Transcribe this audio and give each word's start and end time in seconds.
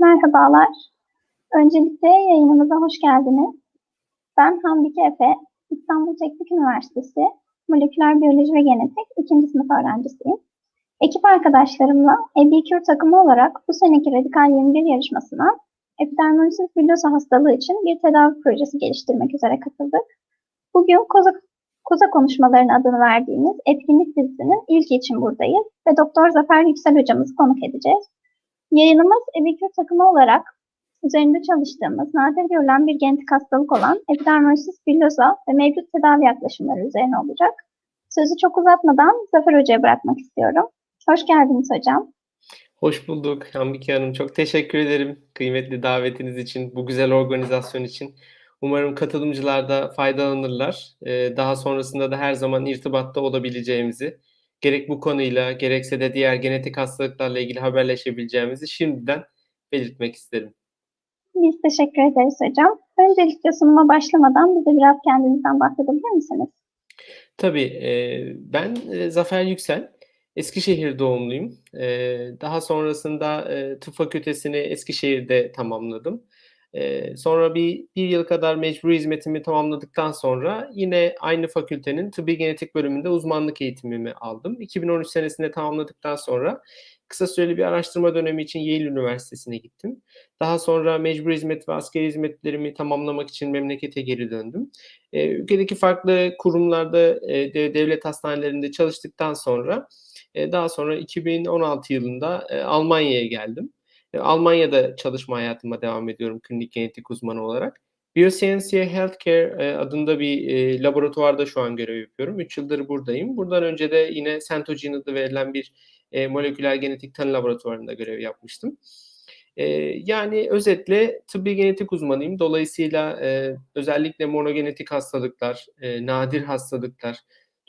Merhabalar. 0.00 0.68
Öncelikle 1.54 2.08
yayınımıza 2.08 2.76
hoş 2.76 2.94
geldiniz. 3.02 3.54
Ben 4.38 4.60
Hambike 4.64 5.02
Efe, 5.02 5.34
İstanbul 5.70 6.16
Teknik 6.16 6.52
Üniversitesi 6.52 7.20
Moleküler 7.68 8.20
Biyoloji 8.20 8.52
ve 8.54 8.62
Genetik 8.62 9.06
2. 9.16 9.48
sınıf 9.52 9.70
öğrencisiyim. 9.70 10.38
Ekip 11.00 11.24
arkadaşlarımla 11.24 12.14
EBQ 12.40 12.82
takımı 12.86 13.22
olarak 13.22 13.52
bu 13.68 13.72
seneki 13.72 14.12
Radikal 14.12 14.50
21 14.50 14.92
yarışmasına 14.92 15.48
epidermolisis 16.02 16.76
bullosa 16.76 17.12
hastalığı 17.12 17.52
için 17.52 17.76
bir 17.86 17.96
tedavi 18.02 18.40
projesi 18.40 18.78
geliştirmek 18.78 19.34
üzere 19.34 19.60
katıldık. 19.60 20.06
Bugün 20.74 21.04
Koza, 21.08 21.30
Koza 21.84 22.10
konuşmalarının 22.10 22.74
adını 22.78 23.00
verdiğimiz 23.00 23.56
etkinlik 23.66 24.16
dizisinin 24.16 24.62
ilk 24.68 24.90
için 24.90 25.20
buradayız 25.22 25.66
ve 25.88 25.96
Doktor 25.96 26.30
Zafer 26.30 26.64
Yüksel 26.64 26.98
hocamızı 27.00 27.34
konuk 27.36 27.64
edeceğiz. 27.64 28.04
Yayınımız 28.72 29.22
EBQ 29.40 29.60
takımı 29.76 30.10
olarak 30.10 30.42
üzerinde 31.04 31.42
çalıştığımız 31.42 32.14
nadir 32.14 32.48
görülen 32.54 32.86
bir 32.86 32.94
genetik 32.94 33.32
hastalık 33.32 33.72
olan 33.72 34.00
epidermolisis 34.12 34.86
bullosa 34.86 35.36
ve 35.48 35.52
mevcut 35.52 35.92
tedavi 35.92 36.24
yaklaşımları 36.24 36.86
üzerine 36.86 37.18
olacak. 37.18 37.54
Sözü 38.08 38.34
çok 38.40 38.58
uzatmadan 38.58 39.26
Zafer 39.32 39.60
Hoca'ya 39.60 39.82
bırakmak 39.82 40.18
istiyorum. 40.18 40.66
Hoş 41.08 41.26
geldiniz 41.26 41.68
hocam. 41.76 42.12
Hoş 42.76 43.08
bulduk 43.08 43.54
Hambike 43.54 43.92
Hanım. 43.92 44.12
Çok 44.12 44.34
teşekkür 44.34 44.78
ederim 44.78 45.24
kıymetli 45.34 45.82
davetiniz 45.82 46.38
için, 46.38 46.74
bu 46.74 46.86
güzel 46.86 47.12
organizasyon 47.12 47.84
için. 47.84 48.14
Umarım 48.62 48.94
katılımcılar 48.94 49.68
da 49.68 49.88
faydalanırlar. 49.88 50.88
Daha 51.36 51.56
sonrasında 51.56 52.10
da 52.10 52.16
her 52.16 52.32
zaman 52.32 52.66
irtibatta 52.66 53.20
olabileceğimizi, 53.20 54.20
gerek 54.60 54.88
bu 54.88 55.00
konuyla 55.00 55.52
gerekse 55.52 56.00
de 56.00 56.14
diğer 56.14 56.34
genetik 56.34 56.76
hastalıklarla 56.76 57.38
ilgili 57.38 57.60
haberleşebileceğimizi 57.60 58.68
şimdiden 58.68 59.24
belirtmek 59.72 60.14
isterim. 60.14 60.54
Biz 61.34 61.62
teşekkür 61.62 62.02
ederiz 62.02 62.38
hocam. 62.40 62.78
Öncelikle 62.98 63.52
sunuma 63.52 63.88
başlamadan 63.88 64.60
bize 64.60 64.76
biraz 64.76 64.96
kendinizden 65.04 65.60
bahsedebilir 65.60 66.14
misiniz? 66.14 66.48
Tabii. 67.36 67.72
Ben 68.38 68.74
Zafer 69.08 69.42
Yüksel. 69.42 69.92
Eskişehir 70.36 70.98
doğumluyum. 70.98 71.58
Daha 72.40 72.60
sonrasında 72.60 73.48
tıp 73.80 73.94
fakültesini 73.94 74.56
Eskişehir'de 74.56 75.52
tamamladım. 75.52 76.22
Sonra 77.16 77.54
bir, 77.54 77.86
bir 77.96 78.08
yıl 78.08 78.24
kadar 78.24 78.54
mecburi 78.54 78.96
hizmetimi 78.96 79.42
tamamladıktan 79.42 80.12
sonra 80.12 80.70
yine 80.74 81.14
aynı 81.20 81.48
fakültenin 81.48 82.10
tıbbi 82.10 82.36
genetik 82.36 82.74
bölümünde 82.74 83.08
uzmanlık 83.08 83.60
eğitimimi 83.60 84.12
aldım. 84.12 84.60
2013 84.60 85.06
senesinde 85.08 85.50
tamamladıktan 85.50 86.16
sonra 86.16 86.62
kısa 87.08 87.26
süreli 87.26 87.56
bir 87.56 87.62
araştırma 87.62 88.14
dönemi 88.14 88.42
için 88.42 88.60
Yale 88.60 88.84
Üniversitesi'ne 88.84 89.56
gittim. 89.56 90.02
Daha 90.40 90.58
sonra 90.58 90.98
mecbur 90.98 91.30
hizmet 91.30 91.68
ve 91.68 91.72
askeri 91.72 92.06
hizmetlerimi 92.06 92.74
tamamlamak 92.74 93.28
için 93.28 93.50
memlekete 93.50 94.00
geri 94.00 94.30
döndüm. 94.30 94.70
ülkedeki 95.12 95.74
farklı 95.74 96.34
kurumlarda, 96.38 97.20
devlet 97.54 98.04
hastanelerinde 98.04 98.70
çalıştıktan 98.70 99.34
sonra 99.34 99.88
daha 100.36 100.68
sonra 100.68 100.96
2016 100.96 101.92
yılında 101.92 102.46
Almanya'ya 102.64 103.26
geldim. 103.26 103.72
Almanya'da 104.18 104.96
çalışma 104.96 105.36
hayatıma 105.36 105.82
devam 105.82 106.08
ediyorum 106.08 106.40
klinik 106.40 106.72
genetik 106.72 107.10
uzmanı 107.10 107.44
olarak. 107.44 107.80
Bioscientia 108.16 108.84
Healthcare 108.84 109.76
adında 109.76 110.20
bir 110.20 110.80
laboratuvarda 110.80 111.46
şu 111.46 111.60
an 111.60 111.76
görev 111.76 112.00
yapıyorum. 112.00 112.40
3 112.40 112.58
yıldır 112.58 112.88
buradayım. 112.88 113.36
Buradan 113.36 113.62
önce 113.62 113.90
de 113.90 114.10
yine 114.12 114.38
Centogene 114.48 114.96
adı 114.96 115.14
verilen 115.14 115.54
bir 115.54 115.72
moleküler 116.28 116.74
genetik 116.74 117.14
tanı 117.14 117.32
laboratuvarında 117.32 117.92
görev 117.92 118.18
yapmıştım. 118.18 118.78
Yani 119.94 120.48
özetle 120.50 121.20
tıbbi 121.32 121.54
genetik 121.54 121.92
uzmanıyım. 121.92 122.38
Dolayısıyla 122.38 123.20
özellikle 123.74 124.26
monogenetik 124.26 124.90
hastalıklar, 124.90 125.66
nadir 125.82 126.42
hastalıklar, 126.42 127.16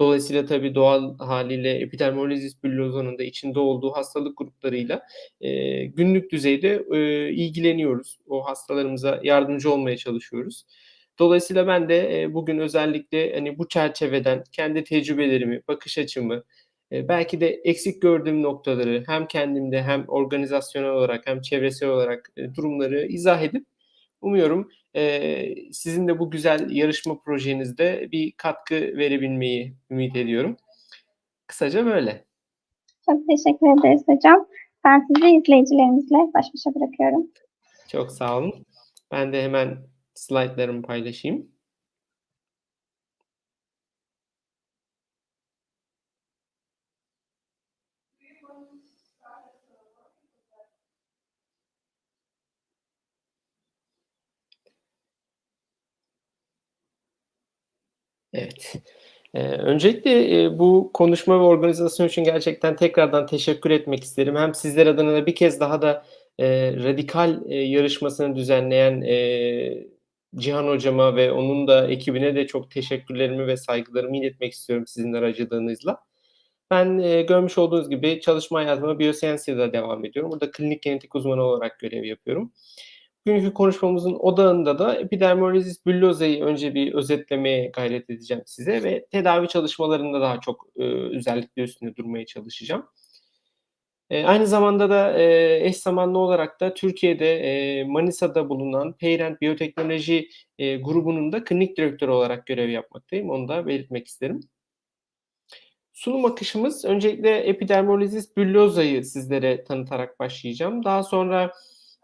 Dolayısıyla 0.01 0.45
tabii 0.45 0.75
doğal 0.75 1.17
haliyle 1.17 1.71
epidermolizis 1.71 2.63
bullosa'nın 2.63 3.17
da 3.17 3.23
içinde 3.23 3.59
olduğu 3.59 3.91
hastalık 3.91 4.37
gruplarıyla 4.37 5.01
e, 5.41 5.85
günlük 5.85 6.31
düzeyde 6.31 6.85
e, 6.91 7.29
ilgileniyoruz. 7.33 8.19
O 8.27 8.45
hastalarımıza 8.45 9.19
yardımcı 9.23 9.71
olmaya 9.71 9.97
çalışıyoruz. 9.97 10.65
Dolayısıyla 11.19 11.67
ben 11.67 11.89
de 11.89 12.21
e, 12.21 12.33
bugün 12.33 12.59
özellikle 12.59 13.33
hani 13.33 13.57
bu 13.59 13.67
çerçeveden 13.67 14.43
kendi 14.51 14.83
tecrübelerimi, 14.83 15.61
bakış 15.67 15.97
açımı, 15.97 16.43
e, 16.91 17.07
belki 17.07 17.41
de 17.41 17.47
eksik 17.47 18.01
gördüğüm 18.01 18.43
noktaları 18.43 19.03
hem 19.07 19.27
kendimde 19.27 19.83
hem 19.83 20.05
organizasyonel 20.07 20.89
olarak 20.89 21.27
hem 21.27 21.41
çevresel 21.41 21.89
olarak 21.89 22.31
e, 22.37 22.55
durumları 22.55 23.07
izah 23.07 23.41
edip 23.41 23.65
umuyorum 24.21 24.69
e, 24.95 25.71
sizin 25.71 26.07
de 26.07 26.19
bu 26.19 26.31
güzel 26.31 26.69
yarışma 26.69 27.19
projenizde 27.19 28.09
bir 28.11 28.31
katkı 28.31 28.75
verebilmeyi 28.75 29.75
ümit 29.91 30.15
ediyorum. 30.15 30.57
Kısaca 31.47 31.85
böyle. 31.85 32.25
Çok 33.05 33.27
teşekkür 33.27 33.79
ederiz 33.79 34.03
hocam. 34.07 34.47
Ben 34.85 35.07
sizi 35.07 35.35
izleyicilerimizle 35.35 36.17
baş 36.17 36.45
başa 36.55 36.75
bırakıyorum. 36.75 37.27
Çok 37.87 38.11
sağ 38.11 38.37
olun. 38.37 38.65
Ben 39.11 39.33
de 39.33 39.43
hemen 39.43 39.77
slaytlarımı 40.13 40.81
paylaşayım. 40.81 41.50
Evet. 58.33 58.73
Ee, 59.33 59.43
öncelikle 59.43 60.43
e, 60.43 60.59
bu 60.59 60.91
konuşma 60.93 61.39
ve 61.39 61.43
organizasyon 61.43 62.07
için 62.07 62.23
gerçekten 62.23 62.75
tekrardan 62.75 63.25
teşekkür 63.25 63.71
etmek 63.71 64.03
isterim. 64.03 64.35
Hem 64.35 64.55
sizler 64.55 64.87
adına 64.87 65.13
da 65.13 65.25
bir 65.25 65.35
kez 65.35 65.59
daha 65.59 65.81
da 65.81 66.05
e, 66.39 66.73
radikal 66.83 67.41
e, 67.49 67.55
yarışmasını 67.55 68.35
düzenleyen 68.35 69.01
e, 69.01 69.87
Cihan 70.35 70.67
hocama 70.67 71.15
ve 71.15 71.31
onun 71.31 71.67
da 71.67 71.87
ekibine 71.87 72.35
de 72.35 72.47
çok 72.47 72.71
teşekkürlerimi 72.71 73.47
ve 73.47 73.57
saygılarımı 73.57 74.17
iletmek 74.17 74.53
istiyorum 74.53 74.87
sizin 74.87 75.13
aracılığınızla. 75.13 75.97
Ben 76.71 76.99
e, 76.99 77.21
görmüş 77.21 77.57
olduğunuz 77.57 77.89
gibi 77.89 78.21
çalışma 78.21 78.59
hayatıma 78.59 78.99
Bioscience'da 78.99 79.73
devam 79.73 80.05
ediyorum. 80.05 80.31
Burada 80.31 80.51
klinik 80.51 80.81
genetik 80.81 81.15
uzmanı 81.15 81.43
olarak 81.43 81.79
görev 81.79 82.03
yapıyorum. 82.03 82.51
Bugünkü 83.27 83.53
konuşmamızın 83.53 84.13
odağında 84.19 84.79
da 84.79 84.95
epidermolizis 84.95 85.85
bullosa'yı 85.85 86.43
önce 86.43 86.75
bir 86.75 86.93
özetlemeye 86.93 87.67
gayret 87.67 88.09
edeceğim 88.09 88.43
size 88.45 88.83
ve 88.83 89.05
tedavi 89.11 89.47
çalışmalarında 89.47 90.21
daha 90.21 90.39
çok 90.39 90.67
e, 90.75 90.83
özellikle 90.83 91.61
üstünde 91.63 91.95
durmaya 91.95 92.25
çalışacağım. 92.25 92.85
E, 94.09 94.25
aynı 94.25 94.47
zamanda 94.47 94.89
da 94.89 95.19
e, 95.19 95.59
eş 95.67 95.77
zamanlı 95.77 96.17
olarak 96.17 96.59
da 96.59 96.73
Türkiye'de 96.73 97.35
e, 97.35 97.83
Manisa'da 97.83 98.49
bulunan 98.49 98.93
Payrent 98.93 99.41
Biyoteknoloji 99.41 100.29
e, 100.57 100.77
grubunun 100.77 101.31
da 101.31 101.43
klinik 101.43 101.77
direktörü 101.77 102.11
olarak 102.11 102.45
görev 102.45 102.69
yapmaktayım. 102.69 103.29
Onu 103.29 103.47
da 103.47 103.67
belirtmek 103.67 104.07
isterim. 104.07 104.39
Sunum 105.93 106.25
akışımız 106.25 106.85
öncelikle 106.85 107.37
epidermolizis 107.37 108.37
bullosa'yı 108.37 109.05
sizlere 109.05 109.63
tanıtarak 109.63 110.19
başlayacağım. 110.19 110.83
Daha 110.83 111.03
sonra 111.03 111.53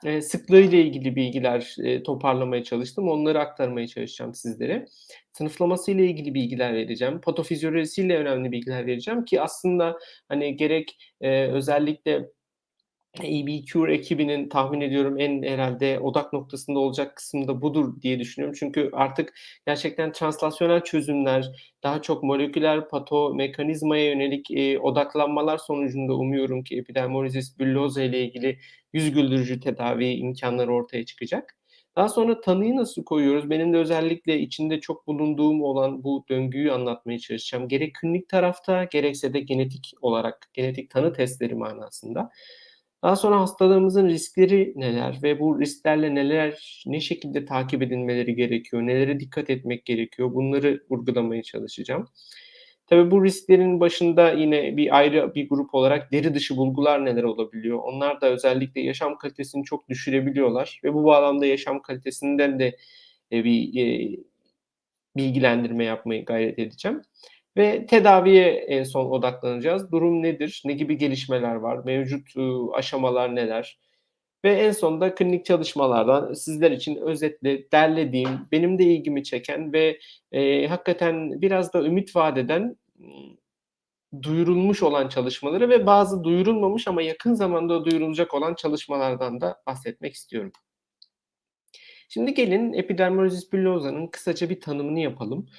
e, 0.05 0.21
sıklığı 0.21 0.59
ile 0.59 0.81
ilgili 0.81 1.15
bilgiler 1.15 1.75
e, 1.83 2.03
toparlamaya 2.03 2.63
çalıştım. 2.63 3.09
Onları 3.09 3.39
aktarmaya 3.39 3.87
çalışacağım 3.87 4.33
sizlere. 4.33 4.85
Sınıflaması 5.33 5.91
ile 5.91 6.05
ilgili 6.05 6.33
bilgiler 6.33 6.73
vereceğim. 6.73 7.21
Patofizyolojisiyle 7.21 8.17
önemli 8.17 8.51
bilgiler 8.51 8.85
vereceğim 8.87 9.25
ki 9.25 9.41
aslında 9.41 9.97
hani 10.29 10.55
gerek 10.57 10.97
e, 11.21 11.47
özellikle 11.47 12.29
EB 13.23 13.65
Cure 13.65 13.93
ekibinin 13.93 14.49
tahmin 14.49 14.81
ediyorum 14.81 15.19
en 15.19 15.43
herhalde 15.43 15.99
odak 15.99 16.33
noktasında 16.33 16.79
olacak 16.79 17.15
kısım 17.15 17.47
da 17.47 17.61
budur 17.61 18.01
diye 18.01 18.19
düşünüyorum. 18.19 18.55
Çünkü 18.59 18.89
artık 18.93 19.33
gerçekten 19.65 20.11
translasyonel 20.11 20.83
çözümler, 20.83 21.45
daha 21.83 22.01
çok 22.01 22.23
moleküler 22.23 22.89
pato 22.89 23.33
mekanizmaya 23.33 24.05
yönelik 24.05 24.51
e, 24.51 24.79
odaklanmalar 24.79 25.57
sonucunda 25.57 26.13
umuyorum 26.13 26.63
ki 26.63 26.77
epidermolizis 26.77 27.59
bullosa 27.59 28.01
ile 28.01 28.21
ilgili 28.21 28.59
yüz 28.93 29.11
güldürücü 29.11 29.59
tedavi 29.59 30.05
imkanları 30.05 30.73
ortaya 30.73 31.05
çıkacak. 31.05 31.57
Daha 31.97 32.09
sonra 32.09 32.41
tanıyı 32.41 32.75
nasıl 32.75 33.03
koyuyoruz? 33.03 33.49
Benim 33.49 33.73
de 33.73 33.77
özellikle 33.77 34.39
içinde 34.39 34.79
çok 34.79 35.07
bulunduğum 35.07 35.63
olan 35.63 36.03
bu 36.03 36.25
döngüyü 36.29 36.71
anlatmaya 36.71 37.19
çalışacağım. 37.19 37.67
Gerek 37.67 37.95
klinik 37.95 38.29
tarafta 38.29 38.83
gerekse 38.83 39.33
de 39.33 39.39
genetik 39.39 39.93
olarak, 40.01 40.49
genetik 40.53 40.89
tanı 40.89 41.13
testleri 41.13 41.55
manasında. 41.55 42.29
Daha 43.03 43.15
sonra 43.15 43.39
hastalığımızın 43.41 44.07
riskleri 44.07 44.73
neler 44.75 45.19
ve 45.23 45.39
bu 45.39 45.59
risklerle 45.61 46.15
neler, 46.15 46.83
ne 46.87 46.99
şekilde 46.99 47.45
takip 47.45 47.81
edilmeleri 47.81 48.35
gerekiyor, 48.35 48.81
nelere 48.81 49.19
dikkat 49.19 49.49
etmek 49.49 49.85
gerekiyor 49.85 50.33
bunları 50.33 50.81
vurgulamaya 50.89 51.43
çalışacağım. 51.43 52.07
Tabii 52.87 53.11
bu 53.11 53.25
risklerin 53.25 53.79
başında 53.79 54.31
yine 54.31 54.77
bir 54.77 54.97
ayrı 54.97 55.35
bir 55.35 55.49
grup 55.49 55.75
olarak 55.75 56.11
deri 56.11 56.33
dışı 56.35 56.57
bulgular 56.57 57.05
neler 57.05 57.23
olabiliyor? 57.23 57.79
Onlar 57.83 58.21
da 58.21 58.29
özellikle 58.29 58.81
yaşam 58.81 59.17
kalitesini 59.17 59.63
çok 59.63 59.89
düşürebiliyorlar 59.89 60.81
ve 60.83 60.93
bu 60.93 61.03
bağlamda 61.03 61.45
yaşam 61.45 61.81
kalitesinden 61.81 62.59
de, 62.59 62.77
eee, 63.31 63.43
bir, 63.43 63.73
eee, 63.73 64.17
bilgilendirme 65.17 65.85
yapmaya 65.85 66.21
gayret 66.21 66.59
edeceğim 66.59 67.01
ve 67.57 67.85
tedaviye 67.85 68.45
en 68.53 68.83
son 68.83 69.05
odaklanacağız. 69.11 69.91
Durum 69.91 70.23
nedir? 70.23 70.61
Ne 70.65 70.73
gibi 70.73 70.97
gelişmeler 70.97 71.55
var? 71.55 71.79
Mevcut, 71.85 72.35
ııı, 72.37 72.71
aşamalar 72.73 73.35
neler? 73.35 73.79
Ve 74.45 74.53
en 74.53 74.71
sonunda 74.71 75.15
klinik 75.15 75.45
çalışmalardan 75.45 76.33
sizler 76.33 76.71
için 76.71 76.95
özetle 76.95 77.71
derlediğim, 77.71 78.29
benim 78.51 78.79
de 78.79 78.83
ilgimi 78.83 79.23
çeken 79.23 79.73
ve, 79.73 79.99
eee, 80.31 80.67
hakikaten 80.67 81.41
biraz 81.41 81.73
da 81.73 81.83
ümit 81.85 82.15
vaat 82.15 82.37
eden, 82.37 82.77
ımm, 82.99 83.37
duyurulmuş 84.23 84.83
olan 84.83 85.09
çalışmaları 85.09 85.69
ve 85.69 85.85
bazı 85.85 86.23
duyurulmamış 86.23 86.87
ama 86.87 87.01
yakın 87.01 87.33
zamanda 87.33 87.85
duyurulacak 87.85 88.33
olan 88.33 88.53
çalışmalardan 88.55 89.41
da 89.41 89.61
bahsetmek 89.67 90.13
istiyorum. 90.13 90.51
Şimdi 92.09 92.33
gelin 92.33 92.73
epidermolizis 92.73 93.53
bullosa'nın 93.53 94.07
kısaca 94.07 94.49
bir 94.49 94.61
tanımını 94.61 94.99
yapalım. 94.99 95.49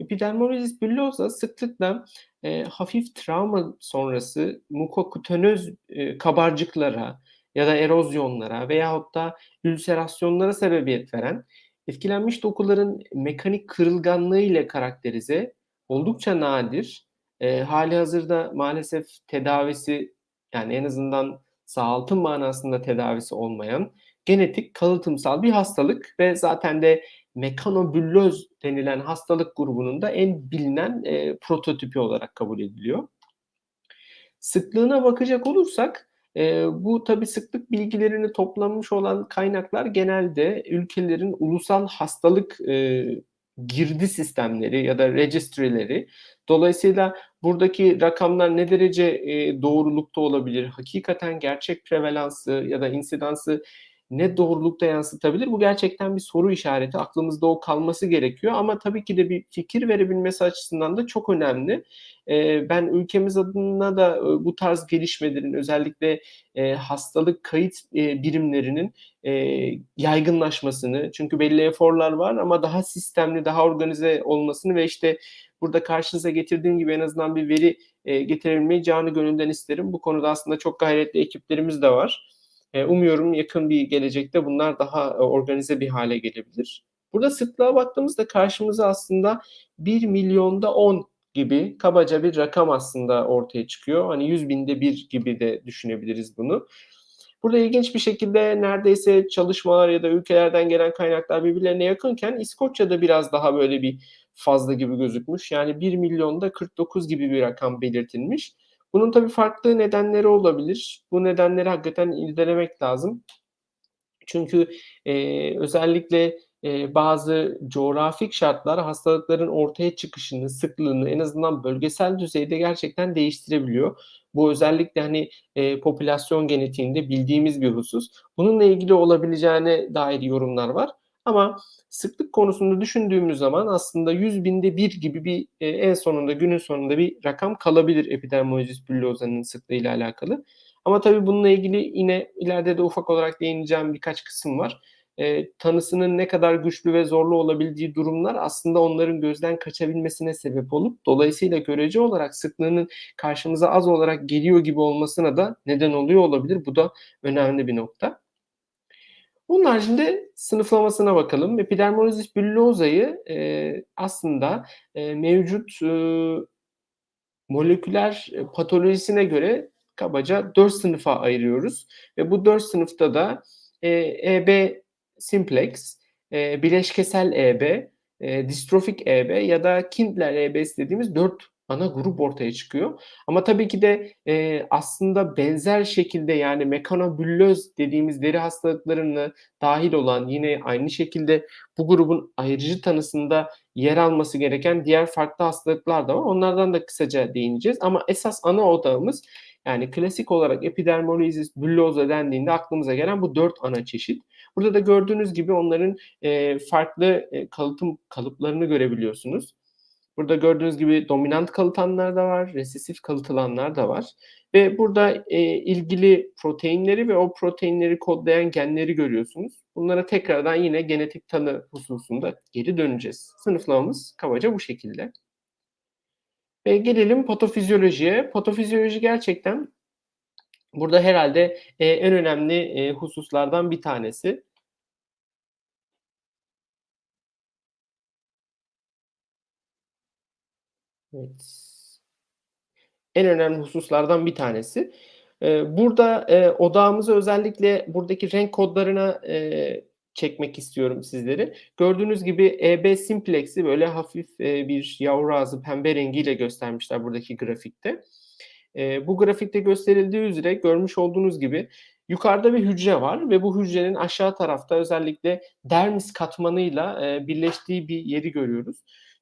Epidermolizis 0.00 0.82
bullosa 0.82 1.30
sıklıkla, 1.30 2.04
eee, 2.42 2.64
hafif 2.70 3.14
travma 3.14 3.74
sonrası 3.80 4.62
mukokutanöz, 4.70 5.74
eee, 5.88 6.18
kabarcıklara 6.18 7.20
ya 7.54 7.66
da 7.66 7.76
erozyonlara 7.76 8.68
veyahut 8.68 9.14
da 9.14 9.36
ülserasyonlara 9.64 10.52
sebebiyet 10.52 11.14
veren, 11.14 11.44
etkilenmiş 11.88 12.42
dokuların 12.42 13.02
mekanik 13.14 13.68
kırılganlığı 13.68 14.40
ile 14.40 14.66
karakterize, 14.66 15.54
oldukça 15.88 16.40
nadir, 16.40 17.06
eee, 17.40 17.60
hâlihazırda 17.62 18.50
maalesef 18.54 19.06
tedavisi, 19.26 20.14
yani 20.54 20.74
en 20.74 20.84
azından 20.84 21.40
sağaltım 21.66 22.18
manasında 22.18 22.82
tedavisi 22.82 23.34
olmayan 23.34 23.92
genetik 24.24 24.74
kalıtımsal 24.74 25.42
bir 25.42 25.50
hastalık 25.50 26.14
ve 26.20 26.36
zaten 26.36 26.82
de 26.82 27.04
mekanobüllöz 27.38 28.48
denilen 28.62 29.00
hastalık 29.00 29.56
grubunun 29.56 30.02
da 30.02 30.10
en 30.10 30.50
bilinen, 30.50 31.02
eee, 31.04 31.38
prototipi 31.42 31.98
olarak 31.98 32.34
kabul 32.34 32.60
ediliyor. 32.60 33.08
Sıklığına 34.40 35.04
bakacak 35.04 35.46
olursak, 35.46 36.10
eee, 36.34 36.66
bu 36.72 37.04
tabii 37.04 37.26
sıklık 37.26 37.70
bilgilerini 37.70 38.32
toplamış 38.32 38.92
olan 38.92 39.28
kaynaklar 39.28 39.86
genelde 39.86 40.62
ülkelerin 40.70 41.34
ulusal 41.38 41.88
hastalık, 41.88 42.56
eee, 42.60 43.22
girdi 43.66 44.08
sistemleri 44.08 44.84
ya 44.84 44.98
da 44.98 45.12
registry'leri. 45.14 46.08
Dolayısıyla 46.48 47.14
buradaki 47.42 48.00
rakamlar 48.00 48.56
ne 48.56 48.70
derece, 48.70 49.22
eee, 49.22 49.62
doğrulukta 49.62 50.20
olabilir? 50.20 50.66
Hakikaten 50.66 51.40
gerçek 51.40 51.84
prevalansı 51.84 52.52
ya 52.68 52.80
da 52.80 52.88
insidansı 52.88 53.62
ne 54.10 54.36
doğrulukta 54.36 54.86
yansıtabilir? 54.86 55.46
Bu 55.52 55.60
gerçekten 55.60 56.16
bir 56.16 56.20
soru 56.20 56.52
işareti. 56.52 56.98
Aklımızda 56.98 57.46
o 57.46 57.60
kalması 57.60 58.06
gerekiyor 58.06 58.52
ama 58.56 58.78
tabii 58.78 59.04
ki 59.04 59.16
de 59.16 59.30
bir 59.30 59.44
fikir 59.50 59.88
verebilmesi 59.88 60.44
açısından 60.44 60.96
da 60.96 61.06
çok 61.06 61.28
önemli. 61.28 61.84
Eee, 62.28 62.66
ben 62.70 62.86
ülkemiz 62.86 63.36
adına 63.36 63.96
da, 63.96 64.16
ııı, 64.18 64.44
bu 64.44 64.54
tarz 64.56 64.86
gelişmelerin 64.86 65.52
özellikle, 65.54 66.20
eee, 66.54 66.74
hastalık 66.74 67.44
kayıt, 67.44 67.74
eee, 67.92 68.20
birimlerinin, 68.22 68.94
yaygınlaşmasını 69.96 71.10
çünkü 71.12 71.38
belli 71.38 71.62
eforlar 71.62 72.12
var 72.12 72.36
ama 72.36 72.62
daha 72.62 72.82
sistemli, 72.82 73.44
daha 73.44 73.64
organize 73.64 74.22
olmasını 74.24 74.74
ve 74.74 74.84
işte 74.84 75.18
burada 75.60 75.82
karşınıza 75.82 76.30
getirdiğim 76.30 76.78
gibi 76.78 76.92
en 76.92 77.00
azından 77.00 77.36
bir 77.36 77.48
veri, 77.48 77.76
getirebilmeyi 78.26 78.82
canı 78.82 79.10
gönülden 79.10 79.48
isterim. 79.48 79.92
Bu 79.92 80.00
konuda 80.00 80.30
aslında 80.30 80.58
çok 80.58 80.80
gayretli 80.80 81.20
ekiplerimiz 81.20 81.82
de 81.82 81.90
var. 81.90 82.27
Eee, 82.74 82.84
umuyorum 82.84 83.34
yakın 83.34 83.70
bir 83.70 83.80
gelecekte 83.82 84.44
bunlar 84.46 84.78
daha, 84.78 85.10
eee, 85.10 85.16
organize 85.18 85.80
bir 85.80 85.88
hâle 85.88 86.18
gelebilir. 86.18 86.84
Burada 87.12 87.30
sıklığa 87.30 87.74
baktığımızda 87.74 88.28
karşımıza 88.28 88.86
aslında 88.86 89.40
1.000.000'da 89.78 90.74
10 90.74 91.04
gibi 91.34 91.78
kabaca 91.78 92.22
bir 92.22 92.36
rakam 92.36 92.70
aslında 92.70 93.26
ortaya 93.26 93.66
çıkıyor. 93.66 94.06
Hani 94.08 94.30
100.000'de 94.30 94.80
1 94.80 95.06
gibi 95.10 95.40
de 95.40 95.62
düşünebiliriz 95.66 96.36
bunu. 96.38 96.66
Burada 97.42 97.58
ilginç 97.58 97.94
bir 97.94 98.00
şekilde 98.00 98.62
neredeyse 98.62 99.28
çalışmalar 99.28 99.88
ya 99.88 100.02
da 100.02 100.08
ülkelerden 100.08 100.68
gelen 100.68 100.92
kaynaklar 100.94 101.44
birbirlerine 101.44 101.84
yakınken 101.84 102.38
İskoçya'da 102.40 103.00
biraz 103.00 103.32
daha 103.32 103.54
böyle 103.54 103.82
bir 103.82 103.98
fazla 104.34 104.74
gibi 104.74 104.96
gözükmüş. 104.98 105.52
Yani 105.52 105.80
1.000.000'da 105.80 106.52
49 106.52 107.08
gibi 107.08 107.30
bir 107.30 107.40
rakam 107.42 107.80
belirtilmiş. 107.80 108.52
Bunun 108.92 109.10
tabii 109.12 109.28
farklı 109.28 109.78
nedenleri 109.78 110.28
olabilir. 110.28 111.02
Bu 111.12 111.24
nedenleri 111.24 111.68
hakikaten 111.68 112.12
irdelemek 112.12 112.82
lazım. 112.82 113.24
Çünkü, 114.26 114.68
eee, 115.06 115.58
özellikle, 115.60 116.38
eee, 116.62 116.90
bazı 116.94 117.58
coğrafik 117.68 118.32
şartlar 118.32 118.80
hastalıkların 118.80 119.48
ortaya 119.48 119.96
çıkışını, 119.96 120.50
sıklığını 120.50 121.10
en 121.10 121.18
azından 121.18 121.64
bölgesel 121.64 122.18
düzeyde 122.18 122.58
gerçekten 122.58 123.14
değiştirebiliyor. 123.16 124.00
Bu 124.34 124.50
özellikle, 124.50 125.00
hani, 125.00 125.30
eee, 125.56 125.80
popülasyon 125.80 126.48
genetiğinde 126.48 127.08
bildiğimiz 127.08 127.60
bir 127.62 127.70
husus. 127.70 128.08
Bununla 128.38 128.64
ilgili 128.64 128.94
olabileceğine 128.94 129.94
dair 129.94 130.20
yorumlar 130.22 130.68
var 130.68 130.90
ama 131.28 131.56
sıklık 131.88 132.32
konusunu 132.32 132.80
düşündüğümüz 132.80 133.38
zaman 133.38 133.66
aslında 133.66 134.12
100.000'de 134.12 134.76
1 134.76 135.00
gibi 135.00 135.24
bir, 135.24 135.46
eee, 135.60 135.68
en 135.70 135.94
sonunda 135.94 136.32
günün 136.32 136.58
sonunda 136.58 136.98
bir 136.98 137.16
rakam 137.24 137.54
kalabilir 137.58 138.10
epidermolizis 138.12 138.88
bullosa'nın 138.88 139.42
sıklığıyla 139.42 139.94
alakalı. 139.94 140.44
Ama 140.84 141.00
tabii 141.00 141.26
bununla 141.26 141.48
ilgili 141.48 141.90
yine 141.98 142.32
ileride 142.36 142.78
de 142.78 142.82
ufak 142.82 143.10
olarak 143.10 143.40
değineceğim 143.40 143.94
birkaç 143.94 144.24
kısım 144.24 144.58
var. 144.58 144.80
Eee, 145.18 145.52
tanısının 145.58 146.18
ne 146.18 146.28
kadar 146.28 146.54
güçlü 146.54 146.92
ve 146.92 147.04
zorlu 147.04 147.36
olabildiği 147.36 147.94
durumlar 147.94 148.36
aslında 148.40 148.80
onların 148.82 149.20
gözden 149.20 149.58
kaçabilmesine 149.58 150.34
sebep 150.34 150.72
olup 150.72 151.06
dolayısıyla 151.06 151.58
görece 151.58 152.00
olarak 152.00 152.34
sıklığının 152.36 152.88
karşımıza 153.16 153.68
az 153.70 153.88
olarak 153.88 154.28
geliyor 154.28 154.60
gibi 154.60 154.80
olmasına 154.80 155.36
da 155.36 155.56
neden 155.66 155.92
oluyor 155.92 156.20
olabilir. 156.20 156.66
Bu 156.66 156.76
da 156.76 156.92
önemli 157.22 157.66
bir 157.66 157.76
nokta. 157.76 158.20
Bunun 159.48 159.64
haricinde 159.64 160.30
sınıflamasına 160.34 161.14
bakalım. 161.14 161.60
Epidermolizis 161.60 162.36
bullosa'yı, 162.36 163.22
eee, 163.28 163.84
aslında, 163.96 164.64
eee, 164.94 165.14
mevcut, 165.14 165.82
ııı, 165.82 166.46
moleküler, 167.48 168.28
eee, 168.32 168.46
patolojisine 168.54 169.24
göre 169.24 169.70
kabaca 169.96 170.52
4 170.56 170.72
sınıfa 170.74 171.16
ayırıyoruz 171.16 171.88
ve 172.18 172.30
bu 172.30 172.44
4 172.44 172.62
sınıfta 172.62 173.14
da, 173.14 173.42
eee, 173.82 174.34
EB 174.36 174.82
simplex, 175.18 175.98
eee, 176.32 176.60
bileşkesel 176.62 177.32
EB, 177.32 177.90
eee, 178.20 178.48
distrofik 178.48 179.08
EB 179.08 179.30
ya 179.42 179.64
da 179.64 179.90
Kindler 179.90 180.34
EB'si 180.34 180.78
dediğimiz 180.84 181.14
4 181.14 181.44
ana 181.68 181.86
grup 181.86 182.20
ortaya 182.20 182.52
çıkıyor. 182.52 183.00
Ama 183.26 183.44
tabii 183.44 183.68
ki 183.68 183.82
de, 183.82 184.12
eee, 184.26 184.66
aslında 184.70 185.36
benzer 185.36 185.84
şekilde 185.84 186.32
yani 186.32 186.64
mekanobüllöz 186.64 187.76
dediğimiz 187.78 188.22
deri 188.22 188.38
hastalıklarına 188.38 189.32
dâhil 189.62 189.92
olan 189.92 190.28
yine 190.28 190.60
aynı 190.64 190.90
şekilde 190.90 191.46
bu 191.78 191.88
grubun 191.88 192.32
ayrıcı 192.36 192.80
tanısında 192.80 193.50
yer 193.74 193.96
alması 193.96 194.38
gereken 194.38 194.84
diğer 194.84 195.06
farklı 195.06 195.44
hastalıklar 195.44 196.08
da 196.08 196.16
var. 196.16 196.22
Onlardan 196.22 196.74
da 196.74 196.86
kısaca 196.86 197.34
değineceğiz 197.34 197.78
ama 197.80 198.02
esas 198.08 198.40
ana 198.44 198.70
odağımız 198.70 199.22
yani 199.66 199.90
klasik 199.90 200.30
olarak 200.30 200.64
epidermolizis 200.64 201.56
bullosa 201.56 202.08
dendiğinde 202.08 202.52
aklımıza 202.52 202.94
gelen 202.94 203.22
bu 203.22 203.34
4 203.34 203.54
ana 203.62 203.84
çeşit. 203.84 204.22
Burada 204.56 204.74
da 204.74 204.78
gördüğünüz 204.78 205.32
gibi 205.34 205.52
onların, 205.52 205.96
eee, 206.22 206.58
farklı, 206.70 207.28
eee, 207.32 207.48
kalıtım 207.50 207.98
kalıplarını 208.08 208.64
görebiliyorsunuz. 208.64 209.57
Burada 210.18 210.36
gördüğünüz 210.36 210.78
gibi 210.78 211.08
dominant 211.10 211.52
kalıtanlar 211.52 212.16
da 212.16 212.24
var, 212.24 212.54
resesif 212.54 213.00
kalıtılanlar 213.02 213.76
da 213.76 213.88
var 213.90 214.06
ve 214.54 214.78
burada, 214.78 215.24
eee, 215.30 215.58
ilgili 215.58 216.32
proteinleri 216.42 217.08
ve 217.08 217.16
o 217.16 217.34
proteinleri 217.34 217.98
kodlayan 217.98 218.50
genleri 218.50 218.94
görüyorsunuz. 218.94 219.52
Bunlara 219.76 220.06
tekrardan 220.06 220.54
yine 220.54 220.82
genetik 220.82 221.28
tanı 221.28 221.64
hususunda 221.72 222.40
geri 222.52 222.78
döneceğiz. 222.78 223.32
Sınıflamamız 223.44 224.14
kabaca 224.18 224.54
bu 224.54 224.60
şekilde. 224.60 225.12
Ve 226.66 226.76
gelelim 226.78 227.26
patofizyolojiye. 227.26 228.30
Patofizyoloji 228.30 229.00
gerçekten 229.00 229.68
burada 230.74 231.00
herhâlde, 231.02 231.58
eee, 231.80 231.92
en 231.92 232.12
önemli, 232.12 232.54
eee, 232.54 232.92
hususlardan 232.92 233.70
bir 233.70 233.82
tanesi. 233.82 234.44
Evet. 241.18 241.68
En 243.14 243.26
önemli 243.26 243.58
hususlardan 243.58 244.26
bir 244.26 244.34
tanesi. 244.34 244.92
Burada, 245.66 246.26
eee, 246.28 246.50
odağımızı 246.50 247.14
özellikle 247.14 247.84
buradaki 247.88 248.32
renk 248.32 248.52
kodlarına, 248.52 249.20
eee, 249.28 249.84
çekmek 250.14 250.58
istiyorum 250.58 251.04
sizleri. 251.04 251.54
Gördüğünüz 251.76 252.24
gibi 252.24 252.58
EB 252.62 252.96
simplex'i 252.96 253.64
böyle 253.64 253.86
hafif 253.86 254.40
e, 254.40 254.68
bir 254.68 254.96
yavru 255.00 255.34
ağzı 255.34 255.62
pembe 255.62 255.94
rengiyle 255.94 256.34
göstermişler 256.34 257.04
buradaki 257.04 257.36
grafikte. 257.36 258.02
E, 258.76 259.06
bu 259.06 259.16
grafikte 259.18 259.60
gösterildiği 259.60 260.22
üzere 260.22 260.54
görmüş 260.54 260.98
olduğunuz 260.98 261.40
gibi 261.40 261.68
yukarıda 262.08 262.54
bir 262.54 262.64
hücre 262.64 263.00
var 263.00 263.30
ve 263.30 263.42
bu 263.42 263.62
hücrenin 263.62 263.94
aşağı 263.94 264.36
tarafta 264.36 264.74
özellikle 264.74 265.40
dermis 265.64 266.12
katmanıyla 266.12 267.06
e, 267.06 267.26
birleştiği 267.26 267.88
bir 267.88 267.98
yeri 267.98 268.32
görüyoruz. 268.32 268.76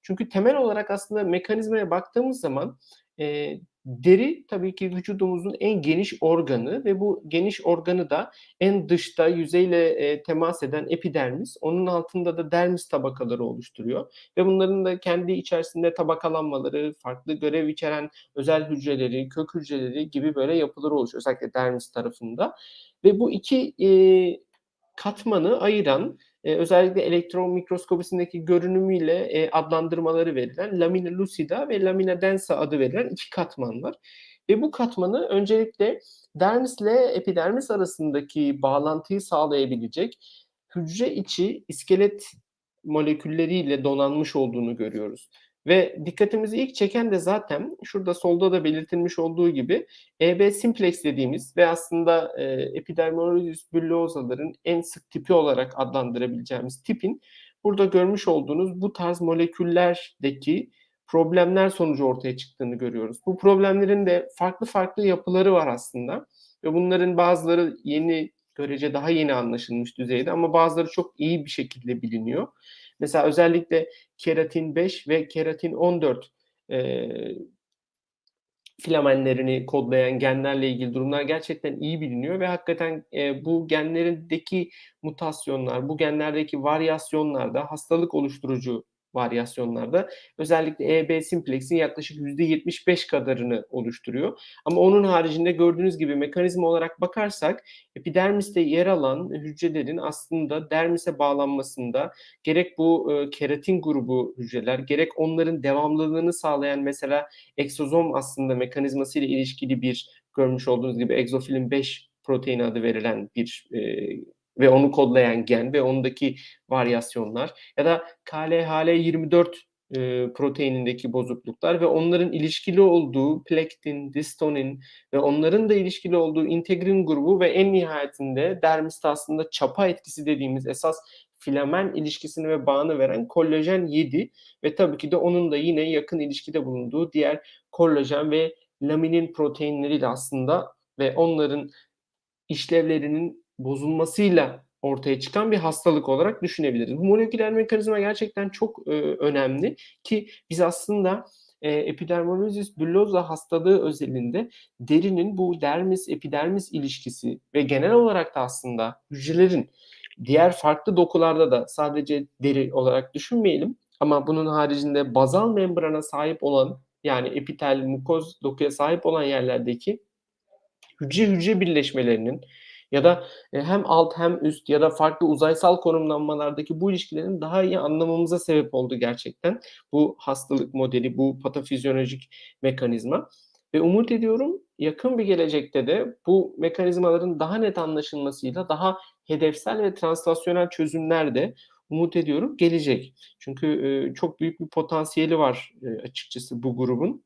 Çünkü 0.06 0.28
temel 0.28 0.56
olarak 0.56 0.90
aslında 0.90 1.24
mekanizmaya 1.24 1.90
baktığımız 1.90 2.40
zaman 2.40 2.78
e, 3.20 3.58
deri 3.86 4.46
tabii 4.48 4.74
ki 4.74 4.96
vücudumuzun 4.96 5.56
en 5.60 5.82
geniş 5.82 6.14
organı 6.20 6.84
ve 6.84 7.00
bu 7.00 7.22
geniş 7.28 7.66
organı 7.66 8.10
da 8.10 8.30
en 8.60 8.88
dışta 8.88 9.28
yüzeyle 9.28 9.88
e, 9.88 10.22
temas 10.22 10.62
eden 10.62 10.86
epidermis, 10.88 11.56
onun 11.60 11.86
altında 11.86 12.36
da 12.36 12.50
dermis 12.50 12.88
tabakaları 12.88 13.44
oluşturuyor 13.44 14.12
ve 14.38 14.46
bunların 14.46 14.84
da 14.84 15.00
kendi 15.00 15.32
içerisinde 15.32 15.94
tabakalanmaları, 15.94 16.94
farklı 16.98 17.32
görev 17.32 17.68
içeren 17.68 18.10
özel 18.34 18.70
hücreleri, 18.70 19.28
kök 19.28 19.54
hücreleri 19.54 20.10
gibi 20.10 20.34
böyle 20.34 20.56
yapıları 20.56 20.94
oluşuyor 20.94 21.20
özellikle 21.20 21.54
dermis 21.54 21.90
tarafında 21.90 22.54
ve 23.04 23.20
bu 23.20 23.30
iki 23.32 23.74
e, 23.82 23.88
katmanı 24.96 25.60
ayıran 25.60 26.18
e, 26.44 26.54
özellikle 26.54 27.02
elektron 27.02 27.50
mikroskopisindeki 27.50 28.44
görünümüyle 28.44 29.12
e, 29.12 29.50
adlandırmaları 29.50 30.34
verilen 30.34 30.80
lamina 30.80 31.18
lucida 31.18 31.68
ve 31.68 31.84
lamina 31.84 32.20
densa 32.20 32.56
adı 32.56 32.78
verilen 32.78 33.08
iki 33.08 33.30
katman 33.30 33.82
var. 33.82 33.94
Ve 34.50 34.62
bu 34.62 34.70
katmanı 34.70 35.26
öncelikle 35.26 36.00
dermisle 36.34 36.92
epidermis 36.92 37.70
arasındaki 37.70 38.62
bağlantıyı 38.62 39.20
sağlayabilecek 39.20 40.18
hücre 40.76 41.14
içi 41.14 41.64
iskelet 41.68 42.26
molekülleriyle 42.84 43.84
donanmış 43.84 44.36
olduğunu 44.36 44.76
görüyoruz. 44.76 45.30
Ve 45.66 45.98
dikkatimizi 46.06 46.56
ilk 46.56 46.74
çeken 46.74 47.10
de 47.10 47.18
zaten 47.18 47.76
şurada 47.84 48.14
solda 48.14 48.52
da 48.52 48.64
belirtilmiş 48.64 49.18
olduğu 49.18 49.50
gibi 49.50 49.86
EB 50.20 50.50
simplex 50.52 51.04
dediğimiz 51.04 51.56
ve 51.56 51.66
aslında 51.66 52.32
e, 52.38 52.44
epidermolizis 52.52 53.72
bullosaların 53.72 54.52
en 54.64 54.80
sık 54.80 55.10
tipi 55.10 55.32
olarak 55.32 55.72
adlandırabileceğimiz 55.76 56.82
tipin 56.82 57.20
burada 57.64 57.84
görmüş 57.84 58.28
olduğunuz 58.28 58.80
bu 58.80 58.92
tarz 58.92 59.20
moleküllerdeki 59.20 60.70
problemler 61.06 61.68
sonucu 61.68 62.04
ortaya 62.04 62.36
çıktığını 62.36 62.74
görüyoruz. 62.74 63.18
Bu 63.26 63.36
problemlerin 63.36 64.06
de 64.06 64.28
farklı 64.36 64.66
farklı 64.66 65.06
yapıları 65.06 65.52
var 65.52 65.66
aslında 65.66 66.26
ve 66.64 66.74
bunların 66.74 67.16
bazıları 67.16 67.76
yeni 67.84 68.32
görece 68.54 68.94
daha 68.94 69.10
yeni 69.10 69.34
anlaşılmış 69.34 69.98
düzeyde 69.98 70.30
ama 70.30 70.52
bazıları 70.52 70.90
çok 70.90 71.20
iyi 71.20 71.44
bir 71.44 71.50
şekilde 71.50 72.02
biliniyor. 72.02 72.48
Mesela 73.00 73.24
özellikle 73.24 73.90
keratin 74.18 74.76
5 74.76 75.08
ve 75.08 75.28
keratin 75.28 75.72
14 75.72 76.30
e, 76.70 77.08
filamenlerini 78.80 79.66
kodlayan 79.66 80.18
genlerle 80.18 80.68
ilgili 80.68 80.94
durumlar 80.94 81.22
gerçekten 81.22 81.80
iyi 81.80 82.00
biliniyor 82.00 82.40
ve 82.40 82.46
hakikaten 82.46 83.04
e, 83.12 83.44
bu 83.44 83.68
genlerindeki 83.68 84.70
mutasyonlar, 85.02 85.88
bu 85.88 85.96
genlerdeki 85.96 86.62
varyasyonlarda 86.62 87.70
hastalık 87.70 88.14
oluşturucu 88.14 88.84
varyasyonlarda 89.16 90.08
özellikle 90.38 90.98
EB 90.98 91.22
simplex'in 91.22 91.76
yaklaşık 91.76 92.18
%75 92.18 93.10
kadarını 93.10 93.66
oluşturuyor. 93.70 94.38
Ama 94.64 94.80
onun 94.80 95.04
haricinde 95.04 95.52
gördüğünüz 95.52 95.98
gibi 95.98 96.16
mekanizma 96.16 96.68
olarak 96.68 97.00
bakarsak 97.00 97.64
epidermiste 97.96 98.60
yer 98.60 98.86
alan 98.86 99.30
hücrelerin 99.30 99.96
aslında 99.96 100.70
dermise 100.70 101.18
bağlanmasında 101.18 102.12
gerek 102.42 102.78
bu 102.78 103.12
e, 103.12 103.30
keratin 103.30 103.80
grubu 103.80 104.34
hücreler 104.38 104.78
gerek 104.78 105.18
onların 105.18 105.62
devamlılığını 105.62 106.32
sağlayan 106.32 106.80
mesela 106.80 107.28
eksozom 107.56 108.14
aslında 108.14 108.54
mekanizması 108.54 109.18
ile 109.18 109.26
ilişkili 109.26 109.82
bir 109.82 110.26
görmüş 110.36 110.68
olduğunuz 110.68 110.98
gibi 110.98 111.14
egzofilin 111.14 111.70
5 111.70 112.08
protein 112.24 112.60
adı 112.60 112.82
verilen 112.82 113.30
bir 113.36 113.68
e, 113.72 113.80
ve 114.58 114.68
onu 114.68 114.90
kodlayan 114.90 115.44
gen 115.44 115.72
ve 115.72 115.82
ondaki 115.82 116.36
varyasyonlar 116.68 117.72
ya 117.78 117.84
da 117.84 118.04
KLHL24 118.24 119.54
e, 119.96 120.32
proteinindeki 120.32 121.12
bozukluklar 121.12 121.80
ve 121.80 121.86
onların 121.86 122.32
ilişkili 122.32 122.80
olduğu 122.80 123.44
plektin, 123.44 124.12
distonin 124.14 124.80
ve 125.12 125.18
onların 125.18 125.68
da 125.68 125.74
ilişkili 125.74 126.16
olduğu 126.16 126.46
integrin 126.46 127.06
grubu 127.06 127.40
ve 127.40 127.48
en 127.48 127.72
nihayetinde 127.72 128.58
dermiste 128.62 129.08
aslında 129.08 129.50
çapa 129.50 129.88
etkisi 129.88 130.26
dediğimiz 130.26 130.66
esas 130.66 130.96
filamen 131.38 131.94
ilişkisini 131.94 132.48
ve 132.48 132.66
bağını 132.66 132.98
veren 132.98 133.28
kollajen 133.28 133.86
7 133.86 134.30
ve 134.64 134.74
tabii 134.74 134.96
ki 134.96 135.10
de 135.10 135.16
onun 135.16 135.50
da 135.52 135.56
yine 135.56 135.90
yakın 135.90 136.20
ilişkide 136.20 136.66
bulunduğu 136.66 137.12
diğer 137.12 137.48
kollajen 137.72 138.30
ve 138.30 138.54
laminin 138.82 139.32
proteinleriyle 139.32 140.06
aslında 140.06 140.72
ve 140.98 141.14
onların 141.16 141.70
işlevlerinin 142.48 143.45
bozulmasıyla 143.58 144.66
ortaya 144.82 145.20
çıkan 145.20 145.52
bir 145.52 145.56
hastalık 145.56 146.08
olarak 146.08 146.42
düşünebiliriz. 146.42 146.96
Bu 146.96 147.04
moleküler 147.04 147.52
mekanizma 147.52 147.98
gerçekten 147.98 148.48
çok 148.48 148.88
e, 148.88 148.90
önemli 149.00 149.76
ki 150.04 150.28
biz 150.50 150.60
aslında 150.60 151.26
e, 151.62 151.70
epidermolizis 151.72 152.78
bullosa 152.78 153.28
hastalığı 153.28 153.82
özelinde 153.82 154.50
derinin 154.80 155.38
bu 155.38 155.60
dermis 155.60 156.08
epidermis 156.08 156.72
ilişkisi 156.72 157.40
ve 157.54 157.62
genel 157.62 157.92
olarak 157.92 158.34
da 158.34 158.40
aslında 158.40 159.00
hücrelerin 159.10 159.70
diğer 160.24 160.52
farklı 160.52 160.96
dokularda 160.96 161.50
da 161.50 161.66
sadece 161.68 162.26
deri 162.42 162.74
olarak 162.74 163.14
düşünmeyelim 163.14 163.76
ama 164.00 164.26
bunun 164.26 164.46
haricinde 164.46 165.14
bazal 165.14 165.52
membrana 165.52 166.02
sahip 166.02 166.38
olan 166.40 166.80
yani 167.04 167.28
epitel 167.28 167.78
mukoz 167.78 168.42
dokuya 168.42 168.70
sahip 168.70 169.06
olan 169.06 169.22
yerlerdeki 169.22 170.02
hücre 171.00 171.26
hücre 171.26 171.60
birleşmelerinin 171.60 172.40
ya 172.92 173.04
da 173.04 173.24
e, 173.52 173.62
hem 173.62 173.82
alt 173.86 174.18
hem 174.18 174.44
üst 174.44 174.68
ya 174.68 174.80
da 174.80 174.90
farklı 174.90 175.26
uzaysal 175.26 175.76
konumlanmalardaki 175.76 176.80
bu 176.80 176.90
ilişkilerin 176.90 177.40
daha 177.40 177.62
iyi 177.62 177.78
anlamamıza 177.78 178.38
sebep 178.38 178.74
oldu 178.74 178.94
gerçekten. 178.94 179.60
Bu 179.92 180.16
hastalık 180.18 180.74
modeli, 180.74 181.16
bu 181.16 181.38
patofizyolojik 181.38 182.28
mekanizma. 182.62 183.28
Ve 183.74 183.80
umut 183.80 184.12
ediyorum 184.12 184.60
yakın 184.78 185.18
bir 185.18 185.24
gelecekte 185.24 185.86
de 185.86 186.16
bu 186.26 186.54
mekanizmaların 186.58 187.40
daha 187.40 187.58
net 187.58 187.78
anlaşılmasıyla 187.78 188.68
daha 188.68 188.98
hedefsel 189.24 189.82
ve 189.82 189.94
translasyonel 189.94 190.68
çözümler 190.70 191.34
de 191.34 191.54
umut 191.90 192.16
ediyorum 192.16 192.56
gelecek. 192.56 193.14
Çünkü 193.38 193.66
e, 193.66 194.14
çok 194.14 194.40
büyük 194.40 194.60
bir 194.60 194.68
potansiyeli 194.68 195.38
var 195.38 195.74
e, 195.82 196.02
açıkçası 196.02 196.62
bu 196.62 196.76
grubun. 196.76 197.24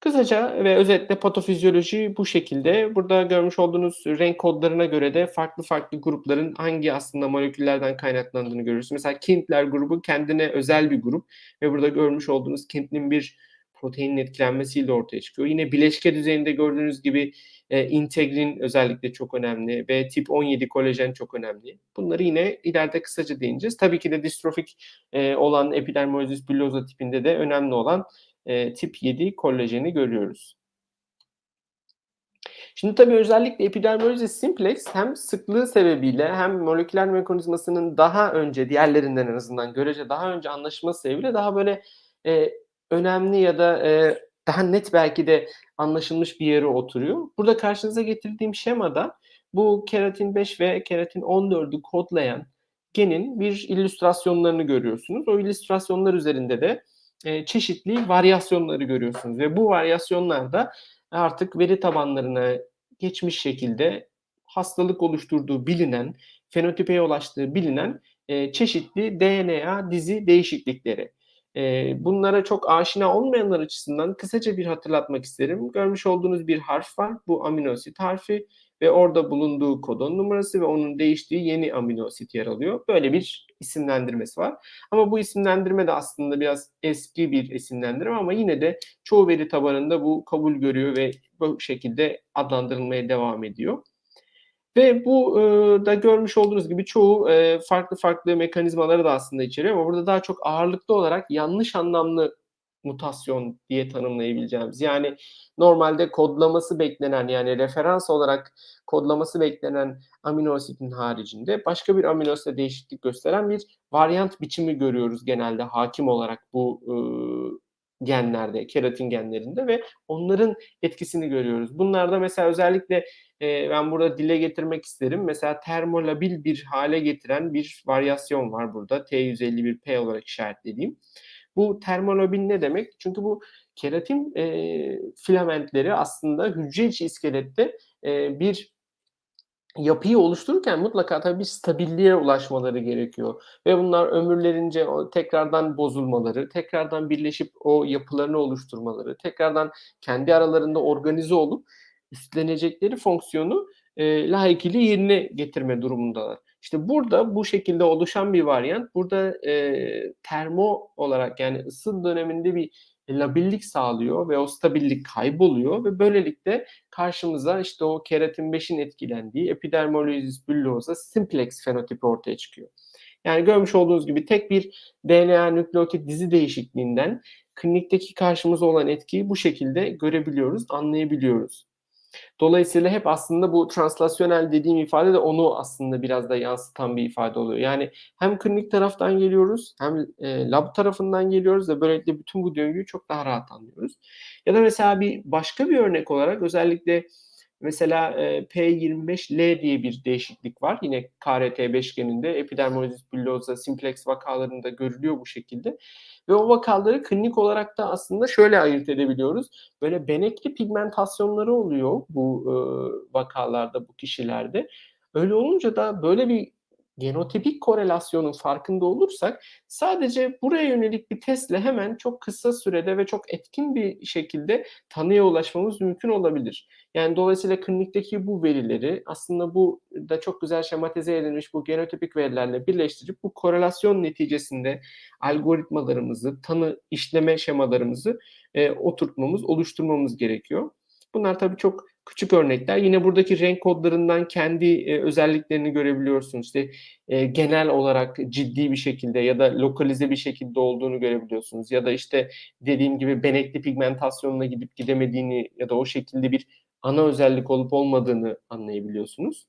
Kısaca 0.00 0.64
ve 0.64 0.76
özetle 0.76 1.14
patofizyoloji 1.14 2.14
bu 2.16 2.26
şekilde. 2.26 2.94
Burada 2.94 3.22
görmüş 3.22 3.58
olduğunuz 3.58 4.02
renk 4.06 4.38
kodlarına 4.38 4.84
göre 4.84 5.14
de 5.14 5.26
farklı 5.26 5.62
farklı 5.62 6.00
grupların 6.00 6.54
hangi 6.54 6.92
aslında 6.92 7.28
moleküllerden 7.28 7.96
kaynaklandığını 7.96 8.62
görüyoruz. 8.62 8.92
Mesela 8.92 9.18
Kintler 9.18 9.64
grubu 9.64 10.02
kendine 10.02 10.48
özel 10.48 10.90
bir 10.90 11.02
grup 11.02 11.26
ve 11.62 11.70
burada 11.70 11.88
görmüş 11.88 12.28
olduğunuz 12.28 12.68
Kint'in 12.68 13.10
bir 13.10 13.36
proteinin 13.74 14.16
etkilenmesiyle 14.16 14.92
ortaya 14.92 15.20
çıkıyor. 15.20 15.48
Yine 15.48 15.72
bileşke 15.72 16.14
düzeyinde 16.14 16.52
gördüğünüz 16.52 17.02
gibi 17.02 17.32
e, 17.70 17.88
integrin 17.88 18.58
özellikle 18.58 19.12
çok 19.12 19.34
önemli 19.34 19.84
ve 19.88 20.08
tip 20.08 20.30
17 20.30 20.68
kolajen 20.68 21.12
çok 21.12 21.34
önemli. 21.34 21.78
Bunları 21.96 22.22
yine 22.22 22.58
ileride 22.64 23.02
kısaca 23.02 23.40
değineceğiz. 23.40 23.76
Tabii 23.76 23.98
ki 23.98 24.10
de 24.10 24.22
distrofik 24.22 24.76
e, 25.12 25.36
olan 25.36 25.72
epidermolizis 25.72 26.48
bullosa 26.48 26.86
tipinde 26.86 27.24
de 27.24 27.36
önemli 27.36 27.74
olan 27.74 28.04
e, 28.46 28.74
tip 28.74 29.02
7 29.02 29.36
kolajeni 29.36 29.92
görüyoruz. 29.92 30.56
Şimdi 32.74 32.94
tabii 32.94 33.14
özellikle 33.14 33.64
epidermolizis 33.64 34.32
simplex 34.32 34.86
hem 34.92 35.16
sıklığı 35.16 35.66
sebebiyle 35.66 36.34
hem 36.34 36.58
moleküler 36.58 37.08
mekanizmasının 37.08 37.96
daha 37.96 38.32
önce 38.32 38.68
diğerlerinden 38.68 39.26
en 39.26 39.36
azından 39.36 39.72
görece 39.72 40.08
daha 40.08 40.32
önce 40.32 40.50
anlaşılması 40.50 41.00
sebebiyle 41.00 41.34
daha 41.34 41.56
böyle 41.56 41.82
e, 42.26 42.52
önemli 42.90 43.40
ya 43.40 43.58
da 43.58 43.86
e, 43.86 44.18
daha 44.46 44.62
net 44.62 44.92
belki 44.92 45.26
de 45.26 45.48
anlaşılmış 45.78 46.40
bir 46.40 46.46
yere 46.46 46.66
oturuyor. 46.66 47.28
Burada 47.38 47.56
karşınıza 47.56 48.02
getirdiğim 48.02 48.54
şemada 48.54 49.18
bu 49.52 49.84
keratin 49.88 50.34
5 50.34 50.60
ve 50.60 50.82
keratin 50.84 51.20
14'ü 51.20 51.82
kodlayan 51.82 52.46
genin 52.92 53.40
bir 53.40 53.66
illüstrasyonlarını 53.68 54.62
görüyorsunuz. 54.62 55.28
O 55.28 55.40
illüstrasyonlar 55.40 56.14
üzerinde 56.14 56.60
de 56.60 56.82
e, 57.24 57.44
çeşitli 57.44 58.08
varyasyonları 58.08 58.84
görüyorsunuz 58.84 59.38
ve 59.38 59.56
bu 59.56 59.66
varyasyonlarda 59.66 60.72
artık 61.10 61.58
veri 61.58 61.80
tabanlarına 61.80 62.52
geçmiş 62.98 63.40
şekilde 63.40 64.08
hastalık 64.44 65.02
oluşturduğu 65.02 65.66
bilinen, 65.66 66.14
fenotipeye 66.48 67.02
ulaştığı 67.02 67.54
bilinen 67.54 68.00
e, 68.28 68.52
çeşitli 68.52 69.20
DNA 69.20 69.90
dizi 69.90 70.26
değişiklikleri. 70.26 71.12
Eee, 71.54 71.96
bunlara 72.00 72.44
çok 72.44 72.70
aşina 72.70 73.16
olmayanlar 73.16 73.60
açısından 73.60 74.16
kısaca 74.16 74.56
bir 74.56 74.66
hatırlatmak 74.66 75.24
isterim. 75.24 75.72
Görmüş 75.72 76.06
olduğunuz 76.06 76.46
bir 76.46 76.58
harf 76.58 76.98
var. 76.98 77.12
Bu 77.26 77.46
amino 77.46 77.72
asit 77.72 78.00
harfi 78.00 78.46
ve 78.82 78.90
orada 78.90 79.30
bulunduğu 79.30 79.80
kodon 79.80 80.18
numarası 80.18 80.60
ve 80.60 80.64
onun 80.64 80.98
değiştiği 80.98 81.46
yeni 81.46 81.74
amino 81.74 82.06
asit 82.06 82.34
yer 82.34 82.46
alıyor. 82.46 82.80
Böyle 82.88 83.12
bir 83.12 83.46
isimlendirmesi 83.60 84.40
var. 84.40 84.54
Ama 84.90 85.10
bu 85.10 85.18
isimlendirme 85.18 85.86
de 85.86 85.92
aslında 85.92 86.40
biraz 86.40 86.70
eski 86.82 87.32
bir 87.32 87.50
isimlendirme 87.50 88.14
ama 88.14 88.32
yine 88.32 88.60
de 88.60 88.78
çoğu 89.04 89.28
veri 89.28 89.48
tabanında 89.48 90.02
bu 90.02 90.24
kabul 90.24 90.54
görüyor 90.54 90.96
ve 90.96 91.10
bu 91.40 91.60
şekilde 91.60 92.22
adlandırılmaya 92.34 93.08
devam 93.08 93.44
ediyor. 93.44 93.82
Ve 94.76 95.04
bu 95.04 95.40
e, 95.40 95.42
da 95.86 95.94
görmüş 95.94 96.38
olduğunuz 96.38 96.68
gibi 96.68 96.84
çoğu 96.84 97.30
e, 97.30 97.58
farklı 97.68 97.96
farklı 97.96 98.36
mekanizmaları 98.36 99.04
da 99.04 99.12
aslında 99.12 99.42
içeriyor 99.42 99.74
ama 99.74 99.86
burada 99.86 100.06
daha 100.06 100.22
çok 100.22 100.38
ağırlıklı 100.46 100.94
olarak 100.94 101.30
yanlış 101.30 101.76
anlamlı 101.76 102.36
mutasyon 102.86 103.60
diye 103.70 103.88
tanımlayabileceğimiz. 103.88 104.80
Yani 104.80 105.16
normalde 105.58 106.10
kodlaması 106.10 106.78
beklenen 106.78 107.28
yani 107.28 107.58
referans 107.58 108.10
olarak 108.10 108.52
kodlaması 108.86 109.40
beklenen 109.40 110.00
amino 110.22 110.54
asitin 110.54 110.90
haricinde 110.90 111.64
başka 111.64 111.96
bir 111.96 112.04
amino 112.04 112.32
asite 112.32 112.56
değişiklik 112.56 113.02
gösteren 113.02 113.50
bir 113.50 113.62
varyant 113.92 114.40
biçimi 114.40 114.78
görüyoruz 114.78 115.24
genelde 115.24 115.62
hakim 115.62 116.08
olarak 116.08 116.46
bu 116.52 116.80
e, 116.88 116.94
genlerde, 118.02 118.66
keratin 118.66 119.10
genlerinde 119.10 119.66
ve 119.66 119.82
onların 120.08 120.54
etkisini 120.82 121.28
görüyoruz. 121.28 121.78
Bunlarda 121.78 122.18
mesela 122.18 122.48
özellikle 122.48 123.04
e, 123.42 123.70
ben 123.70 123.90
burada 123.90 124.18
dile 124.18 124.36
getirmek 124.36 124.84
isterim. 124.84 125.24
Mesela 125.24 125.60
termolabil 125.60 126.44
bir 126.44 126.64
hale 126.64 126.98
getiren 126.98 127.54
bir 127.54 127.82
varyasyon 127.86 128.52
var 128.52 128.74
burada. 128.74 128.96
T151P 128.98 129.98
olarak 129.98 130.26
işaretlediğim. 130.26 130.96
Bu 131.56 131.80
termolabil 131.80 132.40
ne 132.40 132.60
demek? 132.60 132.92
Çünkü 132.98 133.22
bu 133.22 133.40
keratin 133.76 134.32
e, 134.36 134.98
filamentleri 135.16 135.94
aslında 135.94 136.46
hücre 136.46 136.84
içi 136.84 137.04
iskelette 137.04 137.76
e, 138.04 138.40
bir 138.40 138.76
yapıyı 139.78 140.18
oluştururken 140.18 140.80
mutlaka 140.80 141.20
tabii 141.20 141.38
bir 141.38 141.44
stabilliğe 141.44 142.14
ulaşmaları 142.14 142.78
gerekiyor. 142.78 143.42
Ve 143.66 143.78
bunlar 143.78 144.06
ömürlerince 144.06 144.86
tekrardan 145.12 145.76
bozulmaları, 145.76 146.48
tekrardan 146.48 147.10
birleşip 147.10 147.52
o 147.60 147.84
yapılarını 147.84 148.38
oluşturmaları, 148.38 149.16
tekrardan 149.16 149.72
kendi 150.00 150.34
aralarında 150.34 150.82
organize 150.82 151.34
olup 151.34 151.68
üstlenecekleri 152.12 152.96
fonksiyonu 152.96 153.66
e, 153.96 154.30
layıkıyla 154.30 154.80
yerine 154.80 155.30
getirme 155.34 155.82
durumundalar. 155.82 156.38
İşte 156.66 156.88
burada 156.88 157.34
bu 157.34 157.44
şekilde 157.44 157.84
oluşan 157.84 158.32
bir 158.32 158.42
varyant 158.42 158.94
burada 158.94 159.46
e, 159.48 160.12
termo 160.22 160.88
olarak 160.96 161.40
yani 161.40 161.58
ısı 161.58 162.04
döneminde 162.04 162.54
bir 162.54 162.70
labillik 163.10 163.64
sağlıyor 163.64 164.28
ve 164.28 164.38
o 164.38 164.46
stabillik 164.46 165.06
kayboluyor 165.14 165.84
ve 165.84 165.98
böylelikle 165.98 166.66
karşımıza 166.90 167.60
işte 167.60 167.84
o 167.84 168.02
keratin 168.02 168.52
5'in 168.52 168.78
etkilendiği 168.78 169.50
epidermolizis 169.50 170.48
bullosa 170.48 170.94
simplex 170.94 171.64
fenotipi 171.64 172.06
ortaya 172.06 172.36
çıkıyor. 172.36 172.68
Yani 173.24 173.44
görmüş 173.44 173.74
olduğunuz 173.74 174.06
gibi 174.06 174.24
tek 174.24 174.50
bir 174.50 174.94
DNA 175.08 175.50
nükleotit 175.50 176.08
dizi 176.08 176.30
değişikliğinden 176.30 177.22
klinikteki 177.54 178.14
karşımıza 178.14 178.66
olan 178.66 178.88
etkiyi 178.88 179.28
bu 179.28 179.36
şekilde 179.36 179.88
görebiliyoruz, 179.88 180.66
anlayabiliyoruz. 180.68 181.66
Dolayısıyla 182.40 182.90
hep 182.90 183.06
aslında 183.06 183.52
bu 183.52 183.68
translasyonel 183.68 184.52
dediğim 184.52 184.78
ifade 184.78 185.12
de 185.12 185.18
onu 185.18 185.58
aslında 185.58 186.02
biraz 186.02 186.28
da 186.28 186.36
yansıtan 186.36 186.96
bir 186.96 187.02
ifade 187.02 187.38
oluyor. 187.38 187.60
Yani 187.60 187.90
hem 188.18 188.38
klinik 188.38 188.70
taraftan 188.70 189.18
geliyoruz 189.18 189.74
hem 189.80 190.06
e, 190.18 190.50
lab 190.50 190.74
tarafından 190.74 191.30
geliyoruz 191.30 191.68
ve 191.68 191.80
böylelikle 191.80 192.18
bütün 192.18 192.42
bu 192.42 192.54
döngüyü 192.54 192.86
çok 192.86 193.08
daha 193.08 193.24
rahat 193.24 193.52
anlıyoruz. 193.52 193.92
Ya 194.46 194.54
da 194.54 194.60
mesela 194.60 195.00
bir 195.00 195.22
başka 195.24 195.68
bir 195.68 195.76
örnek 195.78 196.10
olarak 196.10 196.42
özellikle 196.42 197.06
Mesela 197.60 198.10
e, 198.10 198.46
P25L 198.46 199.60
diye 199.60 199.82
bir 199.82 200.04
değişiklik 200.04 200.62
var. 200.62 200.78
Yine 200.82 201.08
KRT 201.08 201.58
beşgeninde 201.58 202.38
epidermolizis 202.38 203.12
bullosa 203.12 203.56
simplex 203.56 204.06
vakalarında 204.06 204.68
görülüyor 204.68 205.20
bu 205.20 205.26
şekilde. 205.26 205.78
Ve 206.28 206.34
o 206.34 206.48
vakaları 206.48 207.02
klinik 207.02 207.38
olarak 207.38 207.78
da 207.78 207.90
aslında 207.90 208.26
şöyle 208.26 208.60
ayırt 208.60 208.88
edebiliyoruz. 208.88 209.72
Böyle 209.82 210.08
benekli 210.08 210.54
pigmentasyonları 210.54 211.54
oluyor 211.54 212.02
bu 212.08 212.44
e, 212.46 212.54
vakalarda, 213.14 213.88
bu 213.88 213.92
kişilerde. 213.94 214.68
Öyle 215.14 215.34
olunca 215.34 215.76
da 215.76 216.02
böyle 216.02 216.28
bir 216.28 216.55
genotipik 216.98 217.60
korelasyonun 217.60 218.32
farkında 218.32 218.84
olursak 218.84 219.42
sadece 219.68 220.38
buraya 220.42 220.68
yönelik 220.68 221.10
bir 221.10 221.20
testle 221.20 221.60
hemen 221.60 221.96
çok 221.96 222.20
kısa 222.20 222.52
sürede 222.52 222.96
ve 222.96 223.06
çok 223.06 223.34
etkin 223.34 223.74
bir 223.74 224.06
şekilde 224.06 224.66
tanıya 224.88 225.24
ulaşmamız 225.24 225.80
mümkün 225.80 226.08
olabilir. 226.08 226.68
Yani 226.94 227.16
dolayısıyla 227.16 227.60
klinikteki 227.60 228.26
bu 228.26 228.42
verileri 228.42 229.02
aslında 229.06 229.54
bu 229.54 229.80
da 229.92 230.20
çok 230.20 230.40
güzel 230.40 230.62
şematize 230.62 231.16
edilmiş 231.16 231.54
bu 231.54 231.64
genotipik 231.64 232.16
verilerle 232.16 232.66
birleştirip 232.66 233.22
bu 233.22 233.34
korelasyon 233.34 234.02
neticesinde 234.02 234.80
algoritmalarımızı, 235.20 236.42
tanı 236.42 236.80
işleme 236.90 237.38
şemalarımızı 237.38 238.18
e, 238.54 238.70
oturtmamız, 238.70 239.44
oluşturmamız 239.44 240.16
gerekiyor. 240.16 240.70
Bunlar 241.14 241.38
tabii 241.38 241.56
çok 241.56 241.84
küçük 242.06 242.32
örnekler. 242.32 242.76
Yine 242.76 243.04
buradaki 243.04 243.38
renk 243.38 243.60
kodlarından 243.60 244.28
kendi 244.28 244.66
e, 244.66 245.02
özelliklerini 245.02 245.70
görebiliyorsunuz. 245.70 246.46
İşte 246.46 246.70
e, 247.08 247.26
genel 247.26 247.68
olarak 247.68 248.16
ciddi 248.28 248.70
bir 248.70 248.76
şekilde 248.76 249.18
ya 249.20 249.38
da 249.38 249.58
lokalize 249.58 250.10
bir 250.10 250.16
şekilde 250.16 250.60
olduğunu 250.60 251.00
görebiliyorsunuz. 251.00 251.70
Ya 251.70 251.84
da 251.86 251.92
işte 251.92 252.30
dediğim 252.60 252.98
gibi 252.98 253.22
benekli 253.22 253.60
pigmentasyonuna 253.60 254.46
gidip 254.46 254.76
gidemediğini 254.76 255.48
ya 255.58 255.68
da 255.68 255.74
o 255.74 255.86
şekilde 255.86 256.32
bir 256.32 256.46
ana 256.82 257.02
özellik 257.02 257.50
olup 257.50 257.72
olmadığını 257.72 258.38
anlayabiliyorsunuz. 258.50 259.46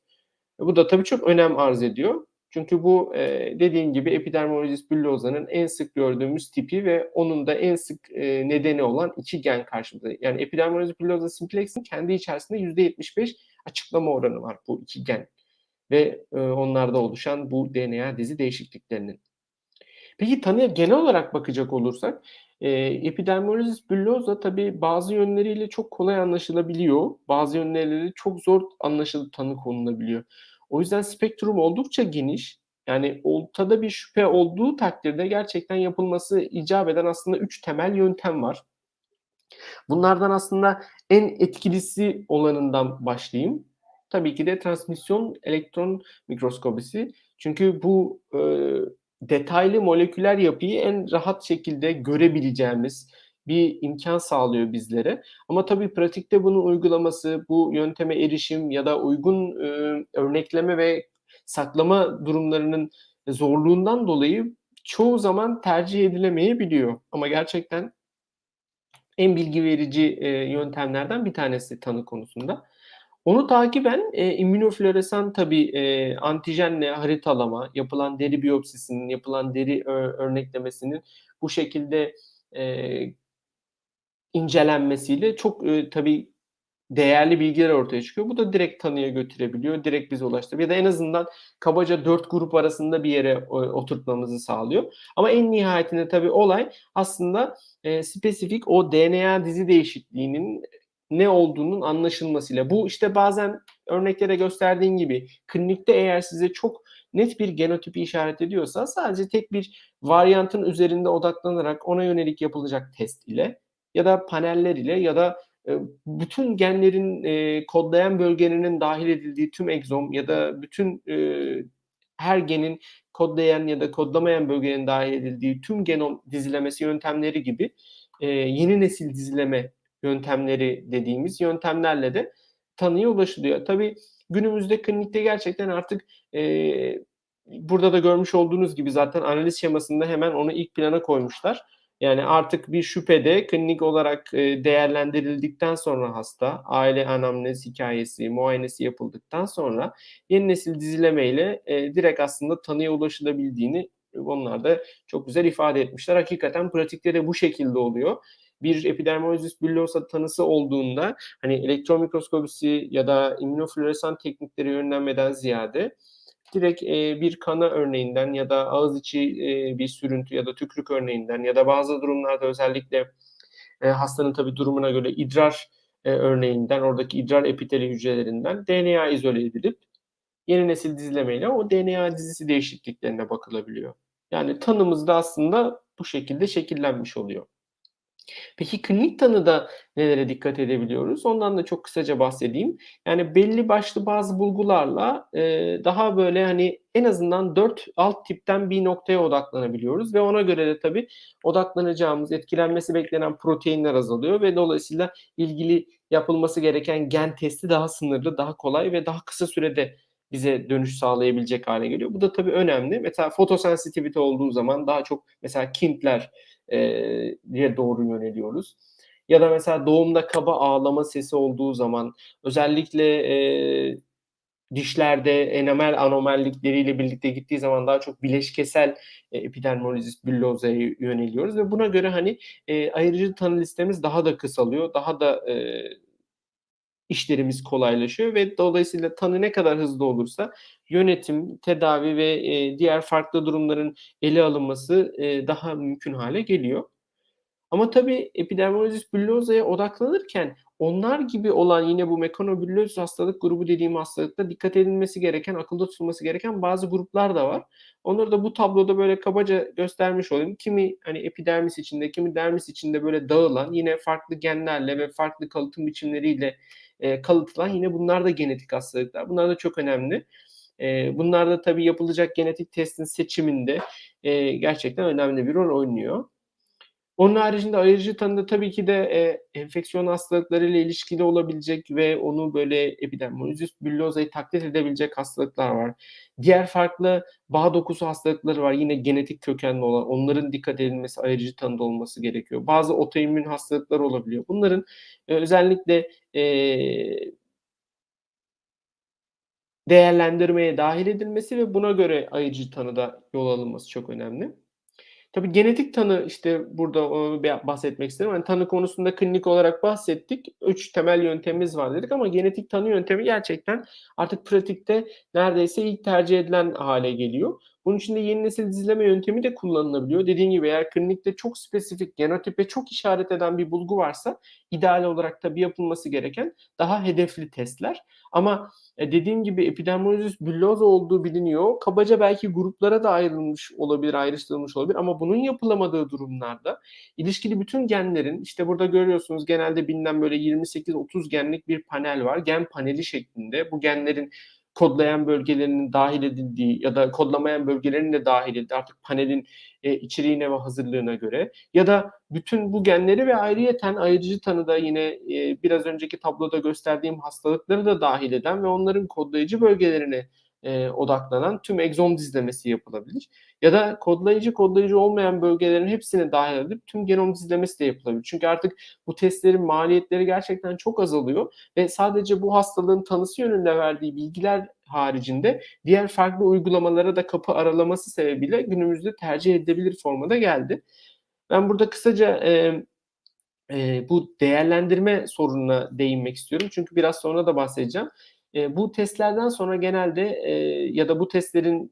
Bu 0.59 0.75
da 0.75 0.87
tabii 0.87 1.03
çok 1.03 1.23
önem 1.23 1.59
arz 1.59 1.83
ediyor. 1.83 2.25
Çünkü 2.57 2.83
bu 2.83 3.15
e, 3.15 3.53
dediğim 3.59 3.93
gibi 3.93 4.09
epidermolizis 4.09 4.91
bullosa'nın 4.91 5.47
en 5.47 5.67
sık 5.67 5.95
gördüğümüz 5.95 6.51
tipi 6.51 6.85
ve 6.85 7.11
onun 7.13 7.47
da 7.47 7.53
en 7.53 7.75
sık 7.75 8.11
e, 8.11 8.49
nedeni 8.49 8.83
olan 8.83 9.13
iki 9.17 9.41
gen 9.41 9.65
karşımızda. 9.65 10.09
Yani 10.21 10.41
epidermolizis 10.41 10.99
bullosa 10.99 11.29
simplex'in 11.29 11.83
kendi 11.83 12.13
içerisinde 12.13 12.59
%75 12.59 13.35
açıklama 13.65 14.11
oranı 14.11 14.41
var 14.41 14.57
bu 14.67 14.81
iki 14.81 15.03
gen 15.03 15.27
ve 15.91 16.25
e, 16.33 16.39
onlarda 16.39 16.97
oluşan 16.97 17.51
bu 17.51 17.73
DNA 17.73 18.17
dizi 18.17 18.37
değişikliklerinin. 18.37 19.21
Peki 20.17 20.41
tanıya 20.41 20.65
genel 20.65 20.97
olarak 20.97 21.33
bakacak 21.33 21.73
olursak 21.73 22.23
e, 22.61 22.69
epidermolizis 22.81 23.89
bullosa 23.89 24.39
tabii 24.39 24.81
bazı 24.81 25.13
yönleriyle 25.13 25.69
çok 25.69 25.91
kolay 25.91 26.15
anlaşılabiliyor. 26.15 27.11
Bazı 27.27 27.57
yönleriyle 27.57 28.11
çok 28.15 28.43
zor 28.43 28.61
anlaşılıp 28.79 29.33
tanı 29.33 29.55
konulabiliyor. 29.55 30.23
O 30.69 30.79
yüzden 30.79 31.01
spektrum 31.01 31.59
oldukça 31.59 32.03
geniş. 32.03 32.59
Yani 32.87 33.21
ortada 33.23 33.81
bir 33.81 33.89
şüphe 33.89 34.25
olduğu 34.25 34.75
takdirde 34.75 35.27
gerçekten 35.27 35.75
yapılması 35.75 36.41
icap 36.41 36.89
eden 36.89 37.05
aslında 37.05 37.37
üç 37.37 37.61
temel 37.61 37.95
yöntem 37.95 38.43
var. 38.43 38.63
Bunlardan 39.89 40.31
aslında 40.31 40.81
en 41.09 41.23
etkilisi 41.23 42.25
olanından 42.27 43.05
başlayayım. 43.05 43.65
Tabii 44.09 44.35
ki 44.35 44.45
de 44.45 44.59
transmisyon 44.59 45.35
elektron 45.43 46.01
mikroskobisi. 46.27 47.11
Çünkü 47.37 47.83
bu 47.83 48.21
e, 48.33 48.39
detaylı 49.21 49.81
moleküler 49.81 50.37
yapıyı 50.37 50.79
en 50.79 51.11
rahat 51.11 51.43
şekilde 51.43 51.91
görebileceğimiz, 51.91 53.11
bir 53.47 53.77
imkan 53.81 54.17
sağlıyor 54.17 54.73
bizlere. 54.73 55.23
Ama 55.47 55.65
tabii 55.65 55.93
pratikte 55.93 56.43
bunun 56.43 56.65
uygulaması, 56.65 57.45
bu 57.49 57.71
yönteme 57.73 58.23
erişim 58.23 58.71
ya 58.71 58.85
da 58.85 58.99
uygun 59.01 59.51
e, 59.65 60.05
örnekleme 60.13 60.77
ve 60.77 61.07
saklama 61.45 62.25
durumlarının 62.25 62.91
zorluğundan 63.27 64.07
dolayı 64.07 64.55
çoğu 64.83 65.19
zaman 65.19 65.61
tercih 65.61 66.05
edilemeyebiliyor. 66.05 66.99
Ama 67.11 67.27
gerçekten 67.27 67.93
en 69.17 69.35
bilgi 69.35 69.63
verici 69.63 70.17
e, 70.21 70.27
yöntemlerden 70.29 71.25
bir 71.25 71.33
tanesi 71.33 71.79
tanı 71.79 72.05
konusunda. 72.05 72.65
Onu 73.25 73.47
takiben 73.47 74.11
e, 74.13 74.33
immünofloresan 74.33 75.33
tabii 75.33 75.69
e, 75.69 76.15
antijenle 76.17 76.91
haritalama, 76.91 77.69
yapılan 77.73 78.19
deri 78.19 78.41
biyopsisinin, 78.41 79.09
yapılan 79.09 79.55
deri 79.55 79.83
ö, 79.85 79.91
örneklemesinin 79.93 81.03
bu 81.41 81.49
şekilde 81.49 82.15
e, 82.55 82.63
incelenmesiyle 84.33 85.35
çok 85.35 85.67
e, 85.67 85.89
tabii 85.89 86.31
değerli 86.91 87.39
bilgiler 87.39 87.69
ortaya 87.69 88.01
çıkıyor. 88.01 88.29
Bu 88.29 88.37
da 88.37 88.53
direkt 88.53 88.81
tanıya 88.83 89.09
götürebiliyor, 89.09 89.83
direkt 89.83 90.11
bize 90.11 90.25
ulaştırıyor. 90.25 90.69
Ya 90.69 90.75
da 90.75 90.79
en 90.79 90.85
azından 90.85 91.27
kabaca 91.59 92.05
dört 92.05 92.31
grup 92.31 92.55
arasında 92.55 93.03
bir 93.03 93.09
yere 93.09 93.31
e, 93.31 93.53
oturtmamızı 93.53 94.39
sağlıyor. 94.39 94.93
Ama 95.15 95.31
en 95.31 95.51
nihayetinde 95.51 96.07
tabii 96.07 96.31
olay 96.31 96.69
aslında 96.95 97.57
e, 97.83 98.03
spesifik 98.03 98.67
o 98.67 98.91
DNA 98.91 99.45
dizi 99.45 99.67
değişikliğinin 99.67 100.63
ne 101.11 101.29
olduğunun 101.29 101.81
anlaşılmasıyla. 101.81 102.69
Bu 102.69 102.87
işte 102.87 103.15
bazen 103.15 103.59
örneklere 103.87 104.35
gösterdiğin 104.35 104.97
gibi 104.97 105.27
klinikte 105.47 105.93
eğer 105.93 106.21
size 106.21 106.53
çok 106.53 106.81
net 107.13 107.39
bir 107.39 107.49
genotipi 107.49 108.01
işaret 108.01 108.41
ediyorsa 108.41 108.87
sadece 108.87 109.29
tek 109.29 109.51
bir 109.51 109.95
varyantın 110.01 110.63
üzerinde 110.63 111.09
odaklanarak 111.09 111.87
ona 111.87 112.03
yönelik 112.03 112.41
yapılacak 112.41 112.93
test 112.97 113.27
ile 113.27 113.59
ya 113.97 114.05
da 114.05 114.25
paneller 114.25 114.75
ile 114.75 114.93
ya 114.93 115.15
da 115.15 115.37
e, 115.67 115.71
bütün 116.05 116.57
genlerin 116.57 117.23
e, 117.23 117.65
kodlayan 117.65 118.19
bölgelerinin 118.19 118.79
dahil 118.81 119.09
edildiği 119.09 119.51
tüm 119.51 119.69
egzom 119.69 120.13
ya 120.13 120.27
da 120.27 120.61
bütün 120.61 121.03
e, 121.09 121.15
her 122.17 122.37
genin 122.37 122.79
kodlayan 123.13 123.67
ya 123.67 123.81
da 123.81 123.91
kodlamayan 123.91 124.49
bölgenin 124.49 124.87
dahil 124.87 125.13
edildiği 125.13 125.61
tüm 125.61 125.83
genom 125.83 126.21
dizilemesi 126.31 126.83
yöntemleri 126.83 127.43
gibi 127.43 127.73
yeni 128.21 128.79
nesil 128.79 129.09
dizileme 129.09 129.71
yöntemleri 130.03 130.85
dediğimiz 130.91 131.41
yöntemlerle 131.41 132.13
de 132.13 132.33
tanıya 132.77 133.09
ulaşılıyor. 133.09 133.65
Tabii 133.65 133.95
günümüzde 134.29 134.81
klinikte 134.81 135.21
gerçekten 135.21 135.69
artık 135.69 136.05
e, 136.33 136.41
burada 137.45 137.93
da 137.93 137.99
görmüş 137.99 138.35
olduğunuz 138.35 138.75
gibi 138.75 138.91
zaten 138.91 139.21
analiz 139.21 139.57
şemasında 139.57 140.05
hemen 140.05 140.31
onu 140.31 140.51
ilk 140.51 140.75
plana 140.75 141.01
koymuşlar. 141.01 141.76
Yani 142.01 142.23
artık 142.23 142.71
bir 142.71 142.83
şüphede 142.83 143.47
klinik 143.47 143.81
olarak 143.81 144.33
e, 144.33 144.63
değerlendirildikten 144.63 145.75
sonra 145.75 146.15
hasta, 146.15 146.61
aile 146.65 147.07
anamnez 147.07 147.65
hikayesi, 147.65 148.29
muayenesi 148.29 148.83
yapıldıktan 148.83 149.45
sonra 149.45 149.93
yeni 150.29 150.47
nesil 150.47 150.79
dizilemeyle 150.79 151.61
e, 151.65 151.95
direkt 151.95 152.19
aslında 152.19 152.61
tanıya 152.61 152.91
ulaşılabildiğini 152.91 153.89
onlar 154.15 154.63
da 154.63 154.83
çok 155.07 155.27
güzel 155.27 155.45
ifade 155.45 155.81
etmişler. 155.81 156.15
Hakikaten 156.15 156.71
pratikte 156.71 157.13
de 157.13 157.27
bu 157.27 157.33
şekilde 157.33 157.79
oluyor 157.79 158.17
bir 158.61 158.85
epidermolizis 158.85 159.61
bullosa 159.61 160.07
tanısı 160.07 160.43
olduğunda 160.43 161.15
hani 161.41 161.53
elektron 161.53 162.01
mikroskopisi 162.01 162.87
ya 162.91 163.07
da 163.07 163.37
immünofluoresan 163.39 164.17
teknikleri 164.17 164.69
yönlenmeden 164.69 165.31
ziyade 165.31 165.95
direkt 166.53 166.83
e, 166.83 167.21
bir 167.21 167.39
kana 167.39 167.65
örneğinden 167.65 168.33
ya 168.33 168.49
da 168.49 168.69
ağız 168.69 168.99
içi 168.99 169.19
e, 169.21 169.77
bir 169.77 169.87
sürüntü 169.87 170.35
ya 170.35 170.45
da 170.45 170.55
tükrük 170.55 170.91
örneğinden 170.91 171.43
ya 171.43 171.55
da 171.55 171.67
bazı 171.67 172.01
durumlarda 172.01 172.45
özellikle 172.45 173.11
e, 173.81 173.87
hastanın 173.87 174.33
tabi 174.33 174.55
durumuna 174.55 174.91
göre 174.91 175.11
idrar 175.11 175.67
e, 176.05 176.11
örneğinden 176.11 176.81
oradaki 176.81 177.19
idrar 177.19 177.43
epiteli 177.43 177.89
hücrelerinden 177.89 178.67
DNA 178.67 179.07
izole 179.07 179.45
edilip 179.45 179.79
yeni 180.47 180.67
nesil 180.67 180.97
dizilemeyle 180.97 181.49
o 181.49 181.69
DNA 181.69 182.17
dizisi 182.17 182.47
değişikliklerine 182.47 183.29
bakılabiliyor. 183.29 183.93
Yani 184.31 184.59
tanımız 184.59 185.07
da 185.07 185.15
aslında 185.15 185.81
bu 185.99 186.05
şekilde 186.05 186.47
şekillenmiş 186.47 187.17
oluyor. 187.17 187.45
Peki 188.57 188.81
klinik 188.81 189.19
tanıda 189.19 189.69
nelere 189.97 190.29
dikkat 190.29 190.59
edebiliyoruz? 190.59 191.25
Ondan 191.25 191.57
da 191.57 191.65
çok 191.65 191.83
kısaca 191.83 192.19
bahsedeyim. 192.19 192.77
Yani 193.07 193.35
belli 193.35 193.69
başlı 193.69 194.05
bazı 194.05 194.39
bulgularla 194.39 195.29
e, 195.33 195.41
daha 195.83 196.17
böyle 196.17 196.45
hani 196.45 196.79
en 196.95 197.03
azından 197.03 197.55
4 197.55 197.85
alt 197.95 198.25
tipten 198.25 198.69
bir 198.69 198.83
noktaya 198.83 199.23
odaklanabiliyoruz 199.23 200.13
ve 200.13 200.21
ona 200.21 200.41
göre 200.41 200.67
de 200.67 200.79
tabii 200.79 201.07
odaklanacağımız, 201.43 202.31
etkilenmesi 202.31 202.93
beklenen 202.93 203.37
proteinler 203.37 203.93
azalıyor 203.93 204.41
ve 204.41 204.55
dolayısıyla 204.55 205.13
ilgili 205.37 205.85
yapılması 206.11 206.61
gereken 206.61 207.09
gen 207.09 207.35
testi 207.35 207.69
daha 207.69 207.87
sınırlı, 207.87 208.37
daha 208.37 208.57
kolay 208.57 208.91
ve 208.91 209.05
daha 209.05 209.25
kısa 209.25 209.47
sürede 209.47 209.95
bize 210.31 210.69
dönüş 210.69 210.97
sağlayabilecek 210.97 211.67
hale 211.67 211.87
geliyor. 211.87 212.13
Bu 212.13 212.21
da 212.21 212.31
tabii 212.31 212.51
önemli. 212.51 212.99
Mesela 212.99 213.29
fotosensitivite 213.29 214.19
olduğu 214.19 214.51
zaman 214.51 214.87
daha 214.87 215.03
çok 215.03 215.25
mesela 215.41 215.71
kintler 215.71 216.31
diye 217.53 217.77
doğru 217.77 218.03
yöneliyoruz. 218.05 218.75
Ya 219.29 219.41
da 219.41 219.49
mesela 219.49 219.85
doğumda 219.85 220.27
kaba 220.27 220.53
ağlama 220.59 221.03
sesi 221.03 221.35
olduğu 221.35 221.73
zaman 221.73 222.13
özellikle 222.43 223.03
e, 223.33 223.97
dişlerde 224.75 225.43
enamel 225.43 226.03
anomallikleriyle 226.03 226.99
birlikte 226.99 227.29
gittiği 227.29 227.59
zaman 227.59 227.87
daha 227.87 227.99
çok 227.99 228.23
bileşkesel 228.23 228.95
e, 229.31 229.37
epidermolizis 229.37 230.23
bullosa'ya 230.25 230.91
yöneliyoruz 230.99 231.57
ve 231.57 231.71
buna 231.71 231.87
göre 231.87 232.09
hani 232.09 232.39
e, 232.67 232.91
ayırıcı 232.91 233.35
tanı 233.35 233.59
listemiz 233.59 234.03
daha 234.03 234.25
da 234.25 234.37
kısalıyor, 234.37 234.93
daha 234.93 235.19
da 235.19 235.51
e, 235.51 235.83
işlerimiz 237.09 237.63
kolaylaşıyor 237.63 238.33
ve 238.33 238.57
dolayısıyla 238.57 239.15
tanı 239.15 239.41
ne 239.41 239.51
kadar 239.51 239.77
hızlı 239.77 240.05
olursa 240.05 240.53
yönetim, 240.89 241.57
tedavi 241.57 242.17
ve 242.17 242.47
e, 242.47 242.79
diğer 242.79 243.01
farklı 243.01 243.45
durumların 243.45 243.95
ele 244.21 244.43
alınması 244.43 245.13
e, 245.17 245.47
daha 245.47 245.75
mümkün 245.75 246.13
hale 246.13 246.41
geliyor. 246.41 246.83
Ama 247.71 247.89
tabii 247.89 248.31
epidermolizis 248.35 249.13
bullosa'ya 249.13 249.65
odaklanırken 249.65 250.55
onlar 250.79 251.19
gibi 251.19 251.51
olan 251.51 251.81
yine 251.83 252.07
bu 252.07 252.17
mekanobullozis 252.17 252.97
hastalık 252.97 253.41
grubu 253.41 253.67
dediğim 253.67 253.95
hastalıkta 253.95 254.49
dikkat 254.49 254.77
edilmesi 254.77 255.19
gereken, 255.19 255.55
akılda 255.55 255.85
tutulması 255.85 256.23
gereken 256.23 256.61
bazı 256.61 256.89
gruplar 256.89 257.35
da 257.35 257.47
var. 257.47 257.63
Onları 258.03 258.31
da 258.31 258.43
bu 258.43 258.53
tabloda 258.53 258.97
böyle 258.97 259.19
kabaca 259.19 259.71
göstermiş 259.75 260.31
olayım. 260.31 260.55
Kimi 260.55 260.95
hani 261.03 261.19
epidermis 261.19 261.77
içinde, 261.77 262.11
kimi 262.11 262.35
dermis 262.35 262.69
içinde 262.69 263.03
böyle 263.03 263.29
dağılan 263.29 263.73
yine 263.73 263.97
farklı 263.97 264.35
genlerle 264.35 264.97
ve 264.97 265.09
farklı 265.09 265.49
kalıtım 265.49 265.87
biçimleriyle 265.87 266.57
e, 266.99 267.21
kalıtılan 267.21 267.69
yine 267.69 267.93
bunlar 267.93 268.25
da 268.25 268.29
genetik 268.29 268.73
hastalıklar. 268.73 269.29
Bunlar 269.29 269.49
da 269.49 269.55
çok 269.57 269.77
önemli. 269.77 270.25
E, 270.79 271.17
bunlar 271.17 271.49
da 271.49 271.61
tabii 271.61 271.85
yapılacak 271.85 272.35
genetik 272.35 272.71
testin 272.71 273.03
seçiminde 273.03 273.79
e, 274.23 274.51
gerçekten 274.51 275.05
önemli 275.05 275.47
bir 275.47 275.53
rol 275.53 275.79
oynuyor. 275.79 276.25
Onun 277.17 277.35
haricinde 277.35 277.77
ayırıcı 277.77 278.17
tanıda 278.17 278.45
tabii 278.45 278.71
ki 278.71 278.87
de 278.87 278.93
e, 278.93 279.41
enfeksiyon 279.59 280.07
hastalıklarıyla 280.07 280.79
ilişkili 280.79 281.23
olabilecek 281.23 281.91
ve 281.91 282.17
onu 282.17 282.53
böyle 282.53 282.83
epidermolizis 282.87 283.81
bullosa'yı 283.81 284.29
taklit 284.31 284.63
edebilecek 284.63 285.17
hastalıklar 285.17 285.71
var. 285.71 285.93
Diğer 286.41 286.67
farklı 286.67 287.25
bağ 287.49 287.73
dokusu 287.73 288.07
hastalıkları 288.07 288.61
var. 288.61 288.73
Yine 288.73 288.95
genetik 288.95 289.41
kökenli 289.41 289.83
olan 289.83 290.07
onların 290.07 290.51
dikkat 290.53 290.79
edilmesi 290.79 291.21
ayırıcı 291.21 291.55
tanıda 291.55 291.83
olması 291.83 292.21
gerekiyor. 292.21 292.67
Bazı 292.67 292.93
otoimmün 292.93 293.43
hastalıklar 293.43 293.99
olabiliyor. 293.99 294.45
Bunların 294.47 294.85
e, 295.27 295.35
özellikle 295.35 296.09
e, 296.35 296.41
değerlendirmeye 299.89 300.77
dahil 300.77 301.07
edilmesi 301.07 301.57
ve 301.57 301.73
buna 301.73 301.91
göre 301.91 302.27
ayırıcı 302.31 302.71
tanıda 302.71 303.23
yol 303.33 303.47
alınması 303.47 303.89
çok 303.89 304.09
önemli. 304.09 304.55
Tabii 305.33 305.51
genetik 305.51 305.93
tanı 305.93 306.23
işte 306.27 306.77
burada 306.77 307.09
bahsetmek 307.67 308.09
istedim. 308.11 308.31
Yani 308.31 308.43
tanı 308.43 308.67
konusunda 308.67 309.15
klinik 309.15 309.47
olarak 309.47 309.83
bahsettik. 309.83 310.47
Üç 310.61 310.91
temel 310.91 311.23
yöntemimiz 311.23 311.77
var 311.77 311.93
dedik 311.93 312.11
ama 312.11 312.27
genetik 312.27 312.69
tanı 312.69 312.89
yöntemi 312.89 313.23
gerçekten 313.23 313.85
artık 314.17 314.45
pratikte 314.45 315.07
neredeyse 315.33 315.81
ilk 315.81 316.03
tercih 316.03 316.39
edilen 316.39 316.71
hale 316.71 317.11
geliyor. 317.11 317.61
Bunun 317.87 317.97
için 317.97 318.15
de 318.15 318.19
yeni 318.19 318.43
nesil 318.43 318.67
dizileme 318.67 319.05
yöntemi 319.05 319.43
de 319.43 319.55
kullanılabiliyor. 319.55 320.27
Dediğim 320.27 320.51
gibi 320.51 320.67
eğer 320.67 320.89
klinikte 320.89 321.35
çok 321.35 321.57
spesifik 321.57 322.17
genotipe 322.17 322.67
çok 322.67 322.91
işaret 322.91 323.31
eden 323.31 323.57
bir 323.57 323.71
bulgu 323.71 323.97
varsa 323.97 324.39
ideal 324.71 325.03
olarak 325.03 325.41
tabii 325.41 325.61
yapılması 325.61 326.09
gereken 326.09 326.53
daha 326.79 327.03
hedefli 327.03 327.49
testler. 327.49 327.99
Ama 328.31 328.69
e, 328.97 329.11
dediğim 329.11 329.43
gibi 329.43 329.65
epidermolizis 329.65 330.41
bulloza 330.41 330.85
olduğu 330.85 331.23
biliniyor. 331.23 331.79
Kabaca 331.79 332.19
belki 332.19 332.47
gruplara 332.47 333.03
da 333.03 333.09
ayrılmış 333.09 333.71
olabilir, 333.77 334.13
ayrıştırılmış 334.13 334.77
olabilir 334.77 334.95
ama 334.95 335.19
bunun 335.19 335.35
yapılamadığı 335.35 336.09
durumlarda 336.09 336.79
ilişkili 337.17 337.59
bütün 337.59 337.87
genlerin 337.87 338.41
işte 338.41 338.67
burada 338.67 338.85
görüyorsunuz 338.85 339.45
genelde 339.45 339.87
bilinen 339.87 340.21
böyle 340.21 340.35
28-30 340.35 341.29
genlik 341.29 341.67
bir 341.67 341.83
panel 341.83 342.23
var. 342.23 342.37
Gen 342.37 342.65
paneli 342.65 343.03
şeklinde. 343.03 343.71
Bu 343.71 343.79
genlerin 343.79 344.31
kodlayan 344.77 345.27
bölgelerinin 345.27 345.93
dahil 345.93 346.23
edildiği 346.23 346.83
ya 346.83 346.95
da 346.95 347.11
kodlamayan 347.11 347.67
bölgelerinin 347.67 348.13
de 348.13 348.25
dahil 348.25 348.51
edildiği 348.51 348.77
artık 348.77 349.03
panelin 349.03 349.47
e, 349.83 349.93
içeriğine 349.95 350.51
ve 350.51 350.55
hazırlığına 350.55 351.15
göre 351.15 351.51
ya 351.73 351.87
da 351.87 352.11
bütün 352.31 352.73
bu 352.73 352.83
genleri 352.83 353.27
ve 353.27 353.35
ayrıyeten 353.35 353.95
ayırıcı 353.95 354.41
tanıda 354.41 354.77
yine 354.77 355.03
e, 355.03 355.57
biraz 355.63 355.85
önceki 355.85 356.19
tabloda 356.19 356.57
gösterdiğim 356.57 357.19
hastalıkları 357.19 357.85
da 357.85 358.01
dahil 358.01 358.31
eden 358.31 358.63
ve 358.63 358.67
onların 358.67 359.07
kodlayıcı 359.07 359.61
bölgelerine 359.61 360.29
e, 360.63 360.89
odaklanan 360.89 361.61
tüm 361.61 361.79
egzom 361.79 362.17
dizlemesi 362.17 362.69
yapılabilir. 362.69 363.29
Ya 363.61 363.73
da 363.73 363.99
kodlayıcı 363.99 364.53
kodlayıcı 364.53 364.99
olmayan 364.99 365.41
bölgelerin 365.41 365.87
hepsini 365.87 366.31
dahil 366.31 366.57
edip 366.57 366.87
tüm 366.87 367.05
genom 367.05 367.35
dizlemesi 367.35 367.79
de 367.79 367.85
yapılabilir. 367.85 368.23
Çünkü 368.23 368.47
artık 368.47 368.73
bu 369.07 369.15
testlerin 369.15 369.61
maliyetleri 369.61 370.25
gerçekten 370.25 370.77
çok 370.77 370.99
azalıyor 370.99 371.53
ve 371.77 371.87
sadece 371.87 372.41
bu 372.41 372.55
hastalığın 372.55 373.03
tanısı 373.03 373.41
yönünde 373.41 373.77
verdiği 373.77 374.15
bilgiler 374.15 374.67
haricinde 374.85 375.61
diğer 375.85 376.07
farklı 376.07 376.45
uygulamalara 376.45 377.15
da 377.15 377.27
kapı 377.27 377.51
aralaması 377.51 378.11
sebebiyle 378.11 378.61
günümüzde 378.61 379.15
tercih 379.15 379.55
edilebilir 379.55 379.97
formada 380.03 380.37
geldi. 380.37 380.83
Ben 381.49 381.69
burada 381.69 381.89
kısaca 381.89 382.37
e, 382.43 382.83
e, 383.71 384.09
bu 384.09 384.35
değerlendirme 384.41 385.27
sorununa 385.27 385.89
değinmek 385.91 386.35
istiyorum. 386.35 386.67
Çünkü 386.71 386.95
biraz 386.95 387.19
sonra 387.19 387.47
da 387.47 387.55
bahsedeceğim. 387.55 388.09
E, 388.55 388.75
bu 388.75 388.91
testlerden 388.91 389.49
sonra 389.49 389.75
genelde 389.75 390.23
e, 390.43 390.51
ya 390.93 391.09
da 391.09 391.19
bu 391.19 391.27
testlerin 391.27 391.91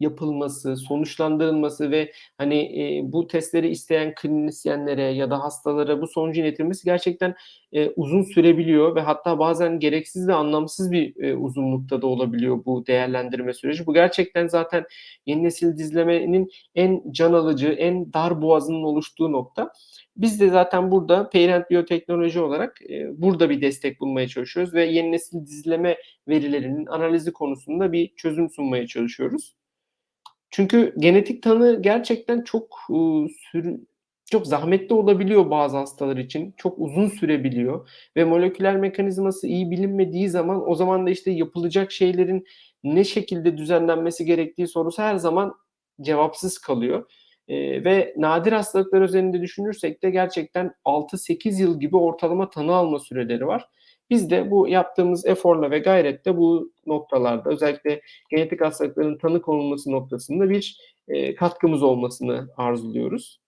yapılması, 0.00 0.76
sonuçlandırılması 0.76 1.90
ve 1.90 2.12
hani 2.38 2.56
e, 2.58 3.12
bu 3.12 3.26
testleri 3.26 3.68
isteyen 3.68 4.14
klinisyenlere 4.14 5.02
ya 5.02 5.30
da 5.30 5.42
hastalara 5.42 6.00
bu 6.00 6.06
sonucu 6.06 6.40
iletilmesi 6.40 6.84
gerçekten 6.84 7.34
e, 7.72 7.90
uzun 7.90 8.22
sürebiliyor 8.22 8.94
ve 8.96 9.00
hatta 9.00 9.38
bazen 9.38 9.78
gereksiz 9.78 10.28
ve 10.28 10.34
anlamsız 10.34 10.92
bir 10.92 11.22
e, 11.22 11.36
uzunlukta 11.36 12.02
da 12.02 12.06
olabiliyor 12.06 12.64
bu 12.64 12.86
değerlendirme 12.86 13.52
süreci. 13.52 13.86
Bu 13.86 13.94
gerçekten 13.94 14.46
zaten 14.46 14.84
yeni 15.26 15.44
nesil 15.44 15.76
dizlemenin 15.76 16.50
en 16.74 17.02
can 17.10 17.32
alıcı, 17.32 17.68
en 17.68 18.12
dar 18.12 18.42
boğazının 18.42 18.82
oluştuğu 18.82 19.32
nokta. 19.32 19.72
Biz 20.16 20.40
de 20.40 20.48
zaten 20.48 20.90
burada 20.90 21.30
Parent 21.30 21.70
Biyoteknoloji 21.70 22.40
olarak 22.40 22.82
e, 22.90 23.22
burada 23.22 23.50
bir 23.50 23.60
destek 23.60 24.00
bulmaya 24.00 24.28
çalışıyoruz 24.28 24.74
ve 24.74 24.84
yeni 24.84 25.12
nesil 25.12 25.46
dizleme 25.46 25.96
verilerinin 26.28 26.86
analizi 26.86 27.32
konusunda 27.32 27.92
bir 27.92 28.14
çözüm 28.16 28.50
sunmaya 28.50 28.86
çalışıyoruz. 28.86 29.54
Çünkü 30.54 30.94
genetik 30.98 31.42
tanı 31.42 31.82
gerçekten 31.82 32.44
çok 32.44 32.78
çok 34.30 34.46
zahmetli 34.46 34.94
olabiliyor 34.94 35.50
bazı 35.50 35.76
hastalar 35.76 36.16
için. 36.16 36.54
Çok 36.56 36.78
uzun 36.78 37.08
sürebiliyor 37.08 37.88
ve 38.16 38.24
moleküler 38.24 38.76
mekanizması 38.76 39.46
iyi 39.46 39.70
bilinmediği 39.70 40.28
zaman 40.28 40.70
o 40.70 40.74
zaman 40.74 41.06
da 41.06 41.10
işte 41.10 41.30
yapılacak 41.30 41.92
şeylerin 41.92 42.44
ne 42.84 43.04
şekilde 43.04 43.58
düzenlenmesi 43.58 44.24
gerektiği 44.24 44.68
sorusu 44.68 45.02
her 45.02 45.16
zaman 45.16 45.54
cevapsız 46.00 46.58
kalıyor. 46.58 47.10
E, 47.48 47.84
ve 47.84 48.14
nadir 48.16 48.52
hastalıklar 48.52 49.02
üzerinde 49.02 49.42
düşünürsek 49.42 50.02
de 50.02 50.10
gerçekten 50.10 50.70
6-8 50.84 51.60
yıl 51.60 51.80
gibi 51.80 51.96
ortalama 51.96 52.50
tanı 52.50 52.74
alma 52.74 52.98
süreleri 52.98 53.46
var. 53.46 53.68
Biz 54.14 54.30
de 54.30 54.50
bu 54.50 54.68
yaptığımız 54.68 55.26
eforla 55.26 55.70
ve 55.70 55.78
gayretle 55.78 56.36
bu 56.36 56.72
noktalarda 56.86 57.50
özellikle 57.50 58.00
genetik 58.30 58.60
hastalıkların 58.60 59.18
tanı 59.18 59.42
konulması 59.42 59.92
noktasında 59.92 60.50
bir 60.50 60.78
e, 61.08 61.34
katkımız 61.34 61.82
olmasını 61.82 62.48
arzuluyoruz. 62.56 63.40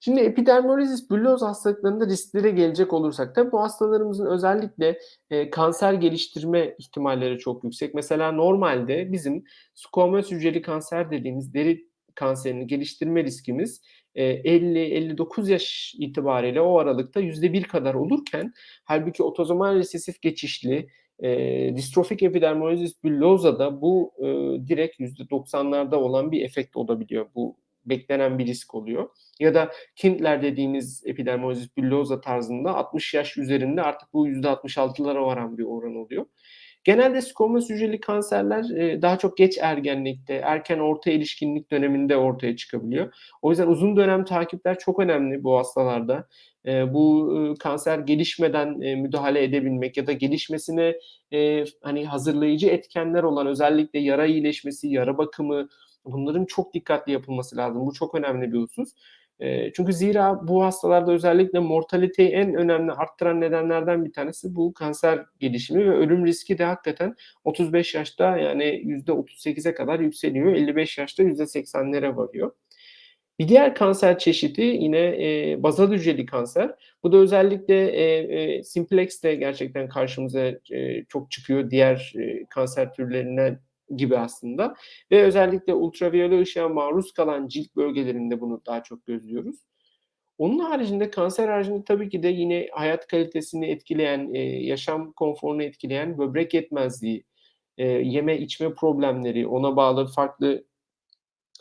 Şimdi 0.00 0.20
epidermolizis 0.20 1.10
bulloz 1.10 1.42
hastalıklarında 1.42 2.06
risklere 2.06 2.50
gelecek 2.50 2.92
olursak 2.92 3.34
tabii 3.34 3.52
bu 3.52 3.60
hastalarımızın 3.60 4.26
özellikle 4.26 4.98
e, 5.30 5.50
kanser 5.50 5.92
geliştirme 5.92 6.74
ihtimalleri 6.78 7.38
çok 7.38 7.64
yüksek. 7.64 7.94
Mesela 7.94 8.32
normalde 8.32 9.12
bizim 9.12 9.44
squamöz 9.74 10.30
hücreli 10.30 10.62
kanser 10.62 11.10
dediğimiz 11.10 11.54
deri 11.54 11.88
kanserini 12.14 12.66
geliştirme 12.66 13.24
riskimiz 13.24 13.82
50-59 14.16 15.48
e, 15.48 15.52
yaş 15.52 15.94
itibariyle 15.98 16.60
o 16.60 16.78
aralıkta 16.78 17.20
%1 17.20 17.62
kadar 17.62 17.94
olurken 17.94 18.52
halbuki 18.84 19.22
otozomal 19.22 19.74
resesif 19.74 20.22
geçişli 20.22 20.88
e, 21.22 21.72
distrofik 21.76 22.22
epidermolizis 22.22 23.04
bullosa'da 23.04 23.80
bu 23.80 24.12
e, 24.18 24.26
direkt 24.68 25.00
%90'larda 25.00 25.94
olan 25.94 26.32
bir 26.32 26.42
efekt 26.42 26.76
olabiliyor. 26.76 27.26
Bu 27.34 27.56
beklenen 27.86 28.38
bir 28.38 28.46
risk 28.46 28.74
oluyor. 28.74 29.08
Ya 29.40 29.54
da 29.54 29.70
Kindler 29.96 30.42
dediğimiz 30.42 31.02
epidermolizis 31.06 31.76
bullosa 31.76 32.20
tarzında 32.20 32.74
60 32.74 33.14
yaş 33.14 33.38
üzerinde 33.38 33.82
artık 33.82 34.12
bu 34.12 34.28
%66'lara 34.28 35.22
varan 35.26 35.58
bir 35.58 35.64
oran 35.64 35.96
oluyor. 35.96 36.26
Genelde 36.86 37.22
skomos 37.22 37.70
hücreli 37.70 38.00
kanserler 38.00 38.70
e, 38.70 39.02
daha 39.02 39.18
çok 39.18 39.36
geç 39.36 39.58
ergenlikte, 39.60 40.34
erken 40.34 40.78
orta 40.78 41.10
erişkinlik 41.10 41.70
döneminde 41.70 42.16
ortaya 42.16 42.56
çıkabiliyor. 42.56 43.14
O 43.42 43.50
yüzden 43.50 43.66
uzun 43.66 43.96
dönem 43.96 44.24
takipler 44.24 44.78
çok 44.78 44.98
önemli 44.98 45.44
bu 45.44 45.58
hastalarda. 45.58 46.28
E, 46.66 46.94
bu 46.94 47.34
e, 47.38 47.58
kanser 47.58 47.98
gelişmeden 47.98 48.78
müdahale 48.78 49.44
edebilmek 49.44 49.96
ya 49.96 50.06
da 50.06 50.12
gelişmesine 50.12 50.94
hani 51.82 52.06
hazırlayıcı 52.06 52.68
etkenler 52.68 53.22
olan 53.22 53.46
özellikle 53.46 53.98
yara 53.98 54.26
iyileşmesi, 54.26 54.88
yara 54.88 55.18
bakımı 55.18 55.68
bunların 56.04 56.44
çok 56.44 56.74
dikkatli 56.74 57.12
yapılması 57.12 57.56
lazım. 57.56 57.86
Bu 57.86 57.92
çok 57.92 58.14
önemli 58.14 58.52
bir 58.52 58.58
husus 58.58 58.92
çünkü 59.74 59.92
zira 59.92 60.48
bu 60.48 60.64
hastalarda 60.64 61.12
özellikle 61.12 61.58
mortaliteyi 61.58 62.28
en 62.28 62.54
önemli 62.54 62.92
arttıran 62.92 63.40
nedenlerden 63.40 64.04
bir 64.04 64.12
tanesi 64.12 64.54
bu 64.54 64.74
kanser 64.74 65.24
gelişimi 65.40 65.84
ve 65.84 65.96
ölüm 65.96 66.26
riski 66.26 66.58
de 66.58 66.64
hakikaten 66.64 67.14
35 67.44 67.94
yaşta 67.94 68.36
yani 68.38 68.64
%38'e 68.64 69.74
kadar 69.74 70.00
yükseliyor. 70.00 70.52
55 70.54 70.98
yaşta 70.98 71.22
%80'lere 71.22 72.16
varıyor. 72.16 72.52
Bir 73.38 73.48
diğer 73.48 73.74
kanser 73.74 74.18
çeşidi 74.18 74.62
yine 74.62 74.98
e, 74.98 75.62
bazal 75.62 75.92
hücreli 75.92 76.26
kanser. 76.26 76.74
Bu 77.02 77.12
da 77.12 77.16
özellikle 77.16 77.88
e, 77.88 78.18
e, 78.18 78.62
simplex'te 78.62 79.34
gerçekten 79.34 79.88
karşımıza 79.88 80.46
e, 80.72 81.04
çok 81.08 81.30
çıkıyor 81.30 81.70
diğer 81.70 82.12
e, 82.18 82.46
kanser 82.46 82.92
türlerinden 82.92 83.58
gibi 83.96 84.18
aslında. 84.18 84.74
Ve 85.10 85.22
özellikle 85.22 85.74
ultraviyole 85.74 86.40
ışığa 86.40 86.68
maruz 86.68 87.12
kalan 87.12 87.48
cilt 87.48 87.76
bölgelerinde 87.76 88.40
bunu 88.40 88.62
daha 88.66 88.82
çok 88.82 89.06
gözlüyoruz. 89.06 89.56
Onun 90.38 90.58
haricinde 90.58 91.10
kanser 91.10 91.48
haricinde 91.48 91.84
tabii 91.84 92.08
ki 92.08 92.22
de 92.22 92.28
yine 92.28 92.68
hayat 92.72 93.06
kalitesini 93.06 93.66
etkileyen, 93.66 94.34
e, 94.34 94.38
yaşam 94.42 95.12
konforunu 95.12 95.62
etkileyen 95.62 96.18
böbrek 96.18 96.54
yetmezliği, 96.54 97.24
e, 97.78 97.86
yeme 97.88 98.38
içme 98.38 98.74
problemleri, 98.74 99.46
ona 99.46 99.76
bağlı 99.76 100.06
farklı 100.06 100.64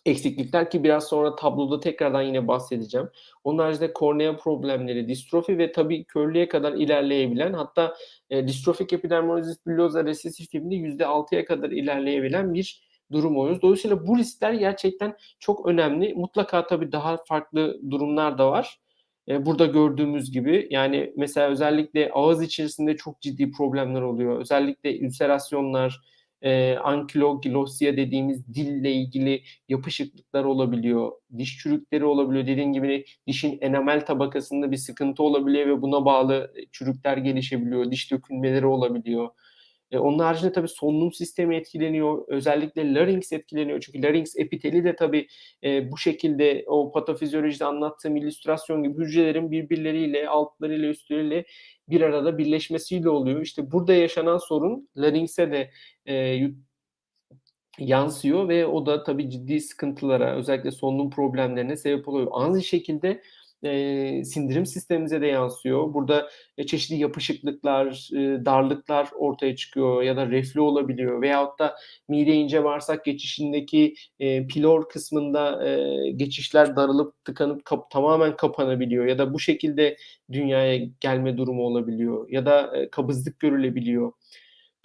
eksiklikler 0.06 0.70
ki 0.70 0.84
biraz 0.84 1.08
sonra 1.08 1.36
tabloda 1.36 1.80
tekrardan 1.80 2.22
yine 2.22 2.48
bahsedeceğim. 2.48 3.10
Onun 3.44 3.60
haricinde 3.60 3.94
kornea 3.94 4.38
problemleri, 4.38 5.08
distrofi 5.08 5.58
ve 5.58 5.72
tabii 5.72 6.04
körlüğe 6.04 6.48
kadar 6.48 6.74
ilerleyebilen 6.74 7.54
hatta 7.54 7.96
e, 8.30 8.48
distrofik 8.48 8.94
epidermolizis 8.94 9.66
bullosa 9.66 10.06
resesif 10.06 10.50
tipinde 10.52 10.76
%6'ya 10.76 11.46
kadar 11.46 11.70
ilerleyebilen 11.70 12.54
bir 12.54 12.86
durum 13.12 13.38
oluyoruz. 13.38 13.62
Dolayısıyla 13.62 14.08
bu 14.08 14.18
riskler 14.18 14.54
gerçekten 14.54 15.18
çok 15.40 15.68
önemli. 15.68 16.14
Mutlaka 16.14 16.68
tabii 16.68 16.92
daha 16.92 17.24
farklı 17.28 17.80
durumlar 17.92 18.38
da 18.38 18.52
var. 18.52 18.80
E, 19.30 19.46
burada 19.46 19.66
gördüğümüz 19.66 20.32
gibi 20.32 20.68
yani 20.72 21.14
mesela 21.18 21.50
özellikle 21.50 22.12
ağız 22.14 22.44
içerisinde 22.44 22.98
çok 22.98 23.22
ciddi 23.22 23.52
problemler 23.52 24.02
oluyor. 24.02 24.40
Özellikle 24.40 24.98
ülserasyonlar, 24.98 26.02
e, 26.46 26.78
ankiloglosia 26.78 27.98
dediğimiz 27.98 28.56
dille 28.56 28.92
ilgili 28.92 29.44
yapışıklıklar 29.70 30.44
olabiliyor. 30.46 31.12
Diş 31.38 31.58
çürükleri 31.58 32.06
olabiliyor. 32.06 32.48
Dediğim 32.48 32.74
gibi 32.74 33.06
dişin 33.28 33.58
enamel 33.62 34.06
tabakasında 34.06 34.72
bir 34.72 34.78
sıkıntı 34.78 35.24
olabiliyor 35.24 35.68
ve 35.68 35.82
buna 35.82 36.06
bağlı 36.06 36.54
çürükler 36.72 37.18
gelişebiliyor. 37.18 37.92
Diş 37.92 38.12
dökülmeleri 38.12 38.66
olabiliyor. 38.66 39.30
E, 39.92 39.98
onun 39.98 40.20
haricinde 40.20 40.52
tabii 40.52 40.68
solunum 40.68 41.14
sistemi 41.14 41.56
etkileniyor. 41.56 42.24
Özellikle 42.28 42.94
larynx 42.94 43.34
etkileniyor. 43.34 43.82
Çünkü 43.82 44.04
larynx 44.04 44.36
epiteli 44.38 44.84
de 44.84 44.96
tabii 44.96 45.28
e, 45.64 45.92
bu 45.92 45.98
şekilde 45.98 46.64
o 46.68 46.92
patofizyolojide 46.92 47.66
anlattığım 47.66 48.16
illüstrasyon 48.16 48.84
gibi 48.84 49.04
hücrelerin 49.04 49.52
birbirleriyle, 49.52 50.30
altlarıyla, 50.30 50.90
üstleriyle 50.90 51.46
bir 51.90 52.02
arada 52.02 52.38
birleşmesiyle 52.38 53.10
oluyor. 53.10 53.42
İşte 53.42 53.72
burada 53.72 53.94
yaşanan 53.94 54.38
sorun 54.38 54.90
larynx'e 54.98 55.52
de 55.52 55.72
e, 56.08 56.40
yansıyor 57.80 58.50
ve 58.50 58.66
o 58.66 58.86
da 58.86 59.04
tabii 59.04 59.30
ciddi 59.30 59.62
sıkıntılara, 59.62 60.36
özellikle 60.36 60.72
solunum 60.72 61.10
problemlerine 61.10 61.78
sebep 61.78 62.08
oluyor. 62.08 62.28
Aynı 62.32 62.64
şekilde 62.64 63.22
e, 63.64 64.24
sindirim 64.24 64.66
sistemimize 64.66 65.22
de 65.22 65.28
yansıyor. 65.28 65.94
Burada 65.94 66.30
e, 66.58 66.66
çeşitli 66.66 66.96
yapışıklıklar, 66.96 68.10
e, 68.14 68.46
darlıklar 68.46 69.10
ortaya 69.16 69.56
çıkıyor 69.56 70.02
ya 70.02 70.18
da 70.18 70.30
reflü 70.30 70.62
olabiliyor 70.62 71.22
veyahut 71.22 71.60
da 71.60 71.76
mide 72.10 72.34
ince 72.34 72.64
bağırsak 72.64 73.06
geçişindeki 73.06 73.96
e, 74.20 74.48
pilor 74.48 74.90
kısmında 74.90 75.70
e, 75.70 76.12
geçişler 76.12 76.76
darılıp 76.76 77.26
tıkanıp 77.26 77.66
kap, 77.66 77.92
tamamen 77.92 78.38
kapanabiliyor 78.38 79.06
ya 79.06 79.18
da 79.18 79.34
bu 79.34 79.40
şekilde 79.40 79.98
dünyaya 80.32 80.78
gelme 81.00 81.38
durumu 81.38 81.64
olabiliyor 81.64 82.30
ya 82.30 82.46
da 82.46 82.78
e, 82.78 82.90
kabızlık 82.90 83.40
görülebiliyor. 83.40 84.12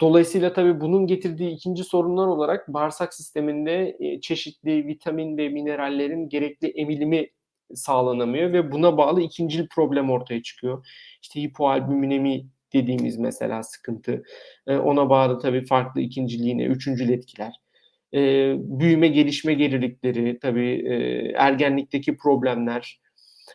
Dolayısıyla 0.01 0.53
tabii 0.53 0.81
bunun 0.81 1.07
getirdiği 1.07 1.51
ikinci 1.51 1.83
sorunlar 1.83 2.27
olarak 2.27 2.67
bağırsak 2.67 3.13
sisteminde 3.13 3.97
e, 3.99 4.21
çeşitli 4.21 4.87
vitamin 4.87 5.37
ve 5.37 5.49
minerallerin 5.49 6.29
gerekli 6.29 6.67
emilimi 6.67 7.29
sağlanamıyor 7.75 8.53
ve 8.53 8.71
buna 8.71 8.97
bağlı 8.97 9.21
ikincil 9.21 9.67
problem 9.67 10.09
ortaya 10.09 10.41
çıkıyor. 10.41 10.87
İşte 11.21 11.41
hipoalbuminemi 11.41 12.45
dediğimiz 12.73 13.17
mesela 13.17 13.63
sıkıntı. 13.63 14.23
E, 14.67 14.75
ona 14.75 15.09
bağlı 15.09 15.39
tabii 15.39 15.65
farklı 15.65 16.01
ikincil 16.01 16.43
yine 16.43 16.63
üçüncül 16.63 17.09
etkiler. 17.09 17.53
E, 18.13 18.19
büyüme 18.57 19.07
gelişme 19.07 19.53
gerilikleri 19.53 20.39
tabii 20.39 20.71
e, 20.87 20.95
ergenlikteki 21.37 22.17
problemler. 22.17 23.01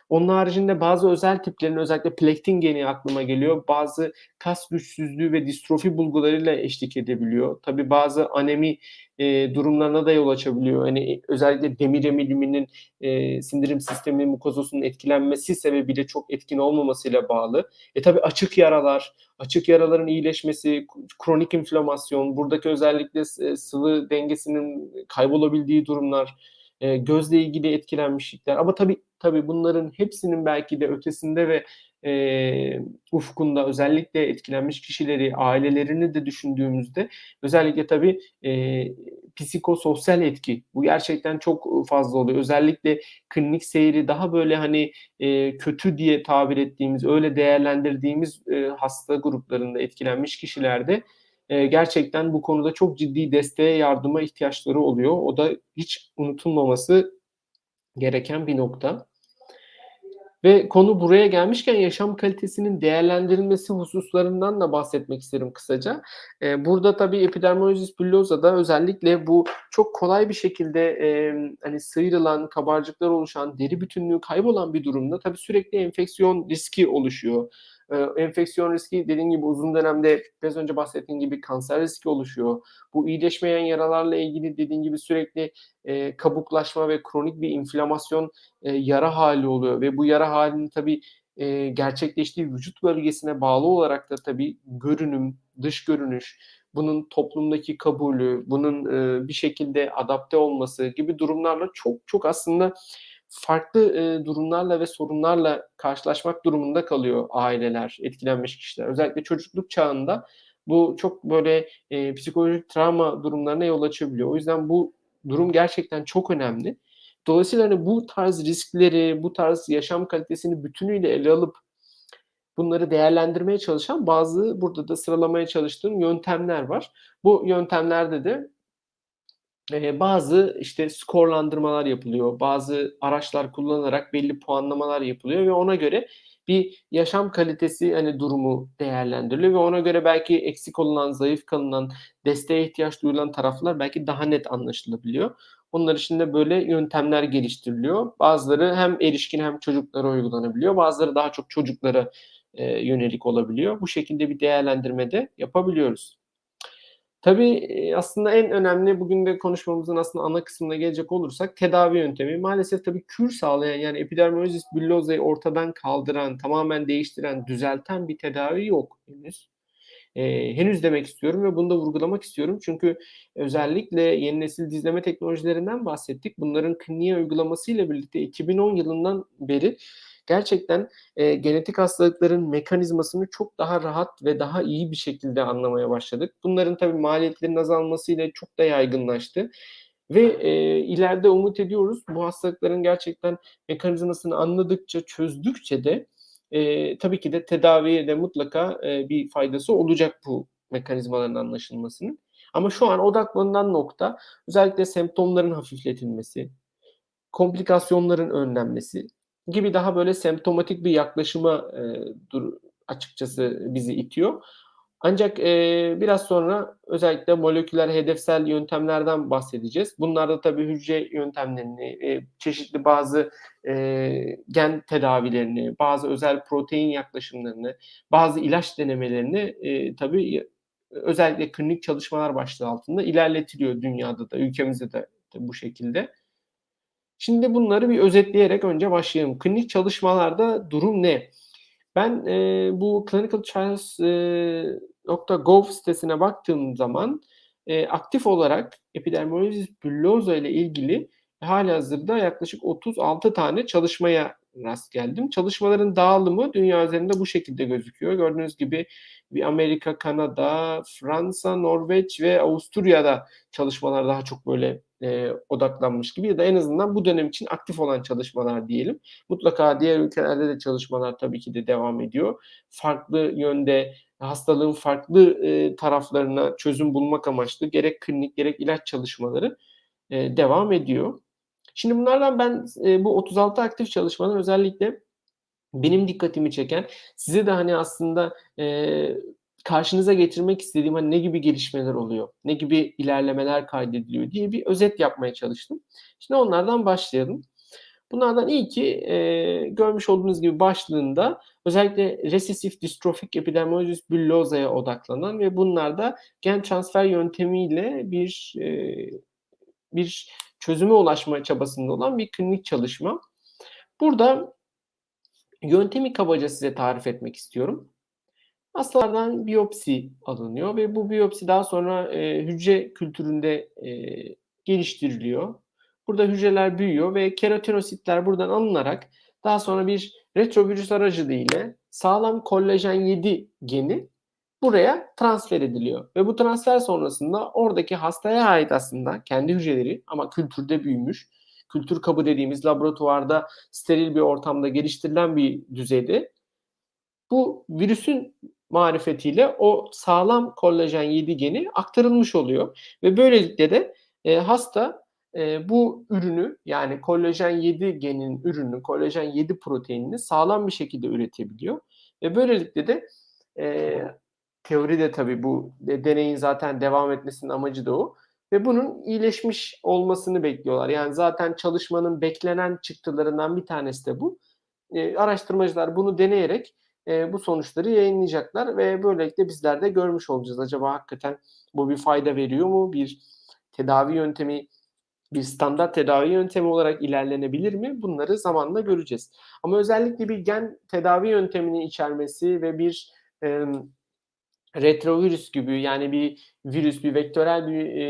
Onun 0.09 0.27
haricinde 0.27 0.81
bazı 0.81 1.09
özel 1.09 1.43
tiplerin 1.43 1.77
özellikle 1.77 2.15
plektin 2.15 2.51
geni 2.61 2.87
aklıma 2.87 3.23
geliyor. 3.23 3.63
Bazı 3.67 4.13
kas 4.39 4.69
güçsüzlüğü 4.69 5.31
ve 5.31 5.47
distrofi 5.47 5.97
bulgularıyla 5.97 6.55
eşlik 6.55 6.97
edebiliyor. 6.97 7.59
Tabii 7.63 7.89
bazı 7.89 8.29
anemi 8.29 8.77
e, 9.19 9.55
durumlarına 9.55 10.05
da 10.05 10.11
yol 10.11 10.29
açabiliyor. 10.29 10.81
Hani 10.85 11.21
özellikle 11.27 11.79
demir 11.79 12.03
emiliminin 12.03 12.67
e, 13.01 13.41
sindirim 13.41 13.81
sistemi 13.81 14.25
mukozosunun 14.25 14.81
etkilenmesi 14.81 15.55
sebebiyle 15.55 16.07
çok 16.07 16.33
etkin 16.33 16.57
olmamasıyla 16.57 17.29
bağlı. 17.29 17.69
E 17.95 18.01
tabii 18.01 18.19
açık 18.19 18.57
yaralar, 18.57 19.13
açık 19.39 19.69
yaraların 19.69 20.07
iyileşmesi, 20.07 20.87
kronik 21.19 21.53
inflamasyon, 21.53 22.37
buradaki 22.37 22.69
özellikle 22.69 23.25
sıvı 23.55 24.09
dengesinin 24.09 24.93
kaybolabildiği 25.07 25.85
durumlar, 25.85 26.35
e, 26.81 26.97
gözle 26.97 27.41
ilgili 27.41 27.73
etkilenmişlikler. 27.73 28.57
Ama 28.57 28.75
tabii 28.75 28.97
tabii 29.19 29.47
bunların 29.47 29.91
hepsinin 29.97 30.45
belki 30.45 30.81
de 30.81 30.87
ötesinde 30.87 31.47
ve 31.47 31.65
e, 32.05 32.79
ufkunda 33.11 33.67
özellikle 33.67 34.27
etkilenmiş 34.27 34.81
kişileri, 34.81 35.35
ailelerini 35.35 36.13
de 36.13 36.25
düşündüğümüzde 36.25 37.09
özellikle 37.43 37.87
tabii 37.87 38.19
e, 38.45 38.83
psikososyal 39.35 40.21
etki 40.21 40.63
bu 40.73 40.83
gerçekten 40.83 41.37
çok 41.37 41.87
fazla 41.89 42.17
oluyor. 42.17 42.39
Özellikle 42.39 43.01
klinik 43.29 43.63
seyri 43.65 44.07
daha 44.07 44.33
böyle 44.33 44.55
hani 44.55 44.91
e, 45.19 45.57
kötü 45.57 45.97
diye 45.97 46.23
tabir 46.23 46.57
ettiğimiz, 46.57 47.05
öyle 47.05 47.35
değerlendirdiğimiz 47.35 48.41
e, 48.47 48.65
hasta 48.77 49.15
gruplarında 49.15 49.81
etkilenmiş 49.81 50.37
kişilerde 50.37 51.03
e, 51.49 51.65
gerçekten 51.65 52.33
bu 52.33 52.41
konuda 52.41 52.73
çok 52.73 52.97
ciddi 52.97 53.31
desteğe, 53.31 53.77
yardıma 53.77 54.21
ihtiyaçları 54.21 54.79
oluyor. 54.79 55.11
O 55.11 55.37
da 55.37 55.51
hiç 55.77 56.11
unutulmaması 56.17 57.19
gereken 57.97 58.47
bir 58.47 58.57
nokta. 58.57 59.06
Ve 60.47 60.69
konu 60.69 61.01
buraya 61.01 61.27
gelmişken 61.27 61.75
yaşam 61.75 62.15
kalitesinin 62.15 62.81
değerlendirilmesi 62.81 63.73
hususlarından 63.73 64.61
da 64.61 64.71
bahsetmek 64.71 65.21
isterim 65.21 65.53
kısaca. 65.53 66.01
Ee, 66.41 66.65
burada 66.65 66.97
tabii 66.97 67.17
epidermolojis 67.17 67.99
bullosa'da 67.99 68.55
özellikle 68.55 69.27
bu 69.27 69.45
çok 69.71 69.95
kolay 69.95 70.29
bir 70.29 70.33
şekilde 70.33 70.89
e, 70.89 71.33
hani 71.63 71.79
sıyrılan, 71.79 72.49
kabarcıklar 72.49 73.09
oluşan, 73.09 73.59
deri 73.59 73.81
bütünlüğü 73.81 74.21
kaybolan 74.21 74.73
bir 74.73 74.83
durumda 74.83 75.19
tabii 75.19 75.37
sürekli 75.37 75.77
enfeksiyon 75.77 76.49
riski 76.49 76.87
oluşuyor. 76.87 77.53
Ee, 77.91 77.95
enfeksiyon 78.17 78.73
riski 78.73 79.07
dediğim 79.07 79.31
gibi 79.31 79.45
uzun 79.45 79.75
dönemde 79.75 80.23
biraz 80.43 80.57
önce 80.57 80.75
bahsettiğim 80.75 81.19
gibi 81.19 81.41
kanser 81.41 81.81
riski 81.81 82.09
oluşuyor. 82.09 82.61
Bu 82.93 83.09
iyileşmeyen 83.09 83.65
yaralarla 83.65 84.15
ilgili 84.15 84.57
dediğim 84.57 84.83
gibi 84.83 84.99
sürekli 84.99 85.53
e, 85.85 86.17
kabuklaşma 86.17 86.89
ve 86.89 87.03
kronik 87.03 87.41
bir 87.41 87.49
inflamasyon 87.49 88.31
e, 88.61 88.71
yara 88.71 89.15
hali 89.15 89.47
oluyor 89.47 89.81
ve 89.81 89.97
bu 89.97 90.05
yara 90.05 90.31
halinin 90.31 90.69
tabii 90.69 91.01
e, 91.37 91.69
gerçekleştiği 91.69 92.53
vücut 92.53 92.83
bölgesine 92.83 93.41
bağlı 93.41 93.65
olarak 93.65 94.09
da 94.09 94.15
tabii 94.15 94.57
görünüm, 94.65 95.37
dış 95.61 95.85
görünüş, 95.85 96.39
bunun 96.75 97.07
toplumdaki 97.09 97.77
kabulü, 97.77 98.43
bunun 98.47 98.85
e, 98.85 99.27
bir 99.27 99.33
şekilde 99.33 99.91
adapte 99.91 100.37
olması 100.37 100.87
gibi 100.87 101.19
durumlarla 101.19 101.69
çok 101.73 102.07
çok 102.07 102.25
aslında 102.25 102.73
farklı 103.29 103.97
e, 103.97 104.25
durumlarla 104.25 104.79
ve 104.79 104.85
sorunlarla 104.85 105.67
karşılaşmak 105.77 106.45
durumunda 106.45 106.85
kalıyor 106.85 107.27
aileler, 107.29 107.97
etkilenmiş 108.01 108.57
kişiler. 108.57 108.87
Özellikle 108.87 109.23
çocukluk 109.23 109.69
çağında 109.69 110.25
bu 110.67 110.95
çok 110.99 111.23
böyle 111.23 111.69
e, 111.91 112.13
psikolojik 112.13 112.69
travma 112.69 113.23
durumlarına 113.23 113.65
yol 113.65 113.81
açabiliyor. 113.81 114.29
O 114.29 114.35
yüzden 114.35 114.69
bu 114.69 114.93
durum 115.29 115.51
gerçekten 115.51 116.03
çok 116.03 116.31
önemli. 116.31 116.77
Dolayısıyla 117.27 117.65
hani 117.65 117.85
bu 117.85 118.05
tarz 118.05 118.45
riskleri, 118.45 119.23
bu 119.23 119.33
tarz 119.33 119.69
yaşam 119.69 120.07
kalitesini 120.07 120.63
bütünüyle 120.63 121.09
ele 121.09 121.31
alıp 121.31 121.57
bunları 122.57 122.91
değerlendirmeye 122.91 123.57
çalışan 123.57 124.07
bazı 124.07 124.61
burada 124.61 124.87
da 124.87 124.95
sıralamaya 124.95 125.47
çalıştığım 125.47 125.99
yöntemler 125.99 126.61
var. 126.61 126.91
Bu 127.23 127.43
yöntemlerde 127.45 128.23
de 128.23 128.49
bazı 129.71 130.57
işte 130.59 130.89
skorlandırmalar 130.89 131.85
yapılıyor. 131.85 132.39
Bazı 132.39 132.97
araçlar 133.01 133.51
kullanarak 133.51 134.13
belli 134.13 134.39
puanlamalar 134.39 135.01
yapılıyor 135.01 135.45
ve 135.45 135.51
ona 135.51 135.75
göre 135.75 136.07
bir 136.47 136.85
yaşam 136.91 137.31
kalitesi 137.31 137.93
hani 137.93 138.19
durumu 138.19 138.69
değerlendiriliyor 138.79 139.53
ve 139.53 139.57
ona 139.57 139.79
göre 139.79 140.05
belki 140.05 140.37
eksik 140.37 140.79
olunan, 140.79 141.11
zayıf 141.11 141.45
kalınan, 141.45 141.91
desteğe 142.25 142.65
ihtiyaç 142.65 143.03
duyulan 143.03 143.31
taraflar 143.31 143.79
belki 143.79 144.07
daha 144.07 144.23
net 144.23 144.51
anlaşılabiliyor. 144.51 145.35
Onlar 145.71 145.95
için 145.95 146.19
de 146.19 146.33
böyle 146.33 146.55
yöntemler 146.55 147.23
geliştiriliyor. 147.23 148.11
Bazıları 148.19 148.75
hem 148.75 148.97
erişkin 149.01 149.39
hem 149.39 149.59
çocuklara 149.59 150.11
uygulanabiliyor. 150.11 150.75
Bazıları 150.75 151.15
daha 151.15 151.31
çok 151.31 151.49
çocuklara 151.49 152.11
e, 152.53 152.85
yönelik 152.85 153.25
olabiliyor. 153.25 153.81
Bu 153.81 153.87
şekilde 153.87 154.29
bir 154.29 154.39
değerlendirme 154.39 155.11
de 155.11 155.29
yapabiliyoruz. 155.37 156.17
Tabii 157.27 157.93
aslında 157.95 158.31
en 158.35 158.51
önemli 158.51 158.99
bugün 158.99 159.25
de 159.25 159.39
konuşmamızın 159.39 159.95
aslında 159.95 160.25
ana 160.25 160.43
kısmına 160.43 160.75
gelecek 160.75 161.11
olursak 161.11 161.57
tedavi 161.57 161.97
yöntemi. 161.97 162.37
Maalesef 162.37 162.85
tabii 162.85 163.03
kür 163.07 163.29
sağlayan 163.29 163.79
yani 163.79 163.99
epidermolojis 163.99 164.63
bullosa'yı 164.73 165.21
ortadan 165.21 165.71
kaldıran, 165.73 166.37
tamamen 166.37 166.87
değiştiren, 166.87 167.47
düzelten 167.47 168.07
bir 168.07 168.17
tedavi 168.17 168.65
yok 168.65 168.99
henüz. 169.07 169.49
Ee, 170.15 170.53
henüz 170.55 170.83
demek 170.83 171.07
istiyorum 171.07 171.43
ve 171.43 171.55
bunu 171.55 171.69
da 171.69 171.77
vurgulamak 171.77 172.23
istiyorum. 172.23 172.59
Çünkü 172.61 172.97
özellikle 173.35 174.01
yeni 174.01 174.39
nesil 174.39 174.71
dizleme 174.71 175.01
teknolojilerinden 175.01 175.85
bahsettik. 175.85 176.37
Bunların 176.37 176.77
kliniğe 176.77 177.17
uygulamasıyla 177.17 177.89
birlikte 177.89 178.21
2010 178.21 178.75
yılından 178.75 179.25
beri 179.39 179.77
gerçekten 180.27 180.89
e, 181.15 181.35
genetik 181.35 181.77
hastalıkların 181.77 182.49
mekanizmasını 182.49 183.27
çok 183.31 183.57
daha 183.57 183.81
rahat 183.83 184.23
ve 184.23 184.39
daha 184.39 184.61
iyi 184.61 184.91
bir 184.91 184.95
şekilde 184.95 185.41
anlamaya 185.41 185.89
başladık. 185.89 186.35
Bunların 186.43 186.77
tabii 186.77 186.99
maliyetlerin 186.99 187.55
azalmasıyla 187.55 188.31
çok 188.33 188.57
da 188.57 188.63
yaygınlaştı. 188.63 189.51
Ve 190.11 190.21
e, 190.21 190.79
ileride 190.79 191.29
umut 191.29 191.59
ediyoruz 191.59 192.03
bu 192.09 192.23
hastalıkların 192.23 192.83
gerçekten 192.83 193.37
mekanizmasını 193.69 194.35
anladıkça, 194.35 195.01
çözdükçe 195.01 195.83
de 195.83 196.07
e, 196.51 196.97
tabii 196.97 197.19
ki 197.19 197.31
de 197.31 197.45
tedaviye 197.45 198.07
de 198.07 198.15
mutlaka 198.15 198.79
e, 198.83 199.09
bir 199.09 199.29
faydası 199.29 199.73
olacak 199.73 200.21
bu 200.25 200.47
mekanizmaların 200.71 201.35
anlaşılmasının. 201.35 202.19
Ama 202.53 202.69
şu 202.69 202.87
an 202.87 202.99
odaklanan 202.99 203.73
nokta 203.73 204.17
özellikle 204.47 204.85
semptomların 204.85 205.51
hafifletilmesi, 205.51 206.49
komplikasyonların 207.31 208.29
önlenmesi, 208.29 209.07
gibi 209.47 209.73
daha 209.73 209.95
böyle 209.95 210.13
semptomatik 210.13 210.85
bir 210.85 210.91
yaklaşıma 210.91 211.71
e, 211.73 211.81
dur, 212.31 212.53
açıkçası 212.87 213.57
bizi 213.61 213.93
itiyor. 213.93 214.41
Ancak 214.99 215.39
e, 215.39 215.97
biraz 216.01 216.27
sonra 216.27 216.77
özellikle 216.87 217.33
moleküler 217.33 217.89
hedefsel 217.89 218.47
yöntemlerden 218.47 219.29
bahsedeceğiz. 219.29 219.95
Bunlarda 219.99 220.41
tabii 220.41 220.65
hücre 220.67 221.09
yöntemlerini, 221.11 222.05
e, 222.05 222.27
çeşitli 222.39 222.85
bazı 222.85 223.31
e, 223.67 224.37
gen 224.51 224.81
tedavilerini, 224.81 225.79
bazı 225.79 226.09
özel 226.09 226.43
protein 226.43 226.89
yaklaşımlarını, 226.89 227.77
bazı 228.11 228.39
ilaç 228.39 228.77
denemelerini 228.77 229.39
e, 229.39 229.95
tabii 229.95 230.47
özellikle 230.91 231.51
klinik 231.51 231.83
çalışmalar 231.83 232.35
başlığı 232.35 232.67
altında 232.67 233.03
ilerletiliyor 233.03 233.81
dünyada 233.81 234.31
da, 234.31 234.37
ülkemizde 234.37 234.91
de, 234.91 235.07
bu 235.35 235.53
şekilde. 235.53 236.09
Şimdi 237.17 237.53
bunları 237.53 237.89
bir 237.89 237.99
özetleyerek 237.99 238.63
önce 238.63 238.91
başlayalım. 238.91 239.39
Klinik 239.39 239.69
çalışmalarda 239.69 240.71
durum 240.71 241.03
ne? 241.03 241.29
Ben 241.95 242.25
e, 242.25 242.69
bu 242.73 243.05
clinicaltrials.gov 243.11 245.63
sitesine 245.63 246.19
baktığım 246.19 246.75
zaman 246.75 247.21
e, 247.67 247.87
aktif 247.87 248.27
olarak 248.27 248.77
epidermolojis 248.95 249.67
bullosa 249.83 250.35
ile 250.35 250.51
ilgili 250.51 251.09
hali 251.41 251.71
hazırda 251.71 252.17
yaklaşık 252.17 252.63
36 252.63 253.33
tane 253.33 253.65
çalışmaya 253.65 254.37
rast 254.63 254.91
geldim. 254.91 255.29
Çalışmaların 255.29 255.95
dağılımı 255.95 256.53
dünya 256.53 256.85
üzerinde 256.85 257.13
bu 257.19 257.25
şekilde 257.25 257.65
gözüküyor. 257.65 258.13
Gördüğünüz 258.13 258.57
gibi 258.57 258.85
bir 259.31 259.41
Amerika, 259.41 259.97
Kanada, 259.97 260.81
Fransa, 260.99 261.55
Norveç 261.55 262.21
ve 262.21 262.41
Avusturya'da 262.41 263.27
çalışmalar 263.51 264.07
daha 264.07 264.21
çok 264.21 264.47
böyle 264.47 264.81
e, 265.03 265.31
odaklanmış 265.49 266.13
gibi 266.13 266.27
ya 266.27 266.37
da 266.37 266.43
en 266.43 266.55
azından 266.55 266.95
bu 266.95 267.05
dönem 267.05 267.27
için 267.27 267.47
aktif 267.49 267.79
olan 267.79 268.03
çalışmalar 268.03 268.67
diyelim. 268.67 268.99
Mutlaka 269.29 269.79
diğer 269.79 269.99
ülkelerde 269.99 270.47
de 270.47 270.59
çalışmalar 270.59 271.17
tabii 271.17 271.39
ki 271.39 271.53
de 271.53 271.67
devam 271.67 272.01
ediyor. 272.01 272.43
Farklı 272.69 273.19
yönde 273.19 273.93
hastalığın 274.19 274.71
farklı 274.71 275.45
e, 275.45 275.75
taraflarına 275.75 276.57
çözüm 276.57 276.93
bulmak 276.93 277.27
amaçlı 277.27 277.67
gerek 277.67 278.01
klinik 278.01 278.37
gerek 278.37 278.59
ilaç 278.59 278.87
çalışmaları 278.87 279.57
e, 280.09 280.37
devam 280.37 280.71
ediyor. 280.71 281.19
Şimdi 281.75 281.95
bunlardan 281.95 282.39
ben 282.39 282.65
e, 282.85 283.03
bu 283.03 283.17
36 283.17 283.61
aktif 283.61 283.91
çalışmadan 283.91 284.37
özellikle 284.37 284.99
benim 285.73 286.07
dikkatimi 286.07 286.51
çeken 286.51 286.87
size 287.15 287.45
de 287.45 287.51
hani 287.51 287.75
aslında 287.75 288.33
e, 288.59 289.17
karşınıza 289.63 290.13
getirmek 290.13 290.61
istediğim 290.61 290.93
hani 290.93 291.11
ne 291.11 291.19
gibi 291.19 291.41
gelişmeler 291.41 291.93
oluyor, 291.93 292.27
ne 292.43 292.53
gibi 292.53 292.95
ilerlemeler 292.97 293.67
kaydediliyor 293.67 294.31
diye 294.31 294.51
bir 294.51 294.65
özet 294.65 294.99
yapmaya 294.99 295.33
çalıştım. 295.33 295.79
Şimdi 296.19 296.41
onlardan 296.41 296.85
başlayalım. 296.85 297.41
Bunlardan 298.11 298.47
ilki 298.47 298.85
e, 298.85 299.67
görmüş 299.69 300.09
olduğunuz 300.09 300.41
gibi 300.41 300.59
başlığında 300.59 301.41
özellikle 301.65 302.17
resesif 302.31 302.81
distrofik 302.81 303.35
epidermolysis 303.35 304.09
bullosa'ya 304.09 304.71
odaklanan 304.73 305.39
ve 305.39 305.57
bunlarda 305.57 306.15
gen 306.41 306.61
transfer 306.61 307.05
yöntemiyle 307.05 308.01
bir 308.11 308.53
e, 308.59 308.95
bir 309.93 310.29
çözüme 310.59 310.93
ulaşma 310.93 311.43
çabasında 311.43 311.93
olan 311.93 312.17
bir 312.17 312.31
klinik 312.31 312.65
çalışma. 312.65 313.21
Burada 314.01 314.53
yöntemi 315.61 316.13
kabaca 316.13 316.49
size 316.49 316.75
tarif 316.75 317.07
etmek 317.07 317.35
istiyorum. 317.35 317.89
Hastalardan 318.77 319.47
biyopsi 319.47 320.09
alınıyor 320.25 320.75
ve 320.75 320.95
bu 320.95 321.09
biyopsi 321.09 321.47
daha 321.47 321.63
sonra 321.63 322.13
e, 322.13 322.43
hücre 322.43 322.93
kültüründe 322.93 323.69
e, 323.85 323.89
geliştiriliyor. 324.65 325.55
Burada 326.07 326.23
hücreler 326.23 326.77
büyüyor 326.77 327.15
ve 327.15 327.35
keratinositler 327.35 328.25
buradan 328.25 328.49
alınarak 328.49 329.09
daha 329.43 329.59
sonra 329.59 329.87
bir 329.87 330.13
retrovirüs 330.37 330.91
aracılığıyla 330.91 331.75
sağlam 331.89 332.43
kollajen 332.43 332.93
7 332.93 333.49
geni 333.65 334.07
buraya 334.61 335.13
transfer 335.15 335.61
ediliyor. 335.61 336.09
Ve 336.15 336.27
bu 336.27 336.35
transfer 336.35 336.79
sonrasında 336.79 337.51
oradaki 337.51 337.95
hastaya 337.95 338.45
ait 338.45 338.71
aslında 338.71 339.23
kendi 339.23 339.53
hücreleri 339.53 340.03
ama 340.07 340.29
kültürde 340.29 340.83
büyümüş, 340.83 341.29
kültür 341.69 342.01
kabı 342.01 342.25
dediğimiz 342.25 342.65
laboratuvarda 342.65 343.47
steril 343.71 344.15
bir 344.15 344.21
ortamda 344.21 344.67
geliştirilen 344.67 345.35
bir 345.35 345.61
düzeyde 345.75 346.31
bu 347.31 347.65
virüsün 347.69 348.35
marifetiyle 348.69 349.55
o 349.59 349.89
sağlam 349.91 350.55
kollajen 350.55 351.03
7 351.03 351.37
geni 351.37 351.67
aktarılmış 351.73 352.35
oluyor. 352.35 352.77
Ve 353.03 353.17
böylelikle 353.17 353.69
de 353.69 353.93
e, 354.25 354.37
hasta 354.37 355.03
e, 355.35 355.69
bu 355.69 356.05
ürünü 356.09 356.57
yani 356.65 357.01
kollajen 357.01 357.49
7 357.49 357.99
genin 357.99 358.41
ürünü, 358.43 358.83
kollajen 358.83 359.23
7 359.23 359.59
proteinini 359.59 360.19
sağlam 360.19 360.67
bir 360.67 360.71
şekilde 360.71 361.07
üretebiliyor. 361.07 361.79
Ve 362.23 362.35
böylelikle 362.35 362.87
de 362.87 363.07
e, 363.59 363.97
teoride 364.63 365.11
tabii 365.11 365.43
bu 365.43 365.73
deneyin 365.79 366.35
zaten 366.35 366.81
devam 366.81 367.11
etmesinin 367.11 367.51
amacı 367.51 367.85
da 367.85 367.97
o. 367.97 368.15
Ve 368.53 368.65
bunun 368.65 369.01
iyileşmiş 369.01 369.79
olmasını 369.83 370.43
bekliyorlar. 370.43 370.89
Yani 370.89 371.13
zaten 371.13 371.53
çalışmanın 371.53 372.21
beklenen 372.21 372.79
çıktılarından 372.83 373.57
bir 373.57 373.65
tanesi 373.65 374.05
de 374.05 374.19
bu. 374.19 374.39
E, 374.91 375.17
araştırmacılar 375.17 375.95
bunu 375.95 376.17
deneyerek 376.17 376.75
e, 377.07 377.33
bu 377.33 377.39
sonuçları 377.39 377.89
yayınlayacaklar 377.89 378.77
ve 378.77 379.03
böylelikle 379.03 379.47
bizler 379.47 379.81
de 379.81 379.89
görmüş 379.89 380.29
olacağız. 380.29 380.59
Acaba 380.59 380.93
hakikaten 380.93 381.37
bu 381.73 381.89
bir 381.89 381.97
fayda 381.97 382.35
veriyor 382.35 382.67
mu? 382.67 382.93
Bir 382.93 383.19
tedavi 383.71 384.15
yöntemi, 384.15 384.67
bir 385.33 385.43
standart 385.43 385.95
tedavi 385.95 386.29
yöntemi 386.29 386.67
olarak 386.67 387.03
ilerlenebilir 387.03 387.73
mi? 387.73 388.01
Bunları 388.01 388.37
zamanla 388.37 388.81
göreceğiz. 388.81 389.31
Ama 389.63 389.77
özellikle 389.77 390.29
bir 390.29 390.37
gen 390.37 390.79
tedavi 390.87 391.29
yöntemini 391.29 391.85
içermesi 391.85 392.61
ve 392.61 392.79
bir 392.79 393.11
e, 393.43 393.65
retrovirüs 394.75 395.51
gibi 395.51 395.81
yani 395.81 396.11
bir 396.11 396.53
virüs, 396.65 397.03
bir 397.03 397.13
vektörel 397.13 397.67
bir 397.67 397.85
e, 397.85 398.07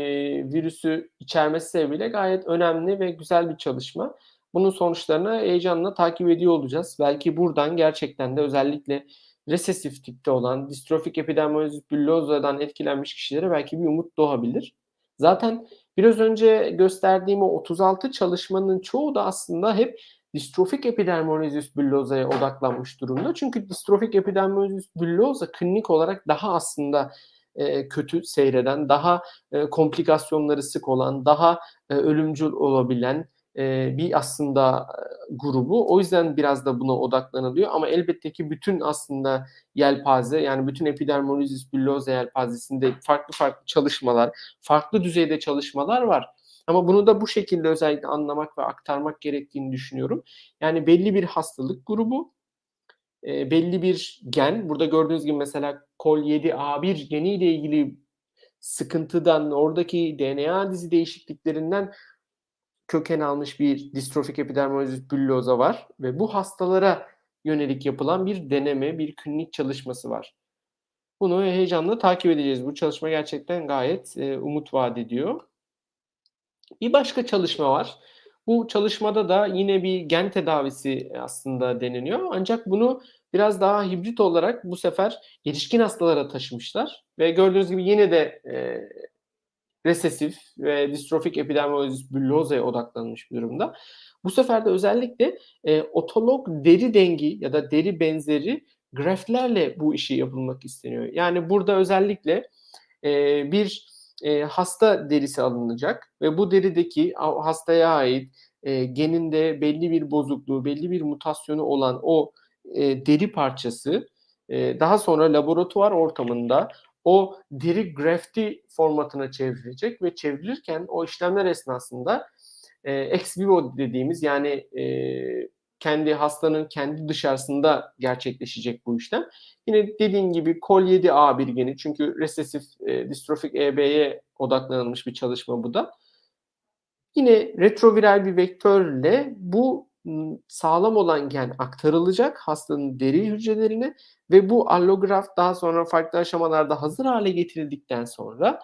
virüsü 0.52 1.10
içermesi 1.20 1.70
sebebiyle 1.70 2.08
gayet 2.08 2.46
önemli 2.46 3.00
ve 3.00 3.10
güzel 3.10 3.50
bir 3.50 3.56
çalışma. 3.56 4.14
Bunun 4.54 4.70
sonuçlarını 4.70 5.38
heyecanla 5.38 5.94
takip 5.94 6.28
ediyor 6.30 6.52
olacağız. 6.52 6.96
Belki 7.00 7.36
buradan 7.36 7.76
gerçekten 7.76 8.36
de 8.36 8.40
özellikle 8.40 9.06
resesif 9.48 10.04
tipte 10.04 10.30
olan 10.30 10.68
distrofik 10.68 11.18
epidermolysis 11.18 11.90
bullosa'dan 11.90 12.60
etkilenmiş 12.60 13.14
kişilere 13.14 13.50
belki 13.50 13.80
bir 13.80 13.86
umut 13.86 14.16
doğabilir. 14.16 14.74
Zaten 15.18 15.66
biraz 15.96 16.20
önce 16.20 16.70
gösterdiğim 16.78 17.42
o 17.42 17.46
36 17.46 18.10
çalışmanın 18.10 18.80
çoğu 18.80 19.14
da 19.14 19.24
aslında 19.24 19.76
hep 19.76 20.00
distrofik 20.34 20.86
epidermolysis 20.86 21.76
bullosa'ya 21.76 22.28
odaklanmış 22.28 23.00
durumda. 23.00 23.34
Çünkü 23.34 23.68
distrofik 23.68 24.14
epidermolysis 24.14 24.96
bullosa 24.96 25.52
klinik 25.52 25.90
olarak 25.90 26.28
daha 26.28 26.54
aslında 26.54 27.12
e, 27.54 27.88
kötü 27.88 28.24
seyreden, 28.24 28.88
daha 28.88 29.22
e, 29.52 29.70
komplikasyonları 29.70 30.62
sık 30.62 30.88
olan, 30.88 31.24
daha 31.24 31.60
e, 31.90 31.94
ölümcül 31.94 32.52
olabilen 32.52 33.28
e, 33.58 33.94
bir 33.96 34.18
aslında 34.18 34.86
e, 34.98 35.02
grubu. 35.30 35.94
O 35.94 35.98
yüzden 35.98 36.36
biraz 36.36 36.66
da 36.66 36.80
buna 36.80 36.92
odaklanılıyor. 36.92 37.70
Ama 37.72 37.88
elbette 37.88 38.32
ki 38.32 38.50
bütün 38.50 38.80
aslında 38.80 39.46
yelpaze 39.74 40.40
yani 40.40 40.66
bütün 40.66 40.86
epidermolysis 40.86 41.72
bullosa 41.72 42.10
yelpazesinde 42.10 42.94
farklı 43.02 43.32
farklı 43.32 43.66
çalışmalar, 43.66 44.30
farklı 44.60 45.04
düzeyde 45.04 45.38
çalışmalar 45.38 46.02
var. 46.02 46.26
Ama 46.66 46.88
bunu 46.88 47.06
da 47.06 47.20
bu 47.20 47.28
şekilde 47.28 47.68
özellikle 47.68 48.08
anlamak 48.08 48.58
ve 48.58 48.62
aktarmak 48.62 49.20
gerektiğini 49.20 49.72
düşünüyorum. 49.72 50.22
Yani 50.60 50.86
belli 50.86 51.14
bir 51.14 51.24
hastalık 51.24 51.86
grubu, 51.86 52.32
e, 53.26 53.50
belli 53.50 53.82
bir 53.82 54.20
gen. 54.30 54.68
Burada 54.68 54.84
gördüğünüz 54.84 55.24
gibi 55.24 55.36
mesela 55.36 55.82
Col7A1 55.98 57.08
geniyle 57.08 57.46
ilgili 57.46 57.96
sıkıntıdan, 58.60 59.50
oradaki 59.50 60.16
DNA 60.18 60.72
dizi 60.72 60.90
değişikliklerinden 60.90 61.92
köken 62.88 63.20
almış 63.20 63.60
bir 63.60 63.92
distrofik 63.92 64.38
epidermolysis 64.38 65.10
bullosa 65.10 65.58
var 65.58 65.88
ve 66.00 66.18
bu 66.18 66.34
hastalara 66.34 67.08
yönelik 67.44 67.86
yapılan 67.86 68.26
bir 68.26 68.50
deneme, 68.50 68.98
bir 68.98 69.16
klinik 69.16 69.52
çalışması 69.52 70.10
var. 70.10 70.34
Bunu 71.20 71.42
heyecanla 71.42 71.98
takip 71.98 72.30
edeceğiz. 72.30 72.66
Bu 72.66 72.74
çalışma 72.74 73.08
gerçekten 73.08 73.66
gayet 73.66 74.16
e, 74.16 74.38
umut 74.38 74.74
vaat 74.74 74.98
ediyor. 74.98 75.40
Bir 76.80 76.92
başka 76.92 77.26
çalışma 77.26 77.70
var. 77.70 77.98
Bu 78.46 78.68
çalışmada 78.68 79.28
da 79.28 79.46
yine 79.46 79.82
bir 79.82 80.00
gen 80.00 80.30
tedavisi 80.30 81.12
aslında 81.18 81.80
deneniyor. 81.80 82.28
Ancak 82.32 82.66
bunu 82.66 83.02
biraz 83.32 83.60
daha 83.60 83.84
hibrit 83.84 84.20
olarak 84.20 84.64
bu 84.64 84.76
sefer 84.76 85.40
yetişkin 85.44 85.80
hastalara 85.80 86.28
taşımışlar. 86.28 87.04
Ve 87.18 87.30
gördüğünüz 87.30 87.70
gibi 87.70 87.84
yine 87.84 88.10
de 88.10 88.42
e, 88.46 88.80
resesif 89.86 90.38
ve 90.58 90.92
distrofik 90.92 91.38
epidermolysis 91.38 92.10
bullosa'ya 92.10 92.62
odaklanmış 92.62 93.30
bir 93.30 93.36
durumda. 93.36 93.74
Bu 94.24 94.30
sefer 94.30 94.64
de 94.64 94.68
özellikle 94.68 95.38
e, 95.64 95.82
otolog 95.82 96.46
deri 96.48 96.94
dengi 96.94 97.38
ya 97.40 97.52
da 97.52 97.70
deri 97.70 98.00
benzeri 98.00 98.64
graftlerle 98.92 99.80
bu 99.80 99.94
işi 99.94 100.14
yapılmak 100.14 100.64
isteniyor. 100.64 101.04
Yani 101.12 101.50
burada 101.50 101.76
özellikle 101.76 102.48
e, 103.04 103.52
bir 103.52 103.88
e, 104.22 104.42
hasta 104.42 105.10
derisi 105.10 105.42
alınacak 105.42 106.12
ve 106.22 106.38
bu 106.38 106.50
derideki 106.50 107.12
hastaya 107.16 107.88
ait 107.88 108.34
e, 108.62 108.84
geninde 108.84 109.60
belli 109.60 109.90
bir 109.90 110.10
bozukluğu, 110.10 110.64
belli 110.64 110.90
bir 110.90 111.02
mutasyonu 111.02 111.62
olan 111.62 112.00
o 112.02 112.32
e, 112.74 113.06
deri 113.06 113.32
parçası 113.32 114.08
e, 114.48 114.80
daha 114.80 114.98
sonra 114.98 115.32
laboratuvar 115.32 115.92
ortamında 115.92 116.68
o 117.04 117.36
deri 117.50 117.94
grafti 117.94 118.62
formatına 118.68 119.30
çevrilecek 119.30 120.02
ve 120.02 120.14
çevrilirken 120.14 120.84
o 120.88 121.04
işlemler 121.04 121.46
esnasında 121.46 122.26
e, 122.84 122.92
ex 122.92 123.38
vivo 123.38 123.76
dediğimiz 123.76 124.22
yani 124.22 124.48
e, 124.78 125.48
kendi 125.80 126.14
hastanın 126.14 126.68
kendi 126.68 127.08
dışarısında 127.08 127.94
gerçekleşecek 127.98 128.86
bu 128.86 128.96
işlem. 128.96 129.24
Yine 129.66 129.98
dediğim 129.98 130.32
gibi 130.32 130.50
Col7A 130.50 131.38
bir 131.38 131.48
geni 131.48 131.76
çünkü 131.76 132.18
resesif 132.18 132.62
e, 132.86 133.10
distrofik 133.10 133.54
EB'ye 133.54 134.22
odaklanılmış 134.38 135.06
bir 135.06 135.14
çalışma 135.14 135.62
bu 135.62 135.74
da. 135.74 135.90
Yine 137.14 137.52
retroviral 137.58 138.24
bir 138.24 138.36
vektörle 138.36 139.34
bu 139.36 139.87
sağlam 140.48 140.96
olan 140.96 141.28
gen 141.28 141.54
aktarılacak 141.58 142.38
hastanın 142.38 143.00
deri 143.00 143.26
hücrelerine 143.26 143.94
ve 144.30 144.50
bu 144.50 144.70
allograft 144.70 145.36
daha 145.36 145.54
sonra 145.54 145.84
farklı 145.84 146.18
aşamalarda 146.18 146.82
hazır 146.82 147.04
hale 147.04 147.30
getirildikten 147.30 148.04
sonra 148.04 148.60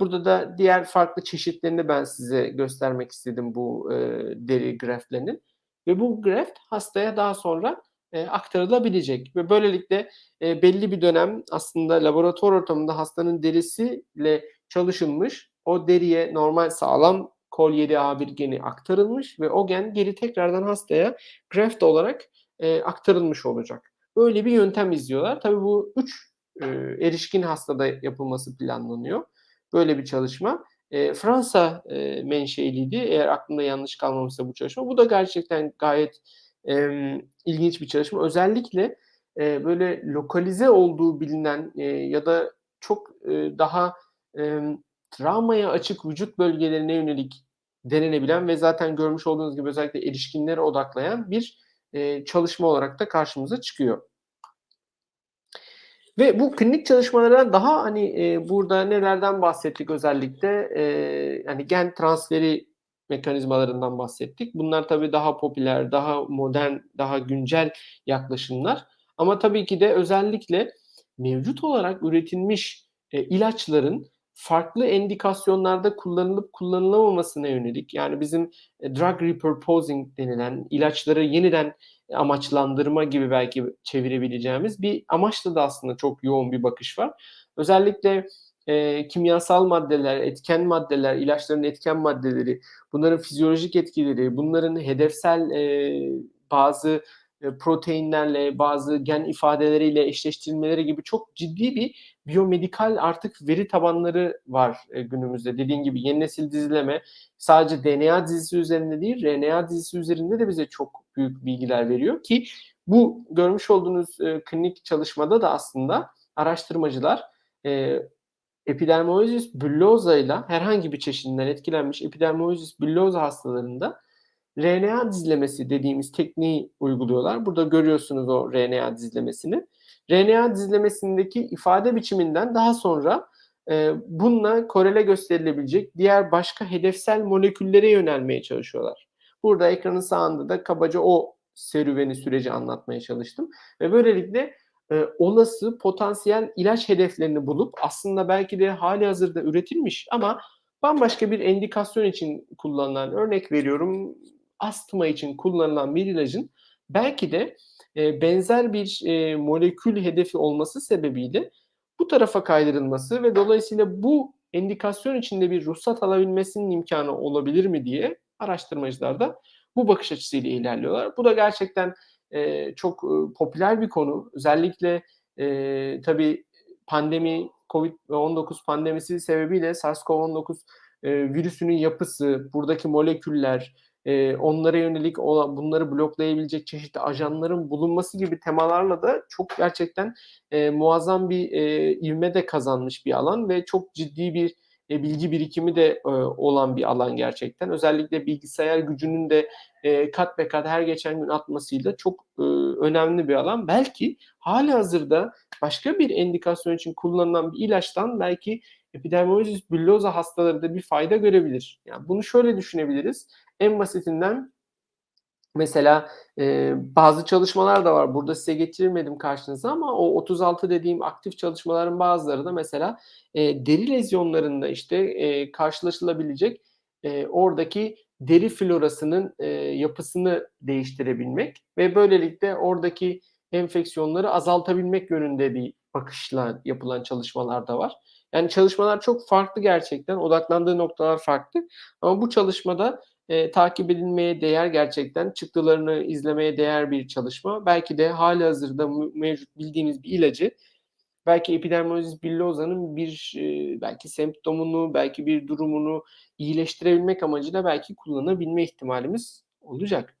burada 0.00 0.24
da 0.24 0.58
diğer 0.58 0.84
farklı 0.84 1.24
çeşitlerini 1.24 1.88
ben 1.88 2.04
size 2.04 2.48
göstermek 2.48 3.12
istedim 3.12 3.54
bu 3.54 3.92
e, 3.92 3.96
deri 4.36 4.78
graftlerinin. 4.78 5.42
Ve 5.86 6.00
bu 6.00 6.22
graft 6.22 6.58
hastaya 6.70 7.16
daha 7.16 7.34
sonra 7.34 7.82
e, 8.12 8.26
aktarılabilecek 8.26 9.36
ve 9.36 9.50
böylelikle 9.50 10.10
e, 10.42 10.62
belli 10.62 10.92
bir 10.92 11.00
dönem 11.00 11.42
aslında 11.52 11.94
laboratuvar 11.94 12.52
ortamında 12.52 12.98
hastanın 12.98 13.42
derisiyle 13.42 14.44
çalışılmış 14.68 15.50
o 15.64 15.88
deriye 15.88 16.34
normal 16.34 16.70
sağlam 16.70 17.30
kol 17.58 17.72
7A1 17.72 18.34
geni 18.34 18.62
aktarılmış 18.62 19.40
ve 19.40 19.50
o 19.50 19.66
gen 19.66 19.94
geri 19.94 20.14
tekrardan 20.14 20.62
hastaya 20.62 21.16
graft 21.50 21.82
olarak 21.82 22.24
e, 22.58 22.82
aktarılmış 22.82 23.46
olacak. 23.46 23.92
Böyle 24.16 24.44
bir 24.44 24.50
yöntem 24.50 24.92
izliyorlar. 24.92 25.40
Tabii 25.40 25.60
bu 25.60 25.92
3 25.96 26.32
e, 26.62 26.66
erişkin 27.06 27.42
hastada 27.42 27.86
yapılması 27.86 28.58
planlanıyor. 28.58 29.24
Böyle 29.72 29.98
bir 29.98 30.04
çalışma. 30.04 30.64
E, 30.90 31.14
Fransa 31.14 31.82
e, 31.90 32.22
menşeliydi. 32.22 32.96
Eğer 32.96 33.28
aklımda 33.28 33.62
yanlış 33.62 33.96
kalmamışsa 33.96 34.48
bu 34.48 34.54
çalışma. 34.54 34.86
Bu 34.86 34.98
da 34.98 35.04
gerçekten 35.04 35.72
gayet 35.78 36.20
e, 36.68 36.74
ilginç 37.46 37.80
bir 37.80 37.86
çalışma. 37.86 38.24
Özellikle 38.24 38.96
e, 39.40 39.64
böyle 39.64 40.02
lokalize 40.06 40.70
olduğu 40.70 41.20
bilinen 41.20 41.72
e, 41.76 41.84
ya 41.84 42.26
da 42.26 42.52
çok 42.80 43.10
e, 43.24 43.58
daha 43.58 43.94
e, 44.38 44.60
travmaya 45.10 45.70
açık 45.70 46.06
vücut 46.06 46.38
bölgelerine 46.38 46.94
yönelik 46.94 47.47
denenebilen 47.84 48.48
ve 48.48 48.56
zaten 48.56 48.96
görmüş 48.96 49.26
olduğunuz 49.26 49.56
gibi 49.56 49.68
özellikle 49.68 50.00
erişkinlere 50.00 50.60
odaklayan 50.60 51.30
bir 51.30 51.58
e, 51.92 52.24
çalışma 52.24 52.66
olarak 52.66 53.00
da 53.00 53.08
karşımıza 53.08 53.60
çıkıyor. 53.60 54.02
Ve 56.18 56.40
bu 56.40 56.56
klinik 56.56 56.86
çalışmalardan 56.86 57.52
daha 57.52 57.82
hani 57.82 58.24
e, 58.24 58.48
burada 58.48 58.84
nelerden 58.84 59.42
bahsettik 59.42 59.90
özellikle 59.90 60.68
e, 60.76 60.82
yani 61.46 61.66
gen 61.66 61.94
transferi 61.94 62.68
mekanizmalarından 63.10 63.98
bahsettik. 63.98 64.54
Bunlar 64.54 64.88
tabii 64.88 65.12
daha 65.12 65.36
popüler, 65.36 65.92
daha 65.92 66.24
modern, 66.24 66.76
daha 66.98 67.18
güncel 67.18 67.70
yaklaşımlar. 68.06 68.84
Ama 69.16 69.38
tabii 69.38 69.66
ki 69.66 69.80
de 69.80 69.92
özellikle 69.92 70.72
mevcut 71.18 71.64
olarak 71.64 72.02
üretilmiş 72.02 72.86
e, 73.12 73.24
ilaçların 73.24 74.06
farklı 74.40 74.86
endikasyonlarda 74.86 75.96
kullanılıp 75.96 76.52
kullanılamamasına 76.52 77.48
yönelik 77.48 77.94
yani 77.94 78.20
bizim 78.20 78.50
e, 78.80 78.94
drug 78.94 79.22
repurposing 79.22 80.18
denilen 80.18 80.66
ilaçları 80.70 81.24
yeniden 81.24 81.74
amaçlandırma 82.14 83.04
gibi 83.04 83.30
belki 83.30 83.64
çevirebileceğimiz 83.82 84.82
bir 84.82 85.04
amaçla 85.08 85.54
da 85.54 85.62
aslında 85.62 85.96
çok 85.96 86.24
yoğun 86.24 86.52
bir 86.52 86.62
bakış 86.62 86.98
var. 86.98 87.12
Özellikle 87.56 88.26
e, 88.66 89.08
kimyasal 89.08 89.66
maddeler, 89.66 90.16
etken 90.16 90.66
maddeler, 90.66 91.16
ilaçların 91.16 91.62
etken 91.62 91.96
maddeleri, 91.96 92.60
bunların 92.92 93.18
fizyolojik 93.18 93.76
etkileri, 93.76 94.36
bunların 94.36 94.80
hedefsel 94.80 95.50
e, 95.50 95.92
bazı 96.50 97.02
e, 97.42 97.58
proteinlerle, 97.58 98.58
bazı 98.58 98.96
gen 98.96 99.24
ifadeleriyle 99.24 100.06
eşleştirilmeleri 100.08 100.84
gibi 100.84 101.02
çok 101.02 101.34
ciddi 101.34 101.74
bir 101.74 102.17
biyomedikal 102.28 102.96
artık 103.00 103.48
veri 103.48 103.68
tabanları 103.68 104.40
var 104.48 104.78
e, 104.90 105.02
günümüzde. 105.02 105.58
Dediğim 105.58 105.82
gibi 105.84 106.06
yeni 106.06 106.20
nesil 106.20 106.50
dizileme 106.50 107.02
sadece 107.38 107.84
DNA 107.84 108.26
dizisi 108.26 108.58
üzerinde 108.58 109.00
değil, 109.00 109.24
RNA 109.24 109.68
dizisi 109.68 109.98
üzerinde 109.98 110.38
de 110.38 110.48
bize 110.48 110.66
çok 110.66 111.04
büyük 111.16 111.44
bilgiler 111.44 111.88
veriyor 111.88 112.22
ki 112.22 112.44
bu 112.86 113.24
görmüş 113.30 113.70
olduğunuz 113.70 114.20
e, 114.20 114.42
klinik 114.44 114.84
çalışmada 114.84 115.42
da 115.42 115.50
aslında 115.50 116.10
araştırmacılar 116.36 117.22
e, 117.66 118.02
epidermolysis 118.66 119.54
bullosa 119.54 120.16
ile 120.16 120.34
herhangi 120.48 120.92
bir 120.92 120.98
çeşidinden 120.98 121.46
etkilenmiş 121.46 122.02
epidermolysis 122.02 122.80
bullosa 122.80 123.22
hastalarında 123.22 124.00
RNA 124.58 125.12
dizlemesi 125.12 125.70
dediğimiz 125.70 126.12
tekniği 126.12 126.72
uyguluyorlar. 126.80 127.46
Burada 127.46 127.62
görüyorsunuz 127.62 128.28
o 128.28 128.52
RNA 128.52 128.96
dizlemesini. 128.96 129.66
RNA 130.10 130.54
dizlemesindeki 130.54 131.40
ifade 131.40 131.96
biçiminden 131.96 132.54
daha 132.54 132.74
sonra 132.74 133.28
e, 133.70 133.92
bununla 134.06 134.66
korele 134.68 135.02
gösterilebilecek 135.02 135.96
diğer 135.96 136.32
başka 136.32 136.70
hedefsel 136.70 137.22
moleküllere 137.22 137.90
yönelmeye 137.90 138.42
çalışıyorlar. 138.42 139.08
Burada 139.42 139.70
ekranın 139.70 140.00
sağında 140.00 140.48
da 140.48 140.62
kabaca 140.62 141.00
o 141.00 141.34
serüveni 141.54 142.14
süreci 142.14 142.52
anlatmaya 142.52 143.00
çalıştım. 143.00 143.50
Ve 143.80 143.92
böylelikle 143.92 144.54
e, 144.92 145.04
olası 145.18 145.78
potansiyel 145.78 146.52
ilaç 146.56 146.88
hedeflerini 146.88 147.46
bulup 147.46 147.74
aslında 147.82 148.28
belki 148.28 148.58
de 148.58 148.70
hali 148.70 149.06
hazırda 149.06 149.40
üretilmiş 149.40 150.06
ama 150.10 150.40
bambaşka 150.82 151.30
bir 151.30 151.40
endikasyon 151.40 152.04
için 152.04 152.48
kullanılan 152.58 153.12
örnek 153.12 153.52
veriyorum 153.52 154.14
astma 154.58 155.06
için 155.06 155.36
kullanılan 155.36 155.94
bir 155.94 156.06
ilacın 156.06 156.50
belki 156.90 157.32
de 157.32 157.56
e, 157.98 158.20
benzer 158.20 158.72
bir 158.72 159.00
e, 159.04 159.36
molekül 159.36 160.04
hedefi 160.04 160.38
olması 160.38 160.80
sebebiyle 160.80 161.50
bu 161.98 162.06
tarafa 162.06 162.44
kaydırılması 162.44 163.22
ve 163.22 163.36
dolayısıyla 163.36 164.02
bu 164.02 164.34
endikasyon 164.52 165.16
içinde 165.16 165.50
bir 165.50 165.66
ruhsat 165.66 166.02
alabilmesinin 166.02 166.70
imkanı 166.70 167.18
olabilir 167.18 167.66
mi 167.66 167.84
diye 167.84 168.18
araştırmacılar 168.38 169.20
da 169.20 169.40
bu 169.76 169.88
bakış 169.88 170.12
açısıyla 170.12 170.50
ilerliyorlar. 170.50 171.16
Bu 171.16 171.24
da 171.24 171.32
gerçekten 171.32 171.94
e, 172.30 172.74
çok 172.74 173.04
popüler 173.38 173.80
bir 173.80 173.88
konu. 173.88 174.30
Özellikle 174.34 175.02
e, 175.38 176.00
tabii 176.00 176.44
pandemi, 176.86 177.50
Covid-19 177.70 178.64
pandemisi 178.66 179.20
sebebiyle 179.20 179.70
SARS-CoV-19 179.70 180.58
e, 181.02 181.34
virüsünün 181.34 181.76
yapısı, 181.76 182.50
buradaki 182.52 182.88
moleküller, 182.88 183.74
e, 184.08 184.36
onlara 184.36 184.78
yönelik 184.78 185.18
olan, 185.18 185.56
bunları 185.56 185.92
bloklayabilecek 185.92 186.66
çeşitli 186.66 187.00
ajanların 187.00 187.70
bulunması 187.70 188.18
gibi 188.18 188.40
temalarla 188.40 189.02
da 189.02 189.22
çok 189.28 189.56
gerçekten 189.56 190.14
e, 190.50 190.70
muazzam 190.70 191.30
bir 191.30 191.52
e, 191.52 191.92
ivme 191.92 192.34
de 192.34 192.46
kazanmış 192.46 193.06
bir 193.06 193.12
alan 193.12 193.48
ve 193.48 193.64
çok 193.64 193.94
ciddi 193.94 194.34
bir 194.34 194.54
e, 194.90 195.02
bilgi 195.02 195.32
birikimi 195.32 195.76
de 195.76 196.02
e, 196.04 196.08
olan 196.08 196.76
bir 196.76 196.90
alan 196.90 197.16
gerçekten. 197.16 197.70
Özellikle 197.70 198.26
bilgisayar 198.26 198.78
gücünün 198.78 199.30
de 199.30 199.48
e, 199.82 200.10
kat 200.10 200.38
be 200.38 200.48
kat 200.48 200.66
her 200.66 200.82
geçen 200.82 201.20
gün 201.20 201.28
atmasıyla 201.28 201.96
çok 201.96 202.26
e, 202.38 202.42
önemli 202.80 203.28
bir 203.28 203.34
alan. 203.34 203.68
Belki 203.68 204.16
hali 204.38 204.72
hazırda 204.72 205.32
başka 205.62 205.98
bir 205.98 206.10
endikasyon 206.10 206.74
için 206.74 206.94
kullanılan 206.94 207.52
bir 207.52 207.66
ilaçtan 207.66 208.20
belki 208.20 208.60
epidermolysis 208.94 209.70
bullosa 209.70 210.14
hastaları 210.14 210.62
da 210.62 210.74
bir 210.74 210.82
fayda 210.82 211.16
görebilir. 211.16 211.80
Yani 211.84 212.08
bunu 212.08 212.22
şöyle 212.22 212.56
düşünebiliriz. 212.56 213.28
En 213.60 213.78
basitinden 213.78 214.52
Mesela 215.58 216.08
e, 216.38 216.74
bazı 216.76 217.24
çalışmalar 217.24 217.84
da 217.84 217.94
var. 217.94 218.14
Burada 218.14 218.34
size 218.34 218.54
getirmedim 218.54 219.18
karşınıza 219.18 219.70
ama 219.70 219.92
o 219.92 220.14
36 220.14 220.70
dediğim 220.70 221.02
aktif 221.02 221.38
çalışmaların 221.38 221.98
bazıları 221.98 222.44
da 222.44 222.52
mesela 222.52 222.98
e, 223.34 223.66
deri 223.66 223.90
lezyonlarında 223.90 224.68
işte 224.68 224.96
e, 224.96 225.52
karşılaşılabilecek 225.52 226.60
e, 227.02 227.26
oradaki 227.26 227.96
deri 228.20 228.48
florasının 228.48 229.34
e, 229.38 229.46
yapısını 229.56 230.48
değiştirebilmek 230.62 231.64
ve 231.78 231.94
böylelikle 231.94 232.56
oradaki 232.56 233.20
enfeksiyonları 233.52 234.30
azaltabilmek 234.30 235.10
yönünde 235.10 235.54
bir 235.54 235.72
bakışla 235.94 236.60
yapılan 236.64 237.02
çalışmalar 237.02 237.66
da 237.66 237.78
var. 237.78 237.92
Yani 238.32 238.48
çalışmalar 238.48 239.00
çok 239.00 239.28
farklı 239.28 239.62
gerçekten. 239.62 240.16
Odaklandığı 240.16 240.78
noktalar 240.78 241.18
farklı. 241.18 241.68
Ama 242.00 242.22
bu 242.22 242.30
çalışmada 242.30 243.02
e, 243.28 243.50
takip 243.50 243.90
edilmeye 243.90 244.40
değer 244.40 244.66
gerçekten 244.66 245.30
çıktılarını 245.30 246.04
izlemeye 246.04 246.56
değer 246.56 246.90
bir 246.90 247.08
çalışma. 247.08 247.66
Belki 247.66 247.98
de 247.98 248.08
hali 248.08 248.44
hazırda 248.44 248.88
mevcut 249.14 249.56
bildiğimiz 249.56 250.02
bir 250.02 250.10
ilacı 250.10 250.50
belki 251.28 251.54
epidermolysis 251.54 252.22
billosa'nın 252.22 252.96
bir 252.96 253.34
e, 253.36 253.80
belki 253.80 254.08
semptomunu, 254.08 254.94
belki 254.94 255.26
bir 255.26 255.46
durumunu 255.48 256.04
iyileştirebilmek 256.38 257.22
amacıyla 257.22 257.64
belki 257.64 257.94
kullanabilme 257.94 258.62
ihtimalimiz 258.62 259.44
olacak. 259.60 260.17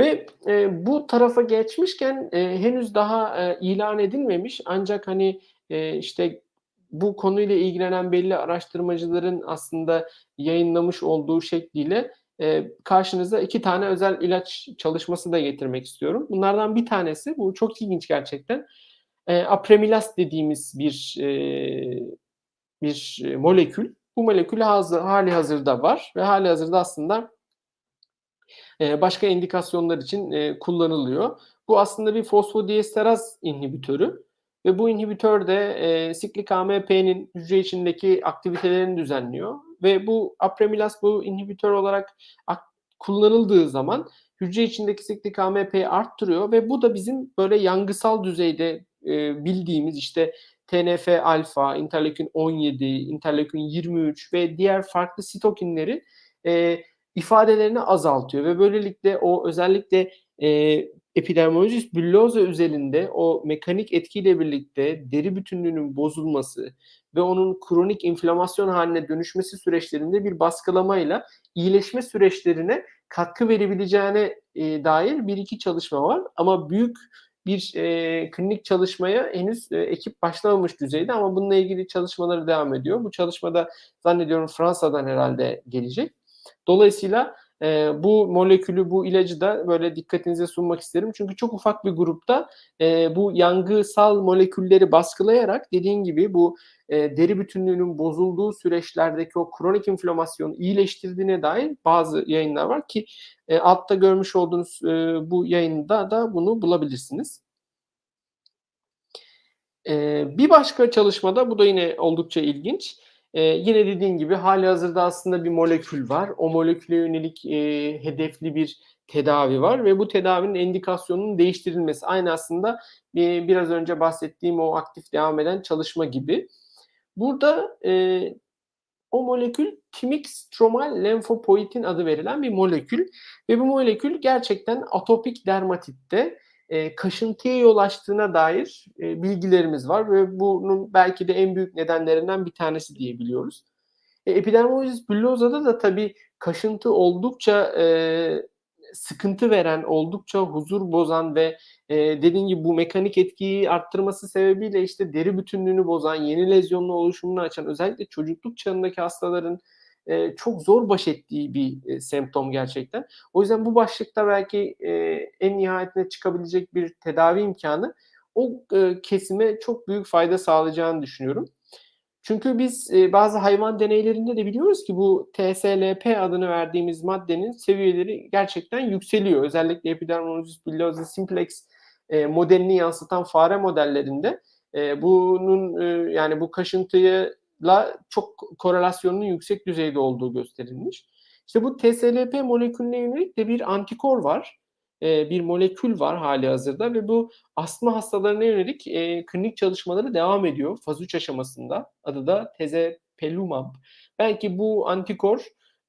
Ve 0.00 0.26
e, 0.46 0.86
bu 0.86 1.06
tarafa 1.06 1.42
geçmişken 1.42 2.28
e, 2.32 2.58
henüz 2.58 2.94
daha 2.94 3.42
e, 3.42 3.58
ilan 3.60 3.98
edilmemiş 3.98 4.60
ancak 4.64 5.08
hani 5.08 5.40
e, 5.70 5.96
işte 5.96 6.42
bu 6.90 7.16
konuyla 7.16 7.54
ilgilenen 7.54 8.12
belli 8.12 8.36
araştırmacıların 8.36 9.42
aslında 9.46 10.08
yayınlamış 10.38 11.02
olduğu 11.02 11.40
şekliyle 11.40 12.12
e, 12.40 12.70
karşınıza 12.84 13.40
iki 13.40 13.62
tane 13.62 13.86
özel 13.86 14.20
ilaç 14.20 14.68
çalışması 14.78 15.32
da 15.32 15.38
getirmek 15.38 15.86
istiyorum. 15.86 16.26
Bunlardan 16.30 16.76
bir 16.76 16.86
tanesi, 16.86 17.38
bu 17.38 17.54
çok 17.54 17.82
ilginç 17.82 18.08
gerçekten, 18.08 18.66
e, 19.26 19.42
apremilas 19.42 20.16
dediğimiz 20.16 20.78
bir 20.78 21.16
e, 21.20 21.28
bir 22.82 23.22
molekül. 23.34 23.94
Bu 24.16 24.22
molekül 24.22 24.60
hazır, 24.60 25.00
hali 25.00 25.30
hazırda 25.30 25.82
var 25.82 26.12
ve 26.16 26.22
hali 26.22 26.48
hazırda 26.48 26.78
aslında 26.78 27.30
başka 28.80 29.26
indikasyonlar 29.26 29.98
için 29.98 30.30
e, 30.30 30.58
kullanılıyor. 30.58 31.40
Bu 31.68 31.78
aslında 31.78 32.14
bir 32.14 32.22
fosfodiesteraz 32.22 33.38
inhibitörü. 33.42 34.22
Ve 34.66 34.78
bu 34.78 34.88
inhibitör 34.88 35.46
de 35.46 35.74
e, 35.74 36.14
siklik 36.14 36.52
AMP'nin 36.52 37.30
hücre 37.34 37.58
içindeki 37.58 38.20
aktivitelerini 38.24 38.96
düzenliyor. 38.96 39.54
Ve 39.82 40.06
bu 40.06 40.36
apremilas 40.38 41.02
bu 41.02 41.24
inhibitör 41.24 41.70
olarak 41.70 42.16
kullanıldığı 42.98 43.68
zaman 43.68 44.08
hücre 44.40 44.62
içindeki 44.62 45.04
siklik 45.04 45.38
AMP'yi 45.38 45.88
arttırıyor 45.88 46.52
ve 46.52 46.68
bu 46.68 46.82
da 46.82 46.94
bizim 46.94 47.30
böyle 47.38 47.56
yangısal 47.56 48.24
düzeyde 48.24 48.84
e, 49.06 49.44
bildiğimiz 49.44 49.98
işte 49.98 50.32
TNF 50.66 51.08
alfa, 51.08 51.76
interleukin 51.76 52.30
17, 52.34 52.84
interleukin 52.84 53.58
23 53.58 54.32
ve 54.32 54.58
diğer 54.58 54.82
farklı 54.82 55.22
sitokinleri 55.22 56.04
e, 56.46 56.80
ifadelerini 57.14 57.80
azaltıyor 57.80 58.44
ve 58.44 58.58
böylelikle 58.58 59.18
o 59.18 59.48
özellikle 59.48 60.12
e, 60.42 60.48
epidermolysis 61.14 61.94
bullosa 61.94 62.40
üzerinde 62.40 63.10
o 63.12 63.42
mekanik 63.46 63.92
etkiyle 63.92 64.40
birlikte 64.40 65.12
deri 65.12 65.36
bütünlüğünün 65.36 65.96
bozulması 65.96 66.74
ve 67.14 67.20
onun 67.20 67.60
kronik 67.68 68.04
inflamasyon 68.04 68.68
haline 68.68 69.08
dönüşmesi 69.08 69.56
süreçlerinde 69.56 70.24
bir 70.24 70.40
baskılamayla 70.40 71.26
iyileşme 71.54 72.02
süreçlerine 72.02 72.84
katkı 73.08 73.48
verebileceğine 73.48 74.34
e, 74.54 74.84
dair 74.84 75.26
bir 75.26 75.36
iki 75.36 75.58
çalışma 75.58 76.02
var. 76.02 76.22
Ama 76.36 76.70
büyük 76.70 76.96
bir 77.46 77.72
e, 77.76 78.30
klinik 78.30 78.64
çalışmaya 78.64 79.32
henüz 79.32 79.72
e, 79.72 79.78
ekip 79.78 80.22
başlamamış 80.22 80.80
düzeyde 80.80 81.12
ama 81.12 81.36
bununla 81.36 81.54
ilgili 81.54 81.88
çalışmaları 81.88 82.46
devam 82.46 82.74
ediyor. 82.74 83.04
Bu 83.04 83.10
çalışmada 83.10 83.68
zannediyorum 84.02 84.46
Fransa'dan 84.46 85.06
herhalde 85.06 85.62
gelecek. 85.68 86.19
Dolayısıyla 86.68 87.36
e, 87.62 87.90
bu 88.02 88.26
molekülü, 88.26 88.90
bu 88.90 89.06
ilacı 89.06 89.40
da 89.40 89.68
böyle 89.68 89.96
dikkatinize 89.96 90.46
sunmak 90.46 90.80
isterim. 90.80 91.10
Çünkü 91.14 91.36
çok 91.36 91.52
ufak 91.52 91.84
bir 91.84 91.90
grupta 91.90 92.48
e, 92.80 93.16
bu 93.16 93.32
yangısal 93.34 94.22
molekülleri 94.22 94.92
baskılayarak 94.92 95.72
dediğin 95.72 96.04
gibi 96.04 96.34
bu 96.34 96.56
e, 96.88 97.16
deri 97.16 97.38
bütünlüğünün 97.38 97.98
bozulduğu 97.98 98.52
süreçlerdeki 98.52 99.38
o 99.38 99.50
kronik 99.50 99.88
inflamasyonu 99.88 100.54
iyileştirdiğine 100.54 101.42
dair 101.42 101.76
bazı 101.84 102.24
yayınlar 102.26 102.64
var 102.64 102.86
ki 102.88 103.06
e, 103.48 103.58
altta 103.58 103.94
görmüş 103.94 104.36
olduğunuz 104.36 104.80
e, 104.84 105.18
bu 105.30 105.46
yayında 105.46 106.10
da 106.10 106.34
bunu 106.34 106.62
bulabilirsiniz. 106.62 107.42
E, 109.88 110.24
bir 110.38 110.50
başka 110.50 110.90
çalışmada 110.90 111.50
bu 111.50 111.58
da 111.58 111.64
yine 111.64 111.94
oldukça 111.98 112.40
ilginç. 112.40 112.96
E, 113.34 113.42
yine 113.42 113.86
dediğim 113.86 114.18
gibi 114.18 114.34
hali 114.34 114.66
hazırda 114.66 115.02
aslında 115.02 115.44
bir 115.44 115.50
molekül 115.50 116.08
var. 116.08 116.30
O 116.36 116.50
moleküle 116.50 116.96
yönelik 116.96 117.46
e, 117.46 117.58
hedefli 118.04 118.54
bir 118.54 118.80
tedavi 119.08 119.60
var 119.60 119.84
ve 119.84 119.98
bu 119.98 120.08
tedavinin 120.08 120.54
indikasyonunun 120.54 121.38
değiştirilmesi. 121.38 122.06
Aynı 122.06 122.32
aslında 122.32 122.80
e, 123.16 123.48
biraz 123.48 123.70
önce 123.70 124.00
bahsettiğim 124.00 124.60
o 124.60 124.74
aktif 124.74 125.12
devam 125.12 125.40
eden 125.40 125.62
çalışma 125.62 126.04
gibi. 126.04 126.48
Burada 127.16 127.78
e, 127.84 128.22
o 129.10 129.22
molekül 129.22 129.76
timik 129.92 130.28
stromal 130.28 131.04
lenfopoietin 131.04 131.82
adı 131.82 132.06
verilen 132.06 132.42
bir 132.42 132.50
molekül 132.52 133.08
ve 133.48 133.58
bu 133.58 133.66
molekül 133.66 134.20
gerçekten 134.20 134.84
atopik 134.90 135.46
dermatitte 135.46 136.38
e, 136.70 136.94
kaşıntıya 136.94 137.58
yol 137.58 137.76
açtığına 137.76 138.34
dair 138.34 138.86
e, 139.00 139.22
bilgilerimiz 139.22 139.88
var 139.88 140.12
ve 140.12 140.40
bunun 140.40 140.94
belki 140.94 141.28
de 141.28 141.32
en 141.32 141.56
büyük 141.56 141.74
nedenlerinden 141.74 142.46
bir 142.46 142.50
tanesi 142.50 142.94
diyebiliyoruz. 142.94 143.64
E, 144.26 144.32
epidermolysis 144.32 145.08
bullosa'da 145.08 145.64
da 145.64 145.78
tabii 145.78 146.14
kaşıntı 146.38 146.92
oldukça 146.92 147.72
e, 147.78 147.86
sıkıntı 148.92 149.50
veren, 149.50 149.82
oldukça 149.82 150.40
huzur 150.40 150.92
bozan 150.92 151.34
ve 151.34 151.58
dediğim 151.90 152.48
gibi 152.48 152.64
bu 152.64 152.74
mekanik 152.74 153.18
etkiyi 153.18 153.70
arttırması 153.70 154.28
sebebiyle 154.28 154.82
işte 154.82 155.12
deri 155.12 155.38
bütünlüğünü 155.38 155.86
bozan, 155.86 156.14
yeni 156.14 156.50
lezyonlu 156.50 156.94
oluşumunu 156.94 157.40
açan 157.40 157.66
özellikle 157.66 158.04
çocukluk 158.04 158.56
çağındaki 158.56 159.00
hastaların 159.00 159.58
e, 160.10 160.36
çok 160.36 160.62
zor 160.62 160.88
baş 160.88 161.08
ettiği 161.08 161.54
bir 161.54 161.78
e, 161.86 162.00
semptom 162.00 162.50
gerçekten. 162.52 163.06
O 163.32 163.40
yüzden 163.40 163.64
bu 163.64 163.74
başlıkta 163.74 164.26
belki 164.26 164.76
e, 164.80 164.90
en 165.40 165.58
nihayetine 165.58 166.08
çıkabilecek 166.08 166.74
bir 166.74 166.94
tedavi 166.94 167.40
imkanı 167.40 167.94
o 168.34 168.62
e, 168.72 169.00
kesime 169.02 169.60
çok 169.60 169.88
büyük 169.88 170.06
fayda 170.06 170.38
sağlayacağını 170.38 171.02
düşünüyorum. 171.02 171.48
Çünkü 172.22 172.58
biz 172.58 172.90
e, 172.94 173.12
bazı 173.12 173.38
hayvan 173.38 173.80
deneylerinde 173.80 174.36
de 174.36 174.46
biliyoruz 174.46 174.84
ki 174.84 174.96
bu 174.96 175.30
TSLP 175.32 176.06
adını 176.18 176.48
verdiğimiz 176.48 177.04
maddenin 177.04 177.52
seviyeleri 177.52 178.28
gerçekten 178.32 178.80
yükseliyor. 178.80 179.44
Özellikle 179.44 179.90
Epidermolysis 179.90 180.66
bullosa 180.66 181.04
simplex 181.04 181.68
e, 182.08 182.26
modelini 182.26 182.76
yansıtan 182.76 183.24
fare 183.24 183.56
modellerinde 183.56 184.40
e, 184.74 185.02
bunun 185.02 185.80
e, 185.80 186.12
yani 186.12 186.40
bu 186.40 186.50
kaşıntıyla 187.60 187.98
çok 188.08 188.34
korelasyonun 188.58 189.24
yüksek 189.24 189.66
düzeyde 189.66 189.98
olduğu 189.98 190.32
gösterilmiş. 190.32 191.04
İşte 191.46 191.62
bu 191.62 191.76
TSLP 191.76 192.34
molekülüne 192.44 192.98
yönelik 192.98 193.38
de 193.38 193.48
bir 193.48 193.72
antikor 193.72 194.24
var 194.24 194.60
e, 195.02 195.30
bir 195.30 195.40
molekül 195.40 196.00
var 196.00 196.18
hali 196.18 196.46
hazırda 196.46 196.94
ve 196.94 197.08
bu 197.08 197.30
astma 197.56 197.96
hastalarına 197.96 198.44
yönelik 198.44 198.86
e, 198.86 199.24
klinik 199.26 199.56
çalışmaları 199.56 200.14
devam 200.14 200.46
ediyor 200.46 200.78
faz 200.84 201.00
3 201.00 201.14
aşamasında. 201.14 201.90
Adı 202.04 202.26
da 202.26 202.52
tezepelumab. 202.58 203.74
Belki 204.18 204.58
bu 204.58 204.88
antikor 204.88 205.40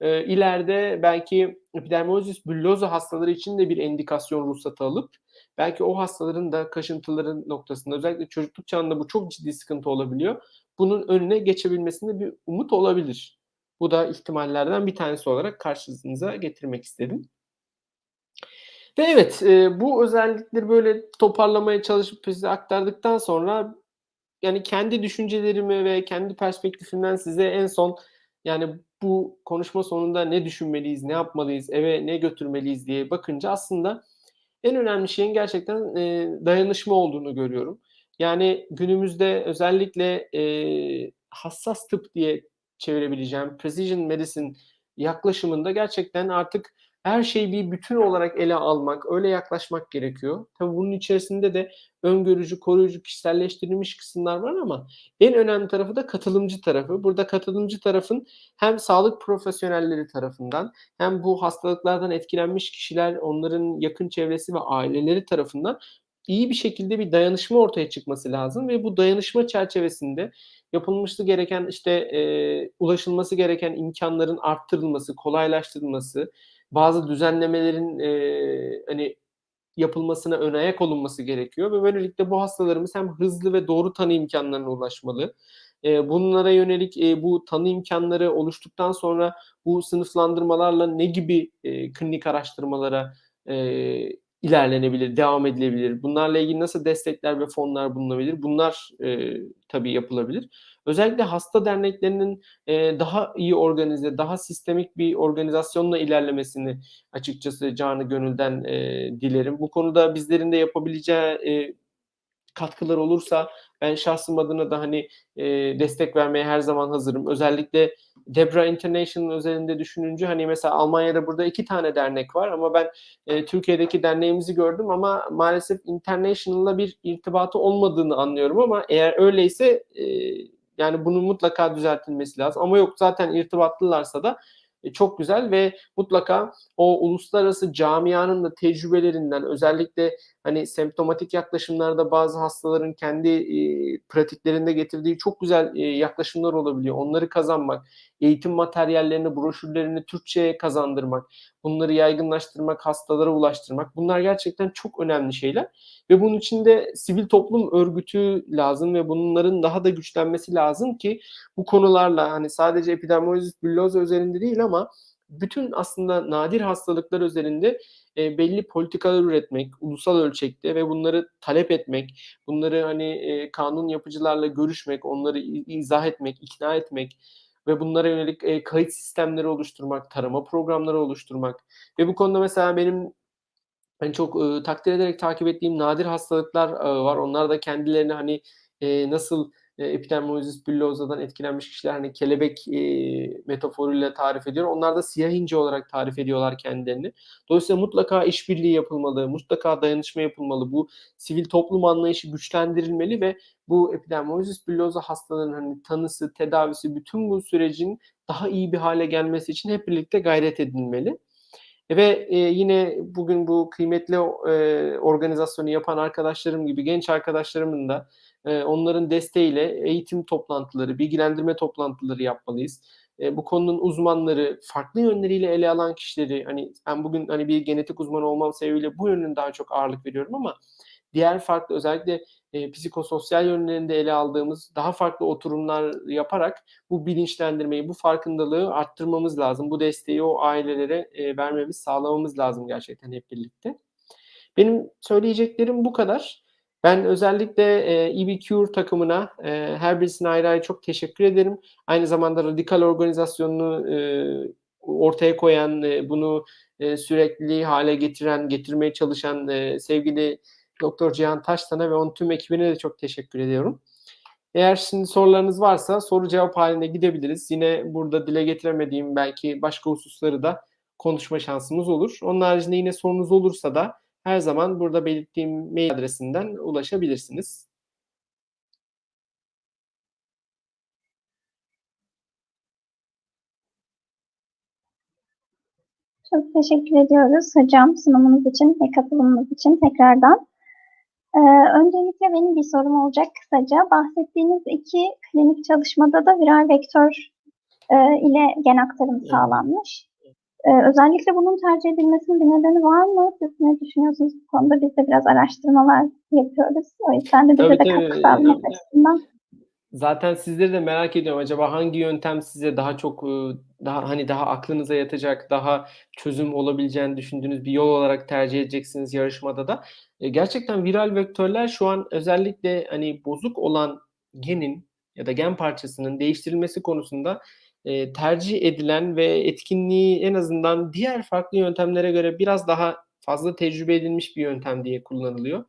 e, 0.02 0.26
ileride 0.26 1.00
belki 1.04 1.60
epidermolysis 1.74 2.46
bullosa 2.46 2.92
hastaları 2.92 3.32
için 3.32 3.58
de 3.58 3.70
bir 3.70 3.78
endikasyon 3.78 4.48
ruhsatı 4.48 4.84
alıp 4.84 5.10
belki 5.58 5.84
o 5.84 5.98
hastaların 5.98 6.52
da 6.52 6.70
kaşıntıların 6.70 7.44
noktasında 7.48 7.96
özellikle 7.96 8.30
çocukluk 8.30 8.68
çağında 8.68 9.00
bu 9.00 9.08
çok 9.08 9.32
ciddi 9.32 9.54
sıkıntı 9.54 9.90
olabiliyor. 9.90 10.42
Bunun 10.82 11.10
önüne 11.10 11.40
geçebilmesinde 11.40 12.22
bir 12.22 12.34
umut 12.48 12.74
olabilir. 12.74 13.40
Bu 13.82 13.92
da 13.92 14.08
ihtimallerden 14.08 14.88
bir 14.88 14.96
tanesi 14.96 15.30
olarak 15.32 15.62
karşınıza 15.62 16.38
getirmek 16.38 16.86
istedim. 16.86 17.30
Ve 19.00 19.04
evet, 19.04 19.42
eee, 19.42 19.70
bu 19.82 20.04
özellikleri 20.04 20.70
böyle 20.70 21.02
toparlamaya 21.20 21.82
çalışıp 21.82 22.20
size 22.26 22.50
aktardıktan 22.50 23.18
sonra 23.18 23.76
yani 24.44 24.64
kendi 24.64 25.04
düşüncelerimi 25.04 25.86
ve 25.86 26.06
kendi 26.06 26.36
perspektifimden 26.36 27.16
size 27.16 27.44
en 27.46 27.68
son 27.68 27.98
yani 28.46 28.76
bu 29.04 29.40
konuşma 29.46 29.84
sonunda 29.84 30.26
ne 30.26 30.46
düşünmeliyiz, 30.46 31.04
ne 31.04 31.14
yapmalıyız, 31.14 31.70
eve 31.72 32.06
ne 32.06 32.18
götürmeliyiz 32.18 32.88
diye 32.88 33.10
bakınca 33.10 33.52
aslında 33.52 34.04
en 34.64 34.76
önemli 34.76 35.10
şeyin 35.10 35.34
gerçekten 35.34 35.96
eee, 35.96 36.46
dayanışma 36.46 36.96
olduğunu 36.96 37.36
görüyorum. 37.36 37.82
Yani 38.22 38.68
günümüzde 38.72 39.44
özellikle 39.46 40.30
eee, 40.34 41.12
hassas 41.30 41.88
tıp 41.88 42.16
diye 42.16 42.44
çevirebileceğim 42.78 43.58
precision 43.58 44.02
medicine 44.02 44.54
yaklaşımında 44.98 45.72
gerçekten 45.72 46.30
artık 46.30 46.74
her 47.04 47.24
şeyi 47.24 47.52
bir 47.52 47.72
bütün 47.72 47.96
olarak 47.96 48.40
ele 48.40 48.56
almak, 48.56 49.12
öyle 49.12 49.30
yaklaşmak 49.30 49.92
gerekiyor. 49.92 50.46
Tabii 50.60 50.76
bunun 50.76 50.92
içerisinde 50.92 51.54
de 51.54 51.72
öngörücü, 52.04 52.60
koruyucu, 52.60 53.02
kişiselleştirilmiş 53.02 53.98
kısımlar 53.98 54.38
var 54.40 54.56
ama 54.56 54.88
en 55.20 55.34
önemli 55.34 55.68
tarafı 55.68 55.96
da 55.96 56.08
katılımcı 56.08 56.62
tarafı. 56.62 57.04
Burada 57.04 57.28
katılımcı 57.28 57.80
tarafın 57.80 58.26
hem 58.58 58.80
sağlık 58.80 59.22
profesyonelleri 59.22 60.08
tarafından 60.08 60.72
hem 60.98 61.24
bu 61.24 61.42
hastalıklardan 61.42 62.12
etkilenmiş 62.12 62.72
kişiler, 62.72 63.16
onların 63.16 63.80
yakın 63.80 64.10
çevresi 64.10 64.54
ve 64.54 64.60
aileleri 64.60 65.26
tarafından 65.26 65.80
iyi 66.32 66.50
bir 66.50 66.56
şekilde 66.56 67.00
bir 67.00 67.12
dayanışma 67.12 67.60
ortaya 67.60 67.90
çıkması 67.90 68.32
lazım 68.32 68.68
ve 68.68 68.84
bu 68.84 68.98
dayanışma 68.98 69.48
çerçevesinde 69.48 70.32
yapılması 70.74 71.24
gereken 71.24 71.68
işte 71.68 71.92
e, 71.92 72.22
ulaşılması 72.80 73.36
gereken 73.36 73.76
imkanların 73.76 74.38
arttırılması, 74.42 75.16
kolaylaştırılması, 75.16 76.32
bazı 76.72 77.08
düzenlemelerin 77.08 78.00
e, 78.00 78.84
hani 78.88 79.16
yapılmasına 79.78 80.36
ön 80.38 80.54
ayak 80.54 80.82
olunması 80.82 81.24
gerekiyor 81.24 81.72
ve 81.72 81.82
böylelikle 81.82 82.30
bu 82.30 82.42
hastalarımız 82.42 82.96
hem 82.96 83.10
hızlı 83.10 83.54
ve 83.54 83.68
doğru 83.68 83.94
tanı 83.94 84.14
imkanlarına 84.14 84.70
ulaşmalı. 84.70 85.34
E, 85.84 86.10
bunlara 86.10 86.52
yönelik 86.52 86.98
e, 86.98 87.24
bu 87.24 87.46
tanı 87.46 87.70
imkanları 87.70 88.34
oluştuktan 88.34 88.92
sonra 88.92 89.36
bu 89.66 89.82
sınıflandırmalarla 89.82 90.88
ne 90.88 91.06
gibi 91.06 91.52
e, 91.64 91.94
klinik 91.94 92.28
araştırmalara 92.28 93.14
e, 93.50 94.21
ilerlenebilir, 94.42 95.18
devam 95.18 95.46
edilebilir? 95.46 96.04
Bunlarla 96.04 96.40
ilgili 96.40 96.60
nasıl 96.60 96.86
destekler 96.86 97.40
ve 97.40 97.48
fonlar 97.48 97.96
bulunabilir? 97.96 98.42
Bunlar 98.42 98.90
e, 99.04 99.34
tabii 99.70 99.92
yapılabilir. 99.92 100.50
Özellikle 100.86 101.24
hasta 101.24 101.66
derneklerinin 101.66 102.42
e, 102.68 103.00
daha 103.00 103.34
iyi 103.38 103.56
organize, 103.56 104.18
daha 104.18 104.38
sistemik 104.38 104.98
bir 104.98 105.16
organizasyonla 105.16 105.98
ilerlemesini 105.98 106.80
açıkçası 107.12 107.76
canı 107.76 108.04
gönülden 108.04 108.64
e, 108.64 109.10
dilerim. 109.22 109.60
Bu 109.60 109.72
konuda 109.72 110.16
bizlerin 110.16 110.52
de 110.52 110.58
yapabileceği 110.58 111.20
e, 111.20 111.74
katkılar 112.54 112.98
olursa 112.98 113.50
ben 113.82 113.96
şahsım 113.96 114.40
adına 114.40 114.72
da 114.72 114.80
hani 114.80 115.08
e, 115.38 115.46
destek 115.80 116.16
vermeye 116.16 116.46
her 116.46 116.60
zaman 116.60 116.90
hazırım. 116.90 117.28
Özellikle 117.28 117.96
Debra 118.28 118.66
International 118.66 119.32
özelinde 119.32 119.80
düşününce 119.80 120.26
hani 120.26 120.48
mesela 120.48 120.74
Almanya'da 120.74 121.28
burada 121.28 121.46
iki 121.46 121.66
tane 121.66 121.96
dernek 121.96 122.36
var 122.36 122.48
ama 122.48 122.74
ben 122.74 122.92
e, 123.28 123.46
Türkiye'deki 123.46 124.04
derneğimizi 124.04 124.54
gördüm 124.56 124.90
ama 124.90 125.26
maalesef 125.32 125.82
International'la 125.86 126.78
bir 126.78 126.98
irtibatı 127.04 127.60
olmadığını 127.60 128.16
anlıyorum 128.16 128.60
ama 128.60 128.86
eğer 128.90 129.20
öyleyse 129.20 129.84
e, 129.96 130.06
yani 130.78 131.06
bunun 131.06 131.24
mutlaka 131.24 131.76
düzeltilmesi 131.76 132.40
lazım. 132.40 132.62
Ama 132.62 132.78
yok 132.78 132.94
zaten 132.98 133.34
irtibatlılarsa 133.34 134.24
da 134.24 134.38
e, 134.84 134.94
çok 134.94 135.18
güzel 135.18 135.52
ve 135.52 135.78
mutlaka 135.98 136.54
o 136.78 137.00
uluslararası 137.00 137.74
camianın 137.74 138.44
da 138.44 138.54
tecrübelerinden 138.54 139.44
özellikle 139.44 140.18
hani 140.44 140.68
semptomatik 140.68 141.34
yaklaşımlarda 141.34 142.12
bazı 142.12 142.40
hastaların 142.40 142.94
kendi 142.94 143.30
e, 143.30 144.00
pratiklerinde 144.10 144.74
getirdiği 144.74 145.18
çok 145.18 145.42
güzel 145.42 145.76
e, 145.76 145.82
yaklaşımlar 145.82 146.54
olabiliyor. 146.54 146.96
Onları 146.96 147.30
kazanmak, 147.30 147.88
eğitim 148.22 148.52
materyallerini, 148.52 149.36
broşürlerini 149.36 150.06
Türkçe'ye 150.06 150.58
kazandırmak, 150.58 151.26
bunları 151.64 151.94
yaygınlaştırmak, 151.94 152.86
hastalara 152.86 153.30
ulaştırmak 153.30 153.96
bunlar 153.96 154.20
gerçekten 154.20 154.70
çok 154.70 155.00
önemli 155.00 155.34
şeyler. 155.34 155.68
Ve 156.10 156.22
bunun 156.22 156.38
için 156.38 156.66
de 156.66 156.92
sivil 156.96 157.28
toplum 157.28 157.74
örgütü 157.74 158.46
lazım 158.50 158.94
ve 158.94 159.10
bunların 159.10 159.64
daha 159.64 159.84
da 159.84 159.90
güçlenmesi 159.90 160.54
lazım 160.54 160.98
ki 160.98 161.22
bu 161.58 161.66
konularla 161.66 162.32
hani 162.32 162.50
sadece 162.50 162.92
epidermolysis 162.92 163.64
bullosa 163.64 164.00
üzerinde 164.00 164.42
değil 164.42 164.64
ama 164.64 164.90
bütün 165.32 165.72
aslında 165.72 166.30
nadir 166.30 166.62
hastalıklar 166.62 167.22
üzerinde 167.22 167.80
e, 168.18 168.38
belli 168.38 168.68
politikalar 168.68 169.24
üretmek, 169.24 169.72
ulusal 169.80 170.18
ölçekte 170.18 170.76
ve 170.76 170.90
bunları 170.90 171.30
talep 171.42 171.72
etmek, 171.72 172.22
bunları 172.48 172.84
hani 172.84 173.04
e, 173.04 173.52
kanun 173.52 173.88
yapıcılarla 173.88 174.48
görüşmek, 174.48 175.06
onları 175.06 175.40
izah 175.40 176.06
etmek, 176.06 176.44
ikna 176.44 176.76
etmek 176.76 177.18
ve 177.68 177.80
bunlara 177.80 178.08
yönelik 178.08 178.44
e, 178.44 178.64
kayıt 178.64 178.94
sistemleri 178.94 179.48
oluşturmak, 179.48 180.12
tarama 180.12 180.44
programları 180.44 181.00
oluşturmak 181.00 181.60
ve 182.00 182.08
bu 182.08 182.16
konuda 182.16 182.40
mesela 182.40 182.78
benim 182.78 183.14
hani 184.00 184.14
çok 184.14 184.44
e, 184.44 184.64
takdir 184.64 184.94
ederek 184.94 185.20
takip 185.20 185.48
ettiğim 185.48 185.78
nadir 185.78 186.06
hastalıklar 186.06 186.70
e, 186.70 187.04
var. 187.04 187.18
Onlar 187.18 187.50
da 187.50 187.60
kendilerini 187.60 188.14
hani 188.14 188.42
e, 188.82 189.12
nasıl 189.12 189.52
e, 189.78 189.86
epidermolizis 189.88 190.68
bullosa'dan 190.68 191.22
etkilenmiş 191.22 191.70
kişiler 191.70 191.94
hani 191.94 192.14
kelebek 192.14 192.68
e, 192.68 192.80
metaforuyla 193.48 194.14
tarif 194.14 194.48
ediyor. 194.48 194.68
Onlar 194.68 194.96
da 194.96 195.04
siyah 195.04 195.32
ince 195.32 195.58
olarak 195.58 195.90
tarif 195.90 196.20
ediyorlar 196.20 196.58
kendilerini. 196.58 197.14
Dolayısıyla 197.50 197.80
mutlaka 197.82 198.24
işbirliği 198.24 198.74
yapılmalı, 198.74 199.30
mutlaka 199.30 199.82
dayanışma 199.82 200.22
yapılmalı. 200.22 200.72
Bu 200.72 200.90
sivil 201.18 201.46
toplum 201.46 201.86
anlayışı 201.86 202.32
güçlendirilmeli 202.32 203.22
ve 203.22 203.38
bu 203.68 203.96
epidermolizis 203.96 204.68
bullosa 204.68 205.00
hastalığının 205.02 205.54
hani 205.54 205.84
tanısı, 205.84 206.34
tedavisi, 206.34 206.96
bütün 206.96 207.30
bu 207.30 207.42
sürecin 207.42 208.00
daha 208.30 208.50
iyi 208.50 208.72
bir 208.72 208.78
hale 208.78 209.06
gelmesi 209.06 209.52
için 209.52 209.70
hep 209.70 209.88
birlikte 209.88 210.20
gayret 210.20 210.60
edilmeli. 210.60 211.18
Ve 211.92 212.28
e, 212.30 212.38
yine 212.38 212.98
bugün 213.02 213.48
bu 213.48 213.70
kıymetli 213.70 214.16
e, 214.16 214.98
organizasyonu 215.00 215.70
yapan 215.70 215.98
arkadaşlarım 215.98 216.68
gibi 216.68 216.84
genç 216.84 217.10
arkadaşlarımın 217.10 217.90
da 217.90 218.10
e, 218.46 218.64
onların 218.64 219.12
desteğiyle 219.12 219.90
eğitim 219.90 220.24
toplantıları, 220.26 221.00
bilgilendirme 221.00 221.56
toplantıları 221.56 222.24
yapmalıyız. 222.24 222.82
E, 223.20 223.38
bu 223.38 223.44
konunun 223.44 223.80
uzmanları, 223.80 224.60
farklı 224.64 225.02
yönleriyle 225.02 225.54
ele 225.54 225.70
alan 225.70 225.96
kişileri, 225.96 226.44
hani 226.44 226.74
ben 226.88 227.04
bugün 227.04 227.28
hani 227.28 227.48
bir 227.48 227.58
genetik 227.58 228.00
uzmanı 228.00 228.26
olmam 228.26 228.54
sebebiyle 228.54 228.98
bu 228.98 229.10
yönün 229.10 229.36
daha 229.36 229.52
çok 229.52 229.72
ağırlık 229.72 230.06
veriyorum 230.06 230.36
ama 230.36 230.56
diğer 231.14 231.40
farklı 231.40 231.76
özellikle 231.76 232.24
e, 232.54 232.72
psikososyal 232.72 233.46
yönlerinde 233.46 234.00
ele 234.00 234.14
aldığımız 234.14 234.72
daha 234.76 234.92
farklı 234.92 235.26
oturumlar 235.26 236.08
yaparak 236.08 236.64
bu 236.90 237.06
bilinçlendirmeyi, 237.06 237.88
bu 237.90 237.94
farkındalığı 237.94 238.74
arttırmamız 238.74 239.40
lazım. 239.40 239.72
Bu 239.72 239.80
desteği 239.80 240.24
o 240.24 240.42
ailelere 240.42 241.10
e, 241.14 241.38
vermemiz, 241.38 241.78
sağlamamız 241.78 242.40
lazım 242.40 242.68
gerçekten 242.68 243.12
hep 243.12 243.32
birlikte. 243.32 243.78
Benim 244.58 244.90
söyleyeceklerim 245.02 245.86
bu 245.86 245.94
kadar. 245.94 246.44
Ben 246.84 247.06
özellikle 247.06 247.64
e, 247.82 248.22
EBCure 248.22 248.72
takımına 248.72 249.34
e, 249.44 249.76
her 249.80 250.02
birisine 250.02 250.28
ayrı 250.28 250.50
ayrı 250.50 250.62
çok 250.62 250.84
teşekkür 250.84 251.24
ederim. 251.24 251.58
Aynı 251.88 252.08
zamanda 252.08 252.44
radikal 252.44 252.82
organizasyonunu 252.82 253.94
e, 253.94 253.98
ortaya 254.82 255.38
koyan, 255.38 255.84
e, 255.84 256.10
bunu 256.10 256.46
e, 256.80 256.98
sürekli 256.98 257.66
hale 257.66 257.96
getiren, 257.96 258.50
getirmeye 258.50 258.94
çalışan 258.94 259.48
e, 259.48 259.80
sevgili 259.80 260.42
Doktor 260.82 261.14
Cihan 261.14 261.42
Taştan'a 261.42 261.90
ve 261.90 261.96
onun 261.96 262.14
tüm 262.14 262.32
ekibine 262.32 262.72
de 262.72 262.76
çok 262.78 262.98
teşekkür 262.98 263.40
ediyorum. 263.40 263.82
Eğer 264.54 264.76
şimdi 264.76 265.08
sorularınız 265.08 265.62
varsa 265.62 266.02
soru 266.02 266.28
cevap 266.28 266.58
halinde 266.58 266.88
gidebiliriz. 266.88 267.52
Yine 267.52 267.84
burada 267.86 268.28
dile 268.28 268.44
getiremediğim 268.44 269.16
belki 269.16 269.62
başka 269.62 269.90
hususları 269.90 270.44
da 270.44 270.62
konuşma 271.00 271.40
şansımız 271.40 271.90
olur. 271.90 272.18
Onun 272.24 272.42
haricinde 272.42 272.76
yine 272.76 272.94
sorunuz 272.94 273.32
olursa 273.32 273.76
da 273.76 273.94
her 274.24 274.40
zaman 274.40 274.80
burada 274.80 275.06
belirttiğim 275.06 275.74
mail 275.74 275.94
adresinden 275.94 276.48
ulaşabilirsiniz. 276.48 277.72
Çok 286.30 286.54
teşekkür 286.54 287.06
ediyoruz 287.06 287.54
hocam 287.56 287.98
sunumunuz 287.98 288.46
için 288.46 288.78
ve 288.82 288.92
katılımınız 288.96 289.52
için 289.52 289.80
tekrardan. 289.84 290.48
Ee, 291.36 291.40
öncelikle 291.80 292.26
benim 292.34 292.56
bir 292.56 292.64
sorum 292.64 292.96
olacak 293.02 293.28
kısaca. 293.42 293.78
Bahsettiğiniz 293.92 294.64
iki 294.66 294.98
klinik 295.32 295.66
çalışmada 295.66 296.26
da 296.26 296.40
viral 296.40 296.70
vektör 296.70 297.12
e, 297.90 297.96
ile 298.28 298.62
gen 298.66 298.78
aktarım 298.78 299.26
sağlanmış. 299.26 300.11
Ee, 300.66 300.90
özellikle 300.90 301.36
bunun 301.36 301.58
tercih 301.58 301.90
edilmesinin 301.94 302.40
bir 302.40 302.46
nedeni 302.46 302.84
var 302.84 303.06
mı? 303.06 303.32
Siz 303.40 303.52
ne 303.60 303.80
düşünüyorsunuz 303.80 304.34
bu 304.42 304.48
konuda? 304.48 304.82
Biz 304.82 304.98
de 304.98 305.08
biraz 305.08 305.28
araştırmalar 305.28 306.06
yapıyoruz. 306.32 306.88
O 307.00 307.14
yüzden 307.14 307.50
de 307.50 307.54
bize 307.54 307.64
Tabii, 307.64 307.80
de 307.80 307.84
katkı 307.84 308.20
sağlamak 308.22 308.66
açısından. 308.66 309.22
Zaten 309.94 310.34
sizleri 310.34 310.74
de 310.74 310.80
merak 310.80 311.16
ediyorum. 311.16 311.42
Acaba 311.42 311.72
hangi 311.72 312.00
yöntem 312.00 312.42
size 312.42 312.78
daha 312.78 312.98
çok 312.98 313.24
daha 313.86 314.10
hani 314.10 314.28
daha 314.28 314.46
aklınıza 314.46 314.96
yatacak, 314.96 315.48
daha 315.50 315.86
çözüm 316.18 316.56
olabileceğini 316.56 317.18
düşündüğünüz 317.18 317.66
bir 317.66 317.72
yol 317.72 317.88
olarak 317.88 318.28
tercih 318.28 318.62
edeceksiniz 318.62 319.14
yarışmada 319.14 319.68
da. 319.68 319.84
E, 320.20 320.30
gerçekten 320.30 320.84
viral 320.84 321.16
vektörler 321.16 321.68
şu 321.68 321.88
an 321.88 322.08
özellikle 322.12 322.86
hani 322.90 323.22
bozuk 323.26 323.58
olan 323.58 324.00
genin 324.40 324.88
ya 325.16 325.26
da 325.26 325.32
gen 325.32 325.56
parçasının 325.56 326.20
değiştirilmesi 326.20 326.82
konusunda 326.82 327.42
e, 327.86 328.14
tercih 328.14 328.62
edilen 328.66 329.16
ve 329.16 329.26
etkinliği 329.26 330.20
en 330.20 330.34
azından 330.34 330.94
diğer 330.94 331.24
farklı 331.24 331.58
yöntemlere 331.58 332.12
göre 332.12 332.40
biraz 332.40 332.68
daha 332.68 332.98
fazla 333.20 333.56
tecrübe 333.56 333.96
edilmiş 333.96 334.38
bir 334.38 334.42
yöntem 334.42 334.86
diye 334.86 335.04
kullanılıyor. 335.04 335.66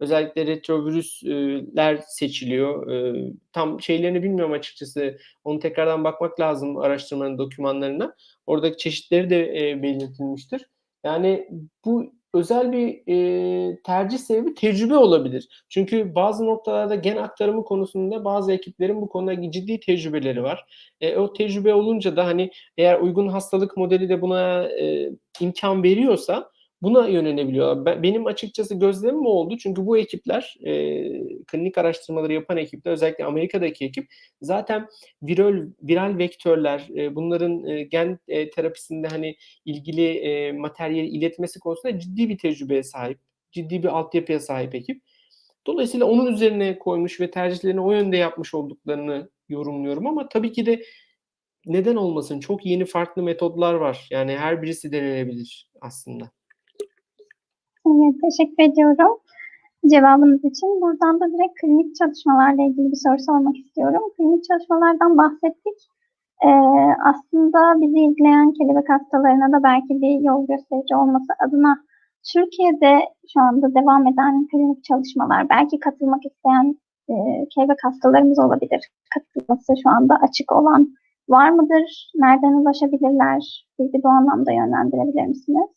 Özellikle 0.00 0.46
retrovirüsler 0.46 2.00
seçiliyor. 2.08 2.90
E, 2.90 3.32
tam 3.52 3.80
şeylerini 3.80 4.22
bilmiyorum 4.22 4.52
açıkçası. 4.52 5.18
Onu 5.44 5.58
tekrardan 5.58 6.04
bakmak 6.04 6.40
lazım 6.40 6.76
araştırmanın 6.76 7.38
dokümanlarına. 7.38 8.14
Oradaki 8.46 8.76
çeşitleri 8.76 9.30
de 9.30 9.70
e, 9.70 9.82
belirtilmiştir. 9.82 10.66
Yani 11.04 11.48
bu 11.84 12.19
özel 12.34 12.72
bir 12.72 13.02
e, 13.08 13.82
tercih 13.82 14.18
sebebi 14.18 14.54
tecrübe 14.54 14.96
olabilir. 14.96 15.48
Çünkü 15.68 16.14
bazı 16.14 16.46
noktalarda 16.46 16.94
gen 16.94 17.16
aktarımı 17.16 17.64
konusunda 17.64 18.24
bazı 18.24 18.52
ekiplerin 18.52 19.00
bu 19.00 19.08
konuda 19.08 19.50
ciddi 19.50 19.80
tecrübeleri 19.80 20.42
var. 20.42 20.64
E, 21.00 21.16
o 21.16 21.32
tecrübe 21.32 21.74
olunca 21.74 22.16
da 22.16 22.26
hani 22.26 22.50
eğer 22.76 23.00
uygun 23.00 23.28
hastalık 23.28 23.76
modeli 23.76 24.08
de 24.08 24.22
buna 24.22 24.62
e, 24.68 25.10
imkan 25.40 25.82
veriyorsa 25.82 26.50
buna 26.82 27.08
yönelebiliyorlar. 27.08 28.02
benim 28.02 28.26
açıkçası 28.26 28.74
gözlemim 28.74 29.26
oldu. 29.26 29.56
Çünkü 29.58 29.86
bu 29.86 29.98
ekipler, 29.98 30.56
e, 30.66 30.72
klinik 31.46 31.78
araştırmaları 31.78 32.32
yapan 32.32 32.56
ekipler, 32.56 32.92
özellikle 32.92 33.24
Amerika'daki 33.24 33.84
ekip 33.84 34.06
zaten 34.42 34.88
viral 35.22 35.66
viral 35.82 36.18
vektörler, 36.18 36.88
e, 36.96 37.14
bunların 37.14 37.64
e, 37.66 37.82
gen 37.82 38.18
e, 38.28 38.50
terapisinde 38.50 39.08
hani 39.08 39.36
ilgili 39.64 40.06
e, 40.06 40.52
materyali 40.52 41.06
iletmesi 41.08 41.60
konusunda 41.60 41.98
ciddi 41.98 42.28
bir 42.28 42.38
tecrübeye 42.38 42.82
sahip, 42.82 43.18
ciddi 43.52 43.82
bir 43.82 43.88
altyapıya 43.88 44.40
sahip 44.40 44.74
ekip. 44.74 45.02
Dolayısıyla 45.66 46.06
onun 46.06 46.32
üzerine 46.32 46.78
koymuş 46.78 47.20
ve 47.20 47.30
tercihlerini 47.30 47.80
o 47.80 47.92
yönde 47.92 48.16
yapmış 48.16 48.54
olduklarını 48.54 49.30
yorumluyorum 49.48 50.06
ama 50.06 50.28
tabii 50.28 50.52
ki 50.52 50.66
de 50.66 50.82
neden 51.66 51.96
olmasın? 51.96 52.40
Çok 52.40 52.66
yeni 52.66 52.84
farklı 52.84 53.22
metodlar 53.22 53.74
var. 53.74 54.06
Yani 54.10 54.36
her 54.36 54.62
birisi 54.62 54.92
denenebilir 54.92 55.70
aslında. 55.80 56.30
Evet, 57.90 58.14
teşekkür 58.24 58.62
ediyorum 58.62 59.12
cevabınız 59.90 60.44
için. 60.44 60.80
Buradan 60.80 61.20
da 61.20 61.26
direkt 61.32 61.54
klinik 61.60 61.96
çalışmalarla 61.98 62.62
ilgili 62.62 62.90
bir 62.92 63.00
soru 63.06 63.18
sormak 63.28 63.56
istiyorum. 63.56 64.02
Klinik 64.16 64.44
çalışmalardan 64.44 65.18
bahsettik. 65.18 65.78
Ee, 66.44 66.50
aslında 67.10 67.60
bizi 67.80 67.98
izleyen 68.08 68.52
kelebek 68.52 68.88
hastalarına 68.90 69.52
da 69.52 69.62
belki 69.62 69.92
bir 70.02 70.14
yol 70.28 70.46
gösterici 70.46 70.96
olması 70.96 71.32
adına 71.46 71.72
Türkiye'de 72.32 72.92
şu 73.32 73.40
anda 73.40 73.74
devam 73.74 74.06
eden 74.06 74.46
klinik 74.50 74.84
çalışmalar, 74.84 75.48
belki 75.48 75.78
katılmak 75.80 76.22
isteyen 76.26 76.66
e, 77.10 77.14
kelebek 77.54 77.78
hastalarımız 77.84 78.38
olabilir. 78.38 78.80
Katılması 79.14 79.72
şu 79.82 79.90
anda 79.90 80.14
açık 80.14 80.52
olan 80.52 80.88
var 81.28 81.50
mıdır? 81.50 82.10
Nereden 82.14 82.52
ulaşabilirler? 82.52 83.66
Bizi 83.78 84.02
bu 84.04 84.08
anlamda 84.08 84.52
yönlendirebilir 84.52 85.26
misiniz? 85.26 85.70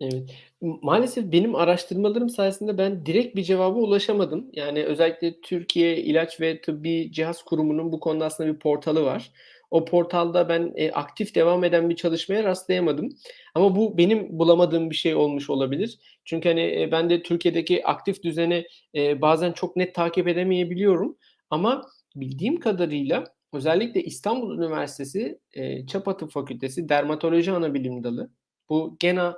Evet. 0.00 0.30
Maalesef 0.60 1.32
benim 1.32 1.54
araştırmalarım 1.54 2.28
sayesinde 2.30 2.78
ben 2.78 3.06
direkt 3.06 3.36
bir 3.36 3.42
cevaba 3.42 3.78
ulaşamadım. 3.78 4.50
Yani 4.52 4.84
özellikle 4.84 5.40
Türkiye 5.40 5.96
İlaç 5.96 6.40
ve 6.40 6.60
Tıbbi 6.60 7.12
Cihaz 7.12 7.42
Kurumu'nun 7.42 7.92
bu 7.92 8.00
konuda 8.00 8.24
aslında 8.26 8.54
bir 8.54 8.58
portalı 8.58 9.04
var. 9.04 9.32
O 9.70 9.84
portalda 9.84 10.48
ben 10.48 10.72
e, 10.76 10.90
aktif 10.92 11.34
devam 11.34 11.64
eden 11.64 11.90
bir 11.90 11.96
çalışmaya 11.96 12.44
rastlayamadım. 12.44 13.08
Ama 13.54 13.76
bu 13.76 13.98
benim 13.98 14.38
bulamadığım 14.38 14.90
bir 14.90 14.94
şey 14.94 15.14
olmuş 15.14 15.50
olabilir. 15.50 15.98
Çünkü 16.24 16.48
hani 16.48 16.82
e, 16.82 16.88
ben 16.92 17.10
de 17.10 17.22
Türkiye'deki 17.22 17.86
aktif 17.86 18.22
düzeni 18.22 18.66
e, 18.94 19.20
bazen 19.20 19.52
çok 19.52 19.76
net 19.76 19.94
takip 19.94 20.28
edemeyebiliyorum. 20.28 21.16
Ama 21.50 21.86
bildiğim 22.16 22.60
kadarıyla 22.60 23.24
özellikle 23.52 24.02
İstanbul 24.02 24.58
Üniversitesi 24.58 25.38
e, 25.52 25.86
Çapa 25.86 26.16
Fakültesi 26.28 26.88
Dermatoloji 26.88 27.52
Anabilim 27.52 28.04
Dalı 28.04 28.30
bu 28.68 28.96
gena 29.00 29.36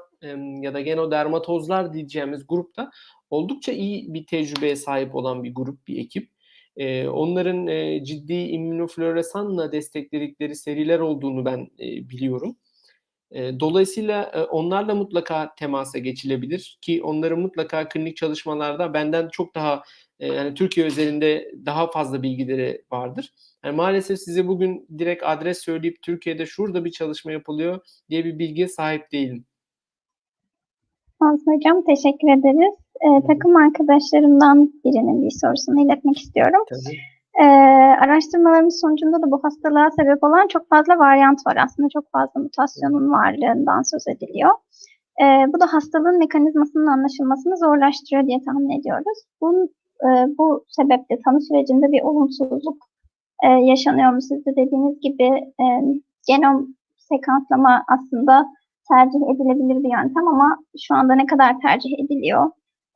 ya 0.62 0.74
da 0.74 0.80
genodermatozlar 0.80 1.92
diyeceğimiz 1.92 2.46
grupta 2.46 2.90
oldukça 3.30 3.72
iyi 3.72 4.14
bir 4.14 4.26
tecrübeye 4.26 4.76
sahip 4.76 5.14
olan 5.14 5.44
bir 5.44 5.54
grup, 5.54 5.86
bir 5.86 5.98
ekip. 5.98 6.30
E, 6.76 7.08
onların 7.08 7.66
e, 7.66 8.04
ciddi 8.04 8.34
immünofloresanla 8.34 9.72
destekledikleri 9.72 10.56
seriler 10.56 10.98
olduğunu 10.98 11.44
ben 11.44 11.60
e, 11.80 12.08
biliyorum. 12.08 12.56
Dolayısıyla, 13.60 14.46
onlarla 14.50 14.94
mutlaka 14.94 15.54
temasa 15.54 15.98
geçilebilir 15.98 16.78
ki 16.80 17.02
onların 17.02 17.38
mutlaka 17.38 17.88
klinik 17.88 18.16
çalışmalarda 18.16 18.94
benden 18.94 19.28
çok 19.28 19.54
daha, 19.54 19.82
yani 20.18 20.54
Türkiye 20.54 20.86
özelinde 20.86 21.52
daha 21.66 21.90
fazla 21.90 22.22
bilgileri 22.22 22.84
vardır. 22.92 23.32
Yani 23.64 23.76
maalesef 23.76 24.18
size 24.18 24.48
bugün 24.48 24.86
direkt 24.98 25.22
adres 25.26 25.58
söyleyip 25.58 26.02
Türkiye'de 26.02 26.46
şurada 26.46 26.84
bir 26.84 26.90
çalışma 26.90 27.32
yapılıyor 27.32 27.80
diye 28.10 28.24
bir 28.24 28.38
bilgiye 28.38 28.68
sahip 28.68 29.12
değilim. 29.12 29.44
Olsun 31.22 31.52
hocam, 31.56 31.82
teşekkür 31.84 32.28
ederiz. 32.38 32.74
Hı. 33.02 33.26
takım 33.26 33.56
arkadaşlarımdan 33.56 34.56
birinin 34.84 35.22
bir 35.22 35.34
sorusunu 35.42 35.84
iletmek 35.84 36.18
istiyorum. 36.18 36.62
Tabii. 36.70 36.96
Eee, 37.40 37.96
araştırmalarımız 38.04 38.80
sonucunda 38.80 39.22
da 39.22 39.30
bu 39.30 39.38
hastalığa 39.44 39.90
sebep 39.90 40.24
olan 40.24 40.46
çok 40.48 40.68
fazla 40.68 40.98
varyant 40.98 41.40
var 41.46 41.56
aslında. 41.64 41.88
Çok 41.96 42.04
fazla 42.12 42.40
mutasyonun 42.40 43.10
varlığından 43.10 43.82
söz 43.82 44.04
ediliyor. 44.16 44.50
Eee, 45.20 45.44
bu 45.54 45.60
da 45.60 45.66
hastalığın 45.72 46.18
mekanizmasının 46.18 46.86
anlaşılmasını 46.86 47.56
zorlaştırıyor 47.56 48.26
diye 48.26 48.38
tahmin 48.46 48.70
ediyoruz. 48.80 49.18
Bun 49.40 49.56
eee, 50.04 50.26
bu 50.38 50.64
sebeple 50.68 51.18
tanı 51.24 51.40
sürecinde 51.40 51.92
bir 51.92 52.02
olumsuzluk, 52.02 52.78
eee, 53.44 53.50
yaşanıyor 53.72 54.12
mu? 54.12 54.20
Siz 54.20 54.46
de 54.46 54.50
dediğiniz 54.56 55.00
gibi, 55.00 55.28
emm, 55.60 55.92
genom 56.28 56.66
sekanslama 56.96 57.84
aslında 57.94 58.46
tercih 58.88 59.18
edilebilir 59.34 59.84
bir 59.84 59.92
yöntem 59.98 60.28
ama 60.28 60.58
şu 60.80 60.94
anda 60.94 61.14
ne 61.14 61.26
kadar 61.26 61.60
tercih 61.60 61.90
ediliyor? 62.04 62.50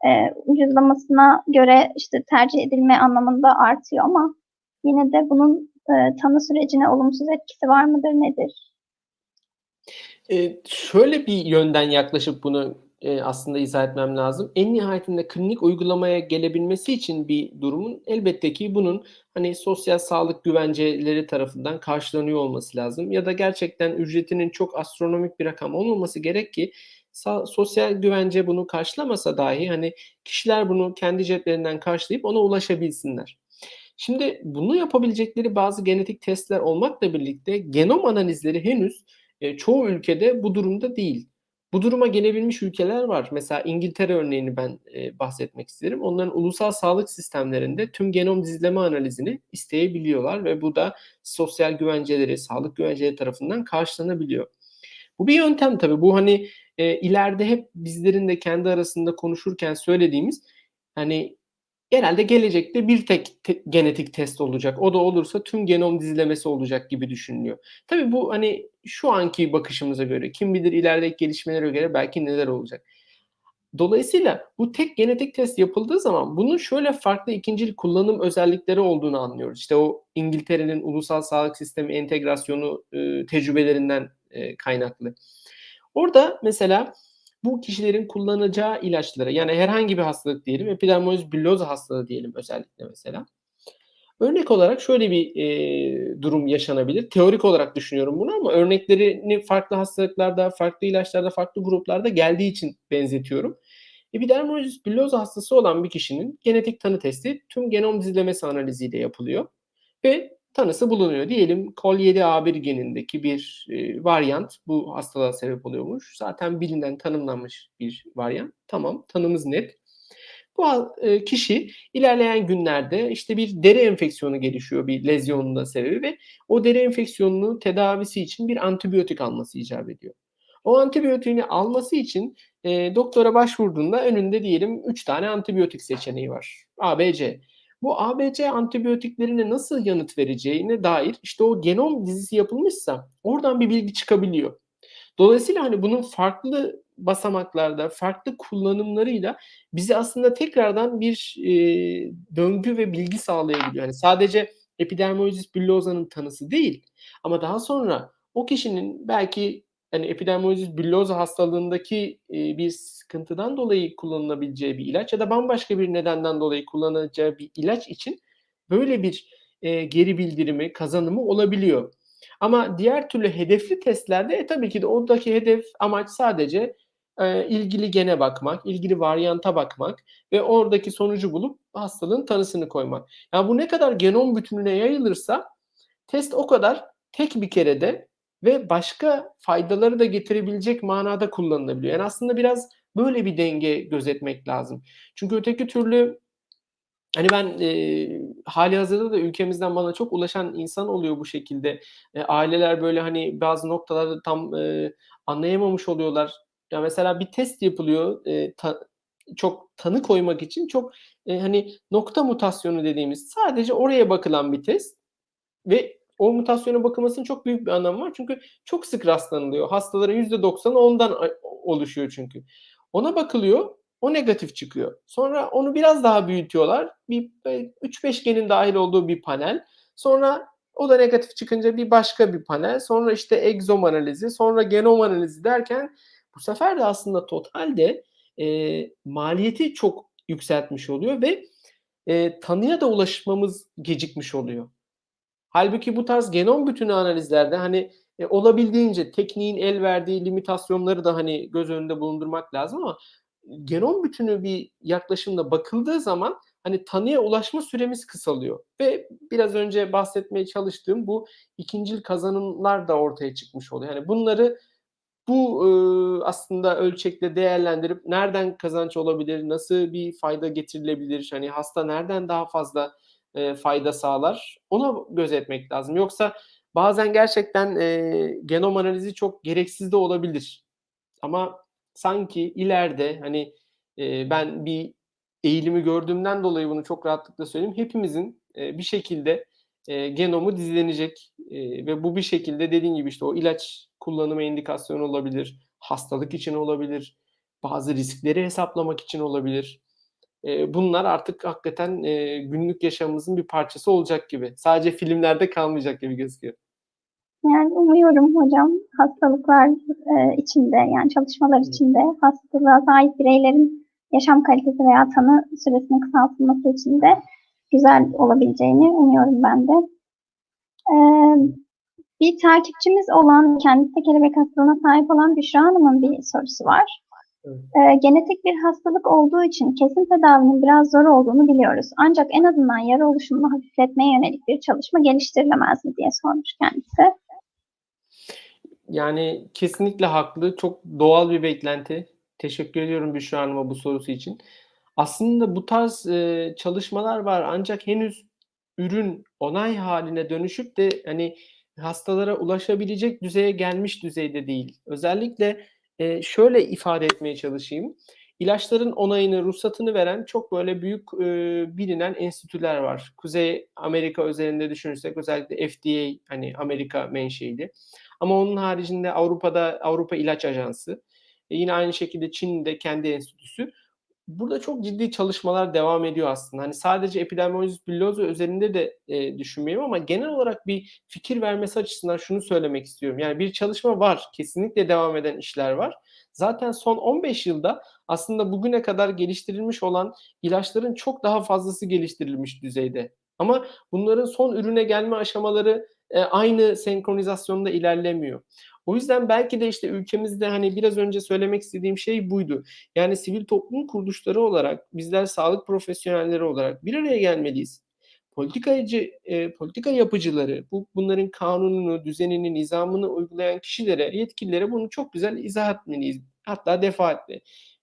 Eee, 0.05 0.34
ucuzlamasına 0.47 1.43
göre, 1.49 1.93
işte, 1.97 2.18
tercih 2.30 2.62
edilme 2.66 2.97
anlamında 2.99 3.49
artıyor 3.59 4.05
ama 4.05 4.34
yine 4.84 5.12
de 5.12 5.30
bunun, 5.30 5.70
eee, 5.91 6.16
tanı 6.22 6.41
sürecine 6.41 6.89
olumsuz 6.89 7.28
etkisi 7.28 7.68
var 7.68 7.84
mıdır, 7.84 8.09
nedir? 8.09 8.72
Eee, 10.28 10.61
şöyle 10.66 11.26
bir 11.26 11.45
yönden 11.47 11.91
yaklaşıp 11.91 12.45
bunu, 12.45 12.78
eee, 13.03 13.20
aslında 13.22 13.59
izah 13.59 13.84
etmem 13.90 14.16
lazım. 14.16 14.53
En 14.57 14.74
nihayetinde 14.74 15.28
klinik 15.28 15.62
uygulamaya 15.62 16.18
gelebilmesi 16.18 16.92
için 16.92 17.28
bir 17.28 17.61
durumun 17.61 18.03
elbette 18.07 18.53
ki 18.53 18.74
bunun, 18.74 19.05
hani, 19.34 19.55
sosyal 19.55 19.99
sağlık 19.99 20.44
güvenceleri 20.44 21.26
tarafından 21.26 21.80
karşılanıyor 21.80 22.38
olması 22.38 22.76
lazım 22.78 23.12
ya 23.12 23.26
da 23.26 23.32
gerçekten 23.32 23.92
ücretinin 23.92 24.51
çok 24.51 24.78
astronomik 24.78 25.40
bir 25.40 25.44
rakam 25.44 25.74
olmaması 25.74 26.20
gerek 26.20 26.53
ki 26.53 26.72
sosyal 27.47 27.92
güvence 27.92 28.47
bunu 28.47 28.66
karşılamasa 28.66 29.38
dahi, 29.38 29.68
hani, 29.68 29.92
kişiler 30.24 30.68
bunu 30.68 30.94
kendi 30.94 31.24
ceplerinden 31.24 31.80
karşılayıp 31.80 32.24
ona 32.24 32.38
ulaşabilsinler. 32.38 33.38
Şimdi 33.97 34.40
bunu 34.44 34.76
yapabilecekleri 34.76 35.55
bazı 35.55 35.84
genetik 35.84 36.20
testler 36.22 36.61
olmakla 36.61 37.14
birlikte 37.14 37.59
genom 37.59 38.05
analizleri 38.07 38.64
henüz, 38.64 39.05
eee, 39.40 39.57
çoğu 39.57 39.88
ülkede 39.88 40.42
bu 40.42 40.55
durumda 40.55 40.97
değil. 40.97 41.28
Bu 41.72 41.82
duruma 41.82 42.06
gelebilmiş 42.06 42.62
ülkeler 42.62 43.02
var. 43.04 43.28
Mesela 43.32 43.60
İngiltere 43.62 44.14
örneğini 44.14 44.56
ben, 44.56 44.78
eee, 44.94 45.12
bahsetmek 45.18 45.68
isterim. 45.68 46.02
Onların 46.02 46.38
ulusal 46.38 46.70
sağlık 46.70 47.10
sistemlerinde 47.10 47.90
tüm 47.92 48.12
genom 48.12 48.42
dizileme 48.42 48.80
analizini 48.80 49.40
isteyebiliyorlar 49.52 50.44
ve 50.44 50.60
bu 50.62 50.76
da 50.76 50.94
sosyal 51.22 51.72
güvenceleri, 51.72 52.38
sağlık 52.38 52.76
güvenceleri 52.76 53.16
tarafından 53.16 53.64
karşılanabiliyor. 53.64 54.46
Bu 55.18 55.26
bir 55.26 55.34
yöntem 55.34 55.78
tabii. 55.78 56.00
Bu, 56.00 56.14
hani, 56.14 56.48
eee, 56.78 57.00
ileride 57.02 57.46
hep 57.46 57.68
bizlerin 57.74 58.28
de 58.28 58.38
kendi 58.38 58.68
arasında 58.68 59.16
konuşurken 59.16 59.74
söylediğimiz, 59.74 60.42
hani, 60.94 61.36
genelde 61.90 62.22
gelecekte 62.22 62.88
bir 62.88 63.06
tek 63.06 63.44
te 63.44 63.62
genetik 63.70 64.14
test 64.14 64.40
olacak. 64.40 64.82
O 64.82 64.94
da 64.94 64.98
olursa 64.98 65.44
tüm 65.44 65.66
genom 65.66 66.00
dizilemesi 66.00 66.48
olacak 66.48 66.90
gibi 66.90 67.10
düşünülüyor. 67.10 67.58
Tabii 67.88 68.12
bu, 68.12 68.32
hani, 68.32 68.70
şu 68.87 69.12
anki 69.12 69.53
bakışımıza 69.53 70.05
göre, 70.05 70.32
kim 70.32 70.55
bilir 70.55 70.72
ilerideki 70.72 71.16
gelişmelere 71.16 71.70
göre 71.70 71.95
belki 71.95 72.24
neler 72.24 72.47
olacak. 72.47 72.87
Dolayısıyla 73.78 74.45
bu 74.59 74.72
tek 74.72 74.97
genetik 74.97 75.34
test 75.34 75.59
yapıldığı 75.59 76.01
zaman 76.01 76.37
bunun 76.37 76.57
şöyle 76.57 76.93
farklı 76.93 77.32
ikincil 77.32 77.74
kullanım 77.74 78.20
özellikleri 78.20 78.80
olduğunu 78.80 79.18
anlıyoruz. 79.20 79.59
İşte 79.59 79.76
o 79.76 80.05
İngiltere'nin 80.14 80.82
ulusal 80.82 81.22
sağlık 81.22 81.57
sistemi 81.57 81.95
entegrasyonu, 81.95 82.84
ııı, 82.95 83.26
tecrübelerinden, 83.26 84.09
eee, 84.30 84.57
kaynaklı. 84.59 85.14
Orada 85.95 86.41
mesela 86.43 86.93
bu 87.45 87.61
kişilerin 87.61 88.07
kullanacağı 88.07 88.80
ilaçlara, 88.80 89.30
yani 89.30 89.53
herhangi 89.55 89.99
bir 89.99 90.03
hastalık 90.03 90.47
diyelim, 90.47 90.68
epidermolyz 90.68 91.32
bulloza 91.32 91.68
hastalığı 91.68 92.09
diyelim 92.09 92.32
özellikle 92.37 92.84
mesela. 92.84 93.26
Örnek 94.20 94.50
olarak 94.50 94.80
şöyle 94.80 95.10
bir, 95.10 95.34
eee, 95.34 96.22
durum 96.22 96.46
yaşanabilir. 96.46 97.10
Teorik 97.10 97.44
olarak 97.44 97.76
düşünüyorum 97.76 98.18
bunu 98.18 98.34
ama 98.34 98.52
örneklerini 98.52 99.40
farklı 99.42 99.76
hastalıklarda, 99.76 100.50
farklı 100.50 100.86
ilaçlarda, 100.86 101.30
farklı 101.30 101.62
gruplarda 101.62 102.08
geldiği 102.08 102.50
için 102.50 102.76
benzetiyorum. 102.90 103.58
Epidermolyz 104.12 104.86
bulloza 104.86 105.18
hastası 105.20 105.56
olan 105.56 105.84
bir 105.84 105.90
kişinin 105.90 106.38
genetik 106.42 106.80
tanı 106.80 106.98
testi 106.98 107.42
tüm 107.48 107.70
genom 107.70 108.00
dizilemesi 108.00 108.46
analiziyle 108.46 108.98
yapılıyor 108.98 109.46
ve 110.04 110.38
tanısı 110.54 110.90
bulunuyor. 110.90 111.28
Diyelim 111.28 111.74
COL7A1 111.82 112.54
genindeki 112.56 113.22
bir, 113.22 113.66
eee, 113.70 114.04
varyant 114.04 114.56
bu 114.66 114.94
hastalığa 114.96 115.32
sebep 115.32 115.66
oluyormuş. 115.66 116.16
Zaten 116.18 116.60
bilinen, 116.60 116.98
tanımlanmış 116.98 117.68
bir 117.80 118.04
varyant. 118.16 118.54
Tamam, 118.68 119.04
tanımız 119.08 119.46
net. 119.46 119.76
Bu 120.59 120.64
eee, 121.02 121.24
kişi 121.24 121.68
ilerleyen 121.94 122.46
günlerde, 122.46 123.11
işte, 123.11 123.36
bir 123.36 123.62
deri 123.62 123.78
enfeksiyonu 123.78 124.40
gelişiyor, 124.40 124.86
bir 124.86 125.07
lezyonun 125.07 125.64
sebebi 125.64 126.02
ve 126.02 126.18
o 126.48 126.64
deri 126.64 126.78
enfeksiyonunun 126.78 127.59
tedavisi 127.59 128.22
için 128.22 128.48
bir 128.48 128.66
antibiyotik 128.66 129.20
alması 129.20 129.59
icap 129.59 129.90
ediyor. 129.90 130.14
O 130.64 130.78
antibiyotiğini 130.78 131.44
alması 131.44 131.96
için, 131.96 132.36
eee, 132.64 132.94
doktora 132.94 133.34
başvurduğunda 133.34 134.07
önünde 134.07 134.42
diyelim 134.42 134.82
3 134.88 135.04
tane 135.04 135.28
antibiyotik 135.28 135.82
seçeneği 135.82 136.30
var. 136.30 136.64
A, 136.78 136.98
B, 136.98 137.12
C. 137.12 137.40
Bu 137.82 138.00
A, 138.00 138.18
B, 138.18 138.32
C 138.32 138.50
antibiyotiklerine 138.50 139.50
nasıl 139.50 139.86
yanıt 139.86 140.18
vereceğine 140.18 140.84
dair, 140.84 141.16
işte, 141.22 141.44
o 141.44 141.61
genom 141.62 142.07
dizisi 142.07 142.36
yapılmışsa 142.36 143.09
oradan 143.22 143.61
bir 143.61 143.70
bilgi 143.70 143.92
çıkabiliyor. 143.92 144.59
Dolayısıyla, 145.18 145.64
hani, 145.64 145.82
bunun 145.82 146.02
farklı 146.02 146.82
basamaklarda, 146.99 147.88
farklı 147.88 148.36
kullanımlarıyla 148.38 149.36
bize 149.72 149.97
aslında 149.97 150.34
tekrardan 150.34 151.01
bir, 151.01 151.34
eee, 151.38 152.12
döngü 152.36 152.76
ve 152.76 152.92
bilgi 152.92 153.18
sağlayabiliyor. 153.18 153.84
Hani, 153.84 153.94
sadece 153.94 154.53
epidermolyz 154.78 155.55
bulloza'nın 155.55 156.05
tanısı 156.09 156.51
değil 156.51 156.82
ama 157.24 157.42
daha 157.42 157.59
sonra 157.61 158.11
o 158.34 158.47
kişinin 158.47 159.09
belki, 159.09 159.64
hani, 159.90 160.07
epidermolyz 160.07 160.78
bulloza 160.78 161.16
hastalığındaki, 161.16 162.18
eee, 162.30 162.55
bir 162.59 162.70
sıkıntıdan 162.70 163.57
dolayı 163.57 163.97
kullanılabileceği 163.97 164.78
bir 164.78 164.86
ilaç 164.86 165.12
ya 165.12 165.20
da 165.20 165.30
bambaşka 165.30 165.78
bir 165.78 165.92
nedenden 165.92 166.40
dolayı 166.40 166.64
kullanacağı 166.66 167.38
bir 167.38 167.51
ilaç 167.57 167.88
için 167.88 168.20
böyle 168.70 169.03
bir, 169.03 169.28
eee, 169.62 169.84
geri 169.84 170.18
bildirimi, 170.18 170.72
kazanımı 170.72 171.20
olabiliyor. 171.22 171.92
Ama 172.40 172.78
diğer 172.78 173.09
türlü 173.09 173.28
hedefli 173.30 173.80
testlerde, 173.80 174.36
e, 174.36 174.47
tabii 174.47 174.68
ki 174.68 174.82
de 174.82 174.86
oradaki 174.86 175.34
hedef, 175.34 175.64
amaç 175.80 176.11
sadece, 176.11 176.76
ilgili 177.48 177.90
gene 177.90 178.20
bakmak, 178.20 178.66
ilgili 178.66 179.00
varyanta 179.00 179.56
bakmak 179.56 179.98
ve 180.32 180.42
oradaki 180.42 180.90
sonucu 180.90 181.32
bulup 181.32 181.60
hastalığın 181.74 182.26
tanısını 182.26 182.68
koymak. 182.68 183.08
Ya, 183.34 183.48
bu 183.48 183.56
ne 183.56 183.68
kadar 183.68 183.92
genom 183.92 184.36
bütününe 184.36 184.70
yayılırsa 184.72 185.44
test 186.08 186.34
o 186.34 186.46
kadar 186.46 186.84
tek 187.12 187.36
bir 187.36 187.50
kerede 187.50 188.08
ve 188.44 188.70
başka 188.70 189.34
faydaları 189.38 189.98
da 189.98 190.04
getirebilecek 190.04 190.82
manada 190.82 191.30
kullanılabiliyor. 191.30 191.92
Yani, 191.94 192.04
aslında 192.04 192.36
biraz 192.36 192.68
böyle 192.96 193.24
bir 193.24 193.36
denge 193.38 193.80
gözetmek 193.80 194.48
lazım. 194.48 194.84
Çünkü 195.16 195.36
öteki 195.36 195.66
türlü 195.66 196.20
hani, 197.16 197.28
ben, 197.32 197.58
eee, 197.58 198.22
hâlihazırda 198.46 199.12
da 199.12 199.18
ülkemizden 199.18 199.76
bana 199.76 199.92
çok 199.92 200.12
ulaşan 200.12 200.54
insan 200.56 200.88
oluyor 200.88 201.18
bu 201.18 201.26
şekilde. 201.26 201.80
Eee, 202.16 202.24
aileler, 202.28 202.82
böyle, 202.82 203.00
hani, 203.00 203.40
bazı 203.40 203.68
noktalarda 203.68 204.22
tam, 204.24 204.54
eee, 204.54 204.94
anlayamamış 205.26 205.88
oluyorlar. 205.88 206.32
Ya, 206.72 206.80
mesela 206.80 207.20
bir 207.20 207.26
test 207.32 207.62
yapılıyor, 207.62 208.20
eee, 208.26 208.54
ta 208.56 208.80
çok 209.36 209.76
tanı 209.76 210.02
koymak 210.02 210.42
için 210.42 210.66
çok, 210.68 210.92
eee, 211.26 211.38
hani, 211.40 211.72
nokta 211.90 212.22
mutasyonu 212.24 212.84
dediğimiz 212.84 213.28
sadece 213.30 213.72
oraya 213.72 214.10
bakılan 214.10 214.52
bir 214.52 214.62
test 214.62 214.96
ve 215.66 215.98
o 216.18 216.32
mutasyona 216.32 216.84
bakılmasının 216.84 217.24
çok 217.24 217.46
büyük 217.46 217.66
bir 217.66 217.72
anlamı 217.72 218.00
var. 218.00 218.12
Çünkü 218.16 218.40
çok 218.64 218.86
sık 218.86 219.06
rastlanılıyor. 219.06 219.70
Hastaların 219.70 220.14
%90'ı 220.14 220.78
ondan 220.80 221.16
oluşuyor 221.42 222.12
çünkü. 222.16 222.44
Ona 222.94 223.16
bakılıyor, 223.16 223.76
o 224.00 224.12
negatif 224.14 224.56
çıkıyor. 224.56 224.98
Sonra 225.06 225.48
onu 225.50 225.74
biraz 225.76 226.04
daha 226.04 226.28
büyütüyorlar. 226.28 226.90
Bir, 227.10 227.30
eee, 227.46 227.74
3-5 227.82 228.24
genin 228.24 228.48
dâhil 228.48 228.76
olduğu 228.76 229.08
bir 229.08 229.22
panel. 229.22 229.64
Sonra 229.96 230.48
o 230.74 230.88
da 230.88 230.96
negatif 230.98 231.36
çıkınca 231.36 231.76
bir 231.76 231.90
başka 231.92 232.32
bir 232.34 232.44
panel. 232.44 232.80
Sonra, 232.80 233.12
işte, 233.12 233.36
egzom 233.48 233.84
analizi, 233.84 234.30
sonra 234.30 234.62
genom 234.64 235.00
analizi 235.00 235.44
derken 235.44 235.96
bu 236.37 236.41
sefer 236.41 236.78
de 236.78 236.84
aslında 236.84 237.26
totalde, 237.26 238.05
eee, 238.37 238.95
maliyeti 239.05 239.74
çok 239.74 240.11
yükseltmiş 240.28 240.91
oluyor 240.91 241.22
ve, 241.22 241.45
eee, 242.07 242.41
tanıya 242.41 242.80
da 242.80 242.87
ulaşmamız 242.91 243.66
gecikmiş 243.82 244.34
oluyor. 244.34 244.70
Hâlbuki 245.51 245.97
bu 245.97 246.05
tarz 246.05 246.30
genom 246.30 246.66
bütünü 246.66 246.93
analizlerde, 246.93 247.57
hani, 247.57 247.91
e, 248.18 248.26
olabildiğince 248.26 249.11
tekniğin 249.11 249.57
el 249.57 249.82
verdiği 249.82 250.24
limitasyonları 250.24 251.05
da 251.05 251.14
hani 251.14 251.51
göz 251.51 251.70
önünde 251.70 252.01
bulundurmak 252.01 252.55
lazım 252.55 252.78
ama 252.84 252.99
genom 253.64 254.05
bütünü 254.05 254.43
bir 254.43 254.70
yaklaşımla 254.80 255.51
bakıldığı 255.51 256.01
zaman 256.01 256.39
hani 256.64 256.84
tanıya 256.84 257.20
ulaşma 257.20 257.62
süremiz 257.62 258.07
kısalıyor 258.07 258.61
ve 258.80 259.09
biraz 259.32 259.55
önce 259.55 259.93
bahsetmeye 259.93 260.47
çalıştığım 260.47 261.07
bu 261.07 261.26
ikincil 261.59 262.03
kazanımlar 262.03 262.89
da 262.89 262.95
ortaya 262.99 263.34
çıkmış 263.34 263.72
oluyor. 263.72 263.95
Yani 263.95 264.09
bunları 264.09 264.59
bu 265.28 265.66
e, 265.66 266.24
aslında 266.24 266.78
ölçekte 266.78 267.36
değerlendirip 267.36 268.06
nereden 268.06 268.56
kazanç 268.56 268.96
olabilir, 268.96 269.48
nasıl 269.48 269.92
bir 269.92 270.18
fayda 270.18 270.48
getirilebilir, 270.48 271.28
hani 271.32 271.50
hasta 271.50 271.84
nereden 271.84 272.28
daha 272.28 272.46
fazla 272.46 272.92
e, 273.34 273.54
fayda 273.54 273.92
sağlar 273.92 274.58
ona 274.70 275.04
gözetmek 275.10 275.72
lazım. 275.72 275.96
Yoksa 275.96 276.34
bazen 276.74 277.12
gerçekten 277.12 277.76
e, 277.76 278.34
genom 278.46 278.76
analizi 278.76 279.14
çok 279.14 279.44
gereksiz 279.44 279.92
de 279.92 279.96
olabilir. 279.96 280.64
Ama 281.22 281.58
sanki 281.94 282.42
ileride 282.42 283.20
hani 283.20 283.54
e, 283.98 284.30
ben 284.30 284.64
bir 284.66 284.94
eğilimi 285.44 285.82
gördüğümden 285.82 286.44
dolayı 286.44 286.68
bunu 286.68 286.84
çok 286.84 287.06
rahatlıkla 287.06 287.46
söyleyeyim. 287.46 287.76
Hepimizin 287.76 288.42
e, 288.56 288.78
bir 288.78 288.82
şekilde 288.82 289.44
e, 289.89 290.09
genomu 290.09 290.57
dizilenecek 290.57 291.32
e, 291.51 291.87
ve 291.87 292.03
bu 292.03 292.16
bir 292.16 292.22
şekilde 292.22 292.72
dediğin 292.72 292.95
gibi 292.95 293.09
işte 293.09 293.24
o 293.24 293.34
ilaç 293.34 293.89
kullanımı 294.01 294.43
indikasyonu 294.43 295.03
olabilir, 295.03 295.61
hastalık 295.78 296.34
için 296.34 296.55
olabilir, 296.55 297.18
bazı 297.62 297.95
riskleri 297.95 298.45
hesaplamak 298.45 299.01
için 299.01 299.20
olabilir. 299.20 299.80
E, 300.45 300.74
bunlar 300.74 301.05
artık 301.05 301.45
hakikaten 301.45 302.03
e, 302.03 302.39
günlük 302.39 302.82
yaşamımızın 302.82 303.37
bir 303.37 303.47
parçası 303.47 303.91
olacak 303.91 304.28
gibi. 304.30 304.55
Sadece 304.57 304.91
filmlerde 304.91 305.51
kalmayacak 305.51 306.01
gibi 306.01 306.14
gözüküyor. 306.14 306.55
Yani 307.45 307.72
umuyorum 307.72 308.37
hocam 308.37 308.70
hastalıklar 308.99 309.68
e, 309.68 310.37
içinde 310.37 310.76
yani 310.76 311.11
çalışmalar 311.11 311.61
içinde 311.61 311.99
hastalığa 312.20 312.80
sahip 312.87 313.18
bireylerin 313.18 313.87
yaşam 314.12 314.43
kalitesi 314.43 314.78
veya 314.78 315.09
tanı 315.14 315.45
süresinin 315.64 316.01
kısaltılması 316.01 316.68
için 316.68 317.01
de 317.01 317.22
güzel 317.72 318.08
olabileceğini 318.12 318.88
umuyorum 318.88 319.42
ben 319.42 319.68
de. 319.68 319.72
E, 320.92 320.96
bir 322.20 322.38
takipçimiz 322.42 323.06
olan, 323.12 323.58
kendisi 323.58 323.96
de 323.96 324.02
kelebek 324.02 324.36
hastalığına 324.36 324.76
sahip 324.82 325.10
olan 325.10 325.36
Büşra 325.36 325.60
Hanım'ın 325.60 326.02
bir 326.02 326.22
sorusu 326.22 326.64
var. 326.64 327.02
Evet. 327.44 327.58
E, 327.76 327.94
genetik 328.02 328.44
bir 328.44 328.54
hastalık 328.64 329.06
olduğu 329.06 329.44
için 329.44 329.74
kesin 329.74 330.06
tedavinin 330.14 330.62
biraz 330.62 330.90
zor 330.90 331.04
olduğunu 331.04 331.48
biliyoruz. 331.48 331.90
Ancak 331.96 332.26
en 332.30 332.44
azından 332.44 332.78
yara 332.78 333.08
oluşumunu 333.08 333.52
hafifletmeye 333.52 334.14
yönelik 334.14 334.48
bir 334.48 334.60
çalışma 334.60 335.00
geliştirilemez 335.00 335.84
mi 335.84 335.96
diye 335.96 336.08
sormuş 336.22 336.48
kendisi. 336.62 337.02
Yani 338.88 339.48
kesinlikle 339.54 340.06
haklı. 340.06 340.56
Çok 340.56 340.84
doğal 340.98 341.30
bir 341.30 341.42
beklenti. 341.42 342.06
Teşekkür 342.38 342.80
ediyorum 342.80 343.14
Büşra 343.14 343.40
Hanım'a 343.40 343.70
bu 343.70 343.74
sorusu 343.74 344.12
için. 344.12 344.38
Aslında 344.97 345.57
bu 345.57 345.66
tarz 345.66 346.07
e, 346.07 346.55
çalışmalar 346.59 347.18
var 347.18 347.42
ancak 347.42 347.86
henüz 347.86 348.26
ürün 348.78 349.24
onay 349.40 349.76
haline 349.76 350.30
dönüşüp 350.30 350.76
de 350.76 350.88
hani 351.07 351.36
hastalara 351.80 352.36
ulaşabilecek 352.36 353.22
düzeye 353.22 353.51
gelmiş 353.51 354.03
düzeyde 354.03 354.47
değil. 354.47 354.78
Özellikle 354.86 355.66
e, 355.99 356.22
şöyle 356.22 356.68
ifade 356.68 357.07
etmeye 357.07 357.36
çalışayım. 357.36 357.97
İlaçların 358.38 358.92
onayını, 358.92 359.42
ruhsatını 359.42 359.94
veren 359.94 360.24
çok 360.24 360.53
böyle 360.53 360.82
büyük 360.82 361.03
e, 361.14 361.26
bilinen 361.76 362.14
enstitüler 362.14 362.76
var. 362.76 363.12
Kuzey 363.16 363.68
Amerika 363.76 364.22
özelinde 364.22 364.70
düşünürsek 364.70 365.16
özellikle 365.16 365.68
FDA 365.68 366.18
hani 366.28 366.53
Amerika 366.59 367.07
menşeili. 367.07 367.72
Ama 368.20 368.40
onun 368.40 368.57
haricinde 368.57 369.12
Avrupa'da 369.12 369.78
Avrupa 369.82 370.16
İlaç 370.16 370.44
Ajansı, 370.44 371.03
e, 371.51 371.57
yine 371.57 371.72
aynı 371.72 371.92
şekilde 371.92 372.30
Çin'de 372.30 372.78
kendi 372.78 373.09
enstitüsü. 373.09 373.72
Burada 374.28 374.60
çok 374.60 374.84
ciddi 374.84 375.10
çalışmalar 375.10 375.74
devam 375.74 376.04
ediyor 376.04 376.28
aslında. 376.30 376.62
Hani 376.62 376.74
sadece 376.74 377.20
epidemiolojik 377.20 377.86
billozu 377.88 378.22
üzerinde 378.22 378.74
de 378.74 378.98
e, 379.08 379.38
düşünmeyeyim 379.38 379.84
ama 379.84 379.98
genel 379.98 380.28
olarak 380.28 380.66
bir 380.66 381.02
fikir 381.08 381.40
vermesi 381.42 381.78
açısından 381.78 382.16
şunu 382.16 382.42
söylemek 382.42 382.86
istiyorum. 382.86 383.18
Yani 383.18 383.38
bir 383.38 383.52
çalışma 383.52 384.00
var, 384.00 384.24
kesinlikle 384.34 384.88
devam 384.88 385.16
eden 385.16 385.38
işler 385.38 385.72
var. 385.72 385.94
Zaten 386.32 386.72
son 386.72 386.96
15 386.96 387.46
yılda 387.46 387.82
aslında 388.08 388.52
bugüne 388.52 388.82
kadar 388.82 389.08
geliştirilmiş 389.08 389.82
olan 389.82 390.14
ilaçların 390.42 390.94
çok 390.94 391.22
daha 391.22 391.42
fazlası 391.42 391.86
geliştirilmiş 391.86 392.62
düzeyde. 392.62 393.12
Ama 393.38 393.66
bunların 393.92 394.24
son 394.24 394.56
ürüne 394.56 394.84
gelme 394.84 395.16
aşamaları 395.16 395.88
e, 396.10 396.20
aynı 396.20 396.76
senkronizasyonda 396.76 397.70
ilerlemiyor. 397.70 398.42
O 398.87 398.95
yüzden 398.95 399.28
belki 399.28 399.61
de 399.61 399.68
işte 399.68 399.89
ülkemizde 399.89 400.47
hani 400.47 400.76
biraz 400.76 400.99
önce 400.99 401.20
söylemek 401.20 401.62
istediğim 401.62 401.99
şey 401.99 402.30
buydu. 402.30 402.64
Yani 402.97 403.16
sivil 403.16 403.45
toplum 403.45 403.87
kuruluşları 403.87 404.41
olarak 404.41 404.95
bizler 404.95 405.26
sağlık 405.26 405.66
profesyonelleri 405.66 406.45
olarak 406.45 406.84
bir 406.84 406.95
araya 406.95 407.18
gelmeliyiz. 407.18 407.82
Politikacı, 408.32 409.11
e, 409.24 409.53
politika 409.53 409.91
yapıcıları, 409.91 410.64
bu 410.70 410.87
bunların 410.95 411.30
kanununu, 411.30 412.05
düzenini, 412.05 412.55
nizamını 412.55 413.09
uygulayan 413.09 413.59
kişilere, 413.59 414.16
yetkililere 414.16 414.72
bunu 414.72 414.91
çok 414.91 415.12
güzel 415.12 415.37
izah 415.39 415.74
etmeliyiz. 415.74 416.22
Hatta 416.43 416.82
defaatle. 416.82 417.41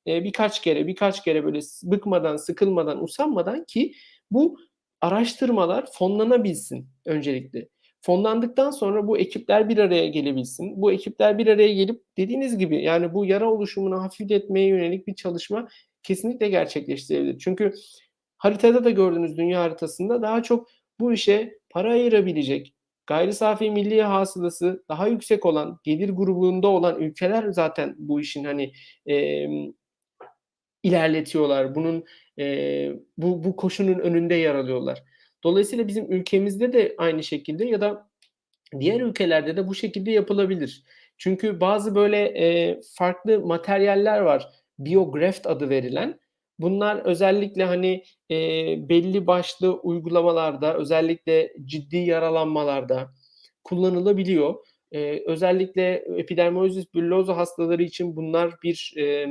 E, 0.07 0.23
birkaç 0.23 0.61
kere, 0.61 0.87
birkaç 0.87 1.23
kere 1.23 1.45
böyle 1.45 1.59
bıkmadan, 1.83 2.37
sıkılmadan, 2.37 3.03
usanmadan 3.03 3.63
ki 3.65 3.93
bu 4.31 4.57
araştırmalar 5.01 5.85
fonlanabilsin 5.93 6.87
öncelikle 7.05 7.67
fonlandıktan 8.05 8.71
sonra 8.71 9.07
bu 9.07 9.17
ekipler 9.17 9.69
bir 9.69 9.77
araya 9.77 10.07
gelebilsin. 10.07 10.81
Bu 10.81 10.91
ekipler 10.91 11.37
bir 11.37 11.47
araya 11.47 11.73
gelip 11.73 12.01
dediğiniz 12.17 12.57
gibi 12.57 12.83
yani 12.83 13.13
bu 13.13 13.25
yara 13.25 13.51
oluşumunu 13.51 14.03
hafifletmeye 14.03 14.67
yönelik 14.67 15.07
bir 15.07 15.15
çalışma 15.15 15.67
kesinlikle 16.03 16.49
gerçekleştirebilir. 16.49 17.39
Çünkü 17.39 17.73
haritada 18.37 18.83
da 18.83 18.89
gördüğünüz 18.89 19.37
dünya 19.37 19.61
haritasında 19.61 20.21
daha 20.21 20.43
çok 20.43 20.69
bu 20.99 21.13
işe 21.13 21.59
para 21.69 21.91
ayırabilecek, 21.91 22.73
gayri 23.07 23.33
safi 23.33 23.71
milli 23.71 24.01
hasılası 24.01 24.83
daha 24.89 25.07
yüksek 25.07 25.45
olan, 25.45 25.79
gelir 25.83 26.09
grubunda 26.09 26.67
olan 26.67 27.01
ülkeler 27.01 27.51
zaten 27.51 27.95
bu 27.97 28.21
işin 28.21 28.43
hani 28.43 28.73
e, 29.09 29.47
ilerletiyorlar. 30.83 31.75
Bunun 31.75 32.03
e, 32.39 32.89
bu 33.17 33.43
bu 33.43 33.55
koşunun 33.55 33.99
önünde 33.99 34.35
yer 34.35 34.55
alıyorlar. 34.55 35.03
Dolayısıyla 35.43 35.87
bizim 35.87 36.11
ülkemizde 36.11 36.73
de 36.73 36.95
aynı 36.97 37.23
şekilde 37.23 37.65
ya 37.65 37.81
da 37.81 38.09
diğer 38.79 39.01
ülkelerde 39.01 39.57
de 39.57 39.67
bu 39.67 39.75
şekilde 39.75 40.11
yapılabilir. 40.11 40.83
Çünkü 41.17 41.59
bazı 41.61 41.95
böyle 41.95 42.17
e, 42.19 42.79
farklı 42.95 43.39
materyaller 43.39 44.19
var. 44.19 44.49
Biograft 44.79 45.47
adı 45.47 45.69
verilen. 45.69 46.19
Bunlar 46.59 47.05
özellikle 47.05 47.63
hani 47.63 48.03
e, 48.31 48.35
belli 48.89 49.27
başlı 49.27 49.73
uygulamalarda, 49.73 50.77
özellikle 50.77 51.53
ciddi 51.65 51.97
yaralanmalarda 51.97 53.13
kullanılabiliyor. 53.63 54.55
E, 54.91 55.23
özellikle 55.25 56.05
epidermolojis 56.17 56.93
bullosa 56.93 57.37
hastaları 57.37 57.83
için 57.83 58.15
bunlar 58.15 58.55
bir 58.63 58.93
e, 58.97 59.27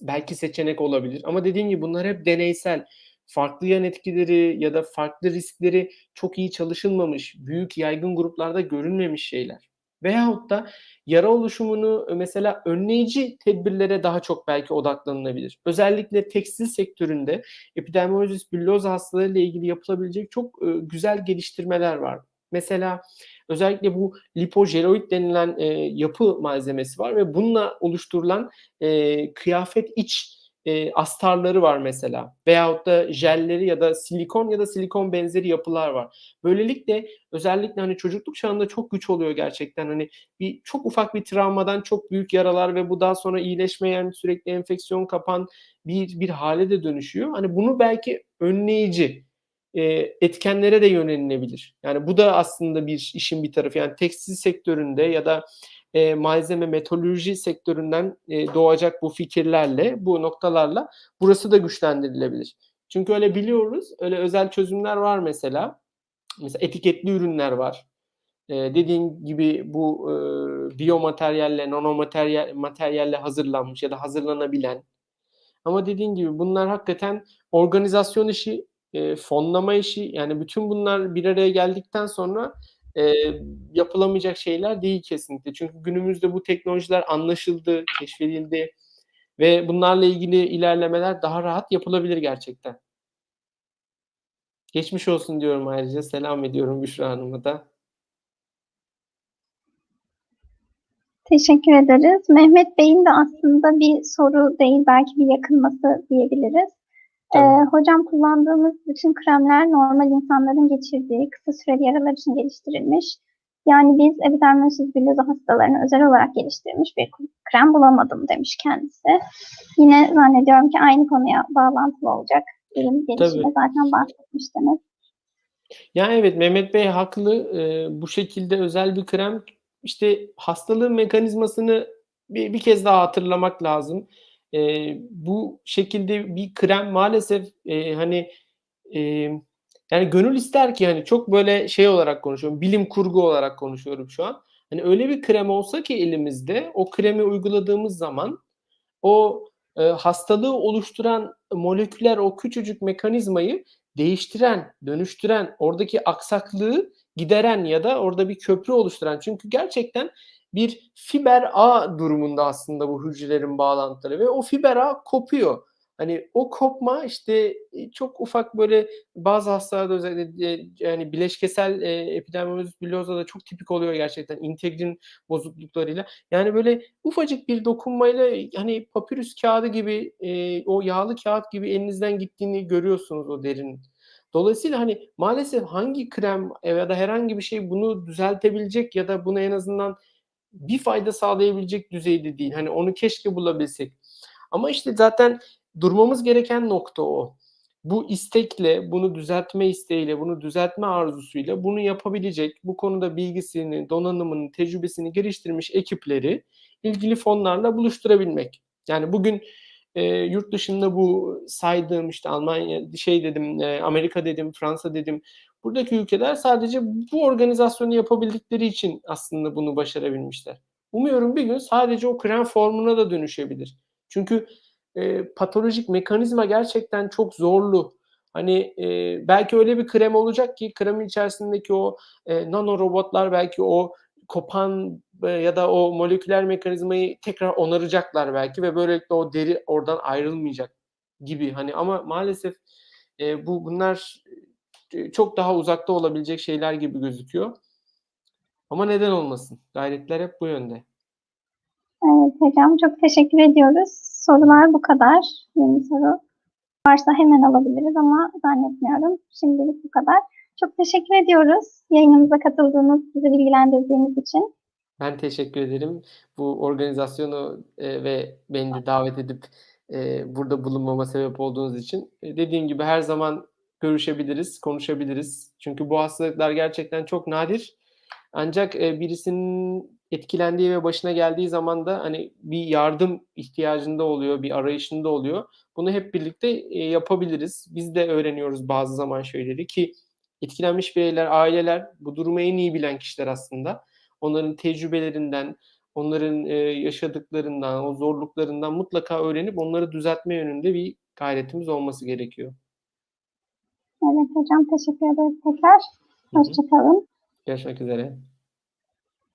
belki 0.00 0.34
seçenek 0.34 0.80
olabilir. 0.80 1.22
Ama 1.24 1.44
dediğim 1.44 1.68
gibi 1.68 1.82
bunlar 1.82 2.06
hep 2.06 2.26
deneysel 2.26 2.86
farklı 3.34 3.66
yan 3.66 3.84
etkileri 3.84 4.56
ya 4.58 4.74
da 4.74 4.82
farklı 4.82 5.30
riskleri 5.30 5.90
çok 6.14 6.38
iyi 6.38 6.50
çalışılmamış, 6.50 7.34
büyük 7.38 7.78
yaygın 7.78 8.16
gruplarda 8.16 8.60
görünmemiş 8.60 9.28
şeyler. 9.28 9.72
Veyahut 10.02 10.50
da 10.50 10.70
yara 11.06 11.30
oluşumunu 11.30 12.06
mesela 12.16 12.62
önleyici 12.66 13.36
tedbirlere 13.44 14.02
daha 14.02 14.22
çok 14.22 14.48
belki 14.48 14.74
odaklanılabilir. 14.74 15.58
Özellikle 15.66 16.28
tekstil 16.28 16.66
sektöründe 16.66 17.42
epidermolojis 17.76 18.52
bullosa 18.52 18.90
hastaları 18.90 19.28
ile 19.30 19.40
ilgili 19.40 19.66
yapılabilecek 19.66 20.30
çok 20.30 20.58
güzel 20.82 21.24
geliştirmeler 21.26 21.96
var. 21.96 22.18
Mesela 22.52 23.02
özellikle 23.48 23.94
bu 23.94 24.14
lipojeloid 24.36 25.10
denilen 25.10 25.54
e, 25.58 25.64
yapı 25.92 26.40
malzemesi 26.40 26.98
var 26.98 27.16
ve 27.16 27.34
bununla 27.34 27.76
oluşturulan 27.80 28.50
e, 28.80 29.32
kıyafet 29.34 29.90
iç 29.96 30.41
e, 30.66 30.92
astarları 30.92 31.62
var 31.62 31.78
mesela 31.78 32.36
veyahut 32.46 32.86
da 32.86 33.12
jelleri 33.12 33.66
ya 33.66 33.80
da 33.80 33.94
silikon 33.94 34.48
ya 34.50 34.58
da 34.58 34.66
silikon 34.66 35.12
benzeri 35.12 35.48
yapılar 35.48 35.88
var. 35.88 36.36
Böylelikle 36.44 37.06
özellikle 37.32 37.80
hani 37.80 37.96
çocukluk 37.96 38.34
çağında 38.34 38.68
çok 38.68 38.90
güç 38.90 39.10
oluyor 39.10 39.30
gerçekten. 39.30 39.86
Hani 39.86 40.08
bir 40.40 40.60
çok 40.64 40.86
ufak 40.86 41.14
bir 41.14 41.24
travmadan 41.24 41.80
çok 41.80 42.10
büyük 42.10 42.32
yaralar 42.32 42.74
ve 42.74 42.90
bu 42.90 43.00
daha 43.00 43.14
sonra 43.14 43.40
iyileşmeyen 43.40 44.10
sürekli 44.10 44.52
enfeksiyon 44.52 45.06
kapan 45.06 45.46
bir 45.86 46.20
bir 46.20 46.28
hale 46.28 46.70
de 46.70 46.82
dönüşüyor. 46.82 47.30
Hani 47.30 47.56
bunu 47.56 47.78
belki 47.78 48.22
önleyici 48.40 49.24
e, 49.74 49.82
etkenlere 50.20 50.82
de 50.82 50.86
yönelinebilir. 50.86 51.74
Yani 51.82 52.06
bu 52.06 52.16
da 52.16 52.36
aslında 52.36 52.86
bir 52.86 53.12
işin 53.14 53.42
bir 53.42 53.52
tarafı. 53.52 53.78
Yani 53.78 53.96
tekstil 53.96 54.34
sektöründe 54.34 55.02
ya 55.02 55.26
da 55.26 55.44
e, 55.94 56.14
malzeme 56.14 56.66
metalurji 56.66 57.36
sektöründen 57.36 58.16
e, 58.28 58.54
doğacak 58.54 59.02
bu 59.02 59.08
fikirlerle, 59.08 59.94
bu 60.06 60.22
noktalarla 60.22 60.88
burası 61.20 61.50
da 61.50 61.56
güçlendirilebilir. 61.56 62.56
Çünkü 62.88 63.12
öyle 63.12 63.34
biliyoruz, 63.34 63.90
öyle 64.00 64.16
özel 64.18 64.50
çözümler 64.50 64.96
var 64.96 65.18
mesela. 65.18 65.80
Mesela 66.42 66.66
etiketli 66.66 67.10
ürünler 67.10 67.52
var. 67.52 67.86
Eee, 68.48 68.74
dediğin 68.74 69.24
gibi 69.24 69.62
bu, 69.66 70.10
eee, 70.10 70.78
biyomateryalle, 70.78 71.70
nanomateryal 71.70 72.54
materyalle 72.54 73.16
hazırlanmış 73.16 73.82
ya 73.82 73.90
da 73.90 74.02
hazırlanabilen 74.02 74.84
ama 75.64 75.86
dediğin 75.86 76.14
gibi 76.14 76.38
bunlar 76.38 76.68
hakikaten 76.68 77.24
organizasyon 77.52 78.28
işi, 78.28 78.66
eee, 78.92 79.16
fonlama 79.16 79.74
işi, 79.74 80.10
yani 80.14 80.40
bütün 80.40 80.70
bunlar 80.70 81.14
bir 81.14 81.24
araya 81.24 81.50
geldikten 81.50 82.06
sonra, 82.06 82.54
eee, 82.96 83.42
yapılamayacak 83.72 84.36
şeyler 84.36 84.82
değil 84.82 85.02
kesinlikle. 85.02 85.52
Çünkü 85.52 85.74
günümüzde 85.82 86.32
bu 86.32 86.42
teknolojiler 86.42 87.04
anlaşıldı, 87.08 87.84
keşfedildi 88.00 88.70
ve 89.38 89.68
bunlarla 89.68 90.04
ilgili 90.04 90.46
ilerlemeler 90.46 91.22
daha 91.22 91.42
rahat 91.42 91.72
yapılabilir 91.72 92.16
gerçekten. 92.16 92.78
Geçmiş 94.72 95.08
olsun 95.08 95.40
diyorum 95.40 95.68
ayrıca. 95.68 96.02
Selam 96.02 96.44
ediyorum 96.44 96.82
Büşra 96.82 97.10
Hanım'a 97.10 97.44
da. 97.44 97.64
Teşekkür 101.24 101.72
ederiz. 101.72 102.28
Mehmet 102.28 102.78
Bey'in 102.78 103.04
de 103.04 103.10
aslında 103.10 103.80
bir 103.80 104.02
soru 104.02 104.58
değil, 104.58 104.84
belki 104.86 105.16
bir 105.16 105.36
yakınması 105.36 106.06
diyebiliriz. 106.10 106.70
Tabii. 107.32 107.66
hocam 107.70 108.04
kullandığımız 108.04 108.74
bütün 108.86 109.14
kremler 109.14 109.70
normal 109.70 110.10
insanların 110.10 110.68
geçirdiği 110.68 111.30
kısa 111.30 111.52
süreli 111.52 111.84
yaralar 111.84 112.12
için 112.12 112.34
geliştirilmiş. 112.34 113.06
Yani 113.66 113.98
biz 113.98 114.16
epidermolysis 114.26 114.94
bullosa 114.94 115.28
hastalarına 115.28 115.84
özel 115.84 116.06
olarak 116.08 116.34
geliştirilmiş 116.34 116.96
bir 116.96 117.10
krem 117.52 117.74
bulamadım 117.74 118.28
demiş 118.28 118.56
kendisi. 118.62 119.20
Yine 119.78 120.10
zannediyorum 120.14 120.70
ki 120.70 120.78
aynı 120.80 121.06
konuya 121.06 121.44
bağlantılı 121.54 122.10
olacak 122.10 122.42
ürün 122.76 123.06
gelişimi 123.06 123.52
zaten 123.54 123.92
bahsetmiştiniz. 123.92 124.78
Ya, 125.94 126.12
evet, 126.12 126.36
Mehmet 126.36 126.74
Bey 126.74 126.86
haklı. 126.86 127.34
Eee, 127.54 127.88
bu 127.90 128.08
şekilde 128.08 128.60
özel 128.60 128.96
bir 128.96 129.06
krem, 129.06 129.42
işte, 129.82 130.18
hastalığın 130.36 130.92
mekanizmasını 130.92 131.86
bir 132.30 132.52
bir 132.52 132.58
kez 132.58 132.84
daha 132.84 133.00
hatırlamak 133.00 133.62
lazım. 133.62 134.06
Eee, 134.52 134.98
bu 135.10 135.60
şekilde 135.64 136.36
bir 136.36 136.54
krem 136.54 136.90
maalesef, 136.92 137.46
eee, 137.64 137.94
hani, 137.94 138.30
emm, 138.92 139.42
yani 139.92 140.10
gönül 140.10 140.36
ister 140.36 140.74
ki, 140.74 140.86
hani, 140.86 141.04
çok 141.04 141.28
böyle 141.32 141.68
şey 141.68 141.88
olarak 141.88 142.22
konuşuyorum, 142.24 142.60
bilim 142.60 142.86
kurgu 142.88 143.22
olarak 143.28 143.58
konuşuyorum 143.58 144.10
şu 144.10 144.24
an. 144.24 144.42
Hani, 144.70 144.82
öyle 144.82 145.08
bir 145.08 145.22
krem 145.22 145.50
olsa 145.50 145.82
ki 145.82 145.94
elimizde, 145.96 146.70
o 146.74 146.90
kremi 146.90 147.22
uyguladığımız 147.24 147.98
zaman 147.98 148.38
o, 149.02 149.44
eee, 149.78 149.88
hastalığı 149.90 150.54
oluşturan 150.54 151.34
moleküler 151.54 152.18
o 152.18 152.36
küçücük 152.36 152.82
mekanizmayı 152.82 153.64
değiştiren, 153.98 154.72
dönüştüren, 154.86 155.56
oradaki 155.58 156.08
aksaklığı 156.10 156.92
gideren 157.16 157.64
ya 157.64 157.84
da 157.84 158.00
orada 158.00 158.28
bir 158.30 158.38
köprü 158.38 158.72
oluşturan 158.74 159.20
Çünkü 159.20 159.50
gerçekten 159.50 160.10
bir 160.54 160.90
fiber 160.94 161.50
ağ 161.52 161.98
durumunda 161.98 162.46
aslında 162.46 162.88
bu 162.88 163.04
hücrelerin 163.08 163.58
bağlantıları 163.58 164.18
ve 164.20 164.28
o 164.28 164.42
fiber 164.42 164.76
ağ 164.76 165.02
kopuyor. 165.04 165.62
Hani, 165.98 166.28
o 166.34 166.50
kopma, 166.50 167.04
işte, 167.04 167.54
eee, 167.72 167.90
çok 167.92 168.20
ufak 168.20 168.54
böyle 168.58 168.88
bazı 169.16 169.50
hastalarda 169.50 169.94
özellikle, 169.94 170.54
eee, 170.58 170.66
yani 170.80 171.12
bileşkesel, 171.12 171.80
eee, 171.82 172.16
epidermolysis 172.16 172.80
bullosa 172.80 173.16
da 173.16 173.26
çok 173.26 173.44
tipik 173.46 173.70
oluyor 173.70 173.92
gerçekten 173.94 174.38
integrin 174.42 175.00
bozukluklarıyla. 175.28 176.06
Yani 176.30 176.54
böyle 176.54 176.82
ufacık 177.04 177.48
bir 177.48 177.64
dokunmayla, 177.64 178.24
hani, 178.60 178.86
papirüs 178.86 179.34
kağıdı 179.42 179.66
gibi, 179.66 180.12
eee, 180.20 180.62
o 180.66 180.80
yağlı 180.82 181.16
kağıt 181.24 181.52
gibi 181.52 181.70
elinizden 181.70 182.18
gittiğini 182.18 182.66
görüyorsunuz 182.66 183.28
o 183.30 183.42
derinin. 183.42 183.80
Dolayısıyla, 184.34 184.78
hani, 184.80 185.08
maalesef 185.18 185.62
hangi 185.64 186.08
krem 186.08 186.50
ya 186.64 186.88
da 186.88 186.94
herhangi 186.94 187.36
bir 187.38 187.42
şey 187.42 187.70
bunu 187.70 188.06
düzeltebilecek 188.06 188.96
ya 188.96 189.08
da 189.08 189.24
buna 189.24 189.40
en 189.40 189.50
azından 189.50 189.96
bir 190.52 190.78
fayda 190.78 191.12
sağlayabilecek 191.12 191.92
düzeyde 191.92 192.38
değil. 192.38 192.52
Hani, 192.52 192.70
onu 192.70 192.94
keşke 192.94 193.34
bulabilsek. 193.34 193.92
Ama, 194.50 194.70
işte, 194.70 194.92
zaten 194.96 195.40
durmamız 195.80 196.22
gereken 196.24 196.68
nokta 196.68 197.02
o. 197.02 197.36
Bu 197.84 198.10
istekle, 198.10 198.90
bunu 198.92 199.14
düzeltme 199.14 199.68
isteğiyle, 199.68 200.20
bunu 200.20 200.40
düzeltme 200.40 200.86
arzusuyla 200.86 201.64
bunu 201.64 201.80
yapabilecek, 201.80 202.56
bu 202.64 202.76
konuda 202.76 203.16
bilgisini, 203.16 203.90
donanımını, 203.90 204.52
tecrübesini 204.52 205.12
geliştirmiş 205.12 205.70
ekipleri 205.74 206.44
ilgili 206.82 207.16
fonlarla 207.16 207.76
buluşturabilmek. 207.76 208.62
Yani 208.88 209.12
bugün, 209.12 209.42
eee, 209.96 210.04
yurt 210.24 210.52
dışında 210.52 210.96
bu 210.96 211.38
saydığım, 211.48 212.08
işte, 212.08 212.28
Almanya, 212.28 212.80
şey 212.96 213.24
dedim, 213.24 213.60
eee, 213.60 213.80
Amerika 213.80 214.24
dedim, 214.24 214.52
Fransa 214.52 214.94
dedim, 214.94 215.22
buradaki 215.64 215.94
ülkeler 215.96 216.34
sadece 216.34 216.80
bu 217.12 217.24
organizasyonu 217.24 217.94
yapabildikleri 217.94 218.66
için 218.66 219.00
aslında 219.08 219.56
bunu 219.56 219.76
başarabilmişler. 219.76 220.60
Umuyorum 220.92 221.36
bir 221.36 221.42
gün 221.44 221.58
sadece 221.58 222.08
o 222.08 222.18
krem 222.18 222.44
formuna 222.44 222.96
da 222.96 223.10
dönüşebilir. 223.10 223.78
Çünkü, 224.08 224.46
eee, 224.96 225.32
patolojik 225.36 225.88
mekanizma 225.88 226.44
gerçekten 226.44 227.08
çok 227.08 227.34
zorlu. 227.34 227.92
Hani, 228.34 228.74
eee, 228.76 229.24
belki 229.28 229.56
öyle 229.56 229.78
bir 229.78 229.86
krem 229.86 230.14
olacak 230.14 230.56
ki 230.56 230.72
kremin 230.74 231.06
içerisindeki 231.06 231.74
o, 231.74 231.96
eee, 232.28 232.50
nano 232.50 232.78
robotlar 232.78 233.32
belki 233.32 233.62
o 233.62 233.92
kopan, 234.28 235.02
eee, 235.24 235.30
ya 235.30 235.56
da 235.56 235.70
o 235.72 235.92
moleküler 235.94 236.44
mekanizmayı 236.44 237.16
tekrar 237.24 237.48
onaracaklar 237.50 238.34
belki 238.34 238.62
ve 238.62 238.76
böylelikle 238.76 239.14
o 239.14 239.32
deri 239.32 239.62
oradan 239.66 239.98
ayrılmayacak 240.02 240.72
gibi. 241.24 241.52
Hani, 241.52 241.74
ama 241.74 242.02
maalesef, 242.02 242.54
eee, 243.18 243.46
bu 243.46 243.64
bunlar, 243.64 244.22
çok 245.12 245.36
daha 245.36 245.56
uzakta 245.56 245.92
olabilecek 245.92 246.40
şeyler 246.40 246.72
gibi 246.72 247.00
gözüküyor. 247.00 247.56
Ama 248.70 248.84
neden 248.84 249.10
olmasın? 249.10 249.58
Gayretler 249.74 250.20
hep 250.20 250.32
bu 250.40 250.46
yönde. 250.46 250.82
Evet 252.04 252.34
hocam, 252.40 252.76
çok 252.76 253.00
teşekkür 253.00 253.38
ediyoruz. 253.38 253.90
Sorular 254.02 254.72
bu 254.72 254.80
kadar. 254.82 255.24
Yeni 255.56 255.84
soru 255.84 256.20
varsa 256.86 257.12
hemen 257.12 257.42
alabiliriz 257.42 257.96
ama 257.96 258.32
zannetmiyorum. 258.42 259.18
Şimdilik 259.30 259.84
bu 259.84 259.90
kadar. 259.90 260.18
Çok 260.60 260.76
teşekkür 260.76 261.14
ediyoruz 261.14 261.82
yayınımıza 261.90 262.38
katıldığınız, 262.38 263.00
bizi 263.14 263.26
bilgilendirdiğiniz 263.32 264.18
için. 264.18 264.54
Ben 265.00 265.16
teşekkür 265.16 265.60
ederim. 265.60 266.02
Bu 266.38 266.62
organizasyonu, 266.64 267.64
eee, 267.78 268.04
ve 268.04 268.36
beni 268.50 268.74
de 268.74 268.86
davet 268.86 269.18
edip, 269.18 269.44
eee, 269.88 270.24
burada 270.28 270.64
bulunmama 270.64 271.06
sebep 271.06 271.40
olduğunuz 271.40 271.76
için. 271.78 272.10
Dediğim 272.24 272.68
gibi 272.68 272.82
her 272.82 273.00
zaman 273.00 273.46
görüşebiliriz, 273.82 274.60
konuşabiliriz. 274.60 275.54
Çünkü 275.60 275.90
bu 275.90 276.00
hastalıklar 276.00 276.52
gerçekten 276.52 277.06
çok 277.06 277.28
nadir. 277.28 277.76
Ancak, 278.32 278.74
eee, 278.74 279.00
birisinin 279.00 280.00
etkilendiği 280.12 280.70
ve 280.70 280.84
başına 280.84 281.12
geldiği 281.12 281.48
zaman 281.48 281.86
da, 281.86 282.00
hani, 282.00 282.34
bir 282.38 282.64
yardım 282.64 283.20
ihtiyacında 283.36 284.04
oluyor, 284.04 284.42
bir 284.42 284.58
arayışında 284.58 285.08
oluyor. 285.08 285.44
Bunu 285.76 285.90
hep 285.92 286.14
birlikte, 286.14 286.50
eee, 286.62 286.90
yapabiliriz. 286.90 287.66
Biz 287.70 287.94
de 287.94 288.08
öğreniyoruz 288.08 288.68
bazı 288.68 288.94
zaman 288.96 289.22
şeyleri 289.22 289.66
ki 289.66 289.92
etkilenmiş 290.42 290.96
bireyler, 290.96 291.26
aileler 291.30 291.86
bu 292.00 292.16
durumu 292.16 292.40
en 292.40 292.56
iyi 292.56 292.74
bilen 292.74 292.98
kişiler 292.98 293.26
aslında. 293.26 293.84
Onların 294.20 294.56
tecrübelerinden, 294.56 295.56
onların, 295.94 296.44
eee, 296.44 296.56
yaşadıklarından, 296.56 297.84
o 297.86 297.94
zorluklarından 297.94 298.72
mutlaka 298.74 299.24
öğrenip 299.24 299.58
onları 299.58 299.92
düzeltme 299.92 300.34
yönünde 300.34 300.74
bir 300.74 300.96
gayretimiz 301.16 301.68
olması 301.68 302.06
gerekiyor. 302.06 302.54
Evet 304.12 304.28
hocam, 304.34 304.64
teşekkür 304.64 305.06
ederiz 305.14 305.40
tekrar. 305.44 305.80
Hı 305.80 306.38
hı. 306.38 306.40
Hoşça 306.40 306.62
kalın. 306.70 307.06
Görüşmek 307.46 307.80
üzere. 307.80 308.16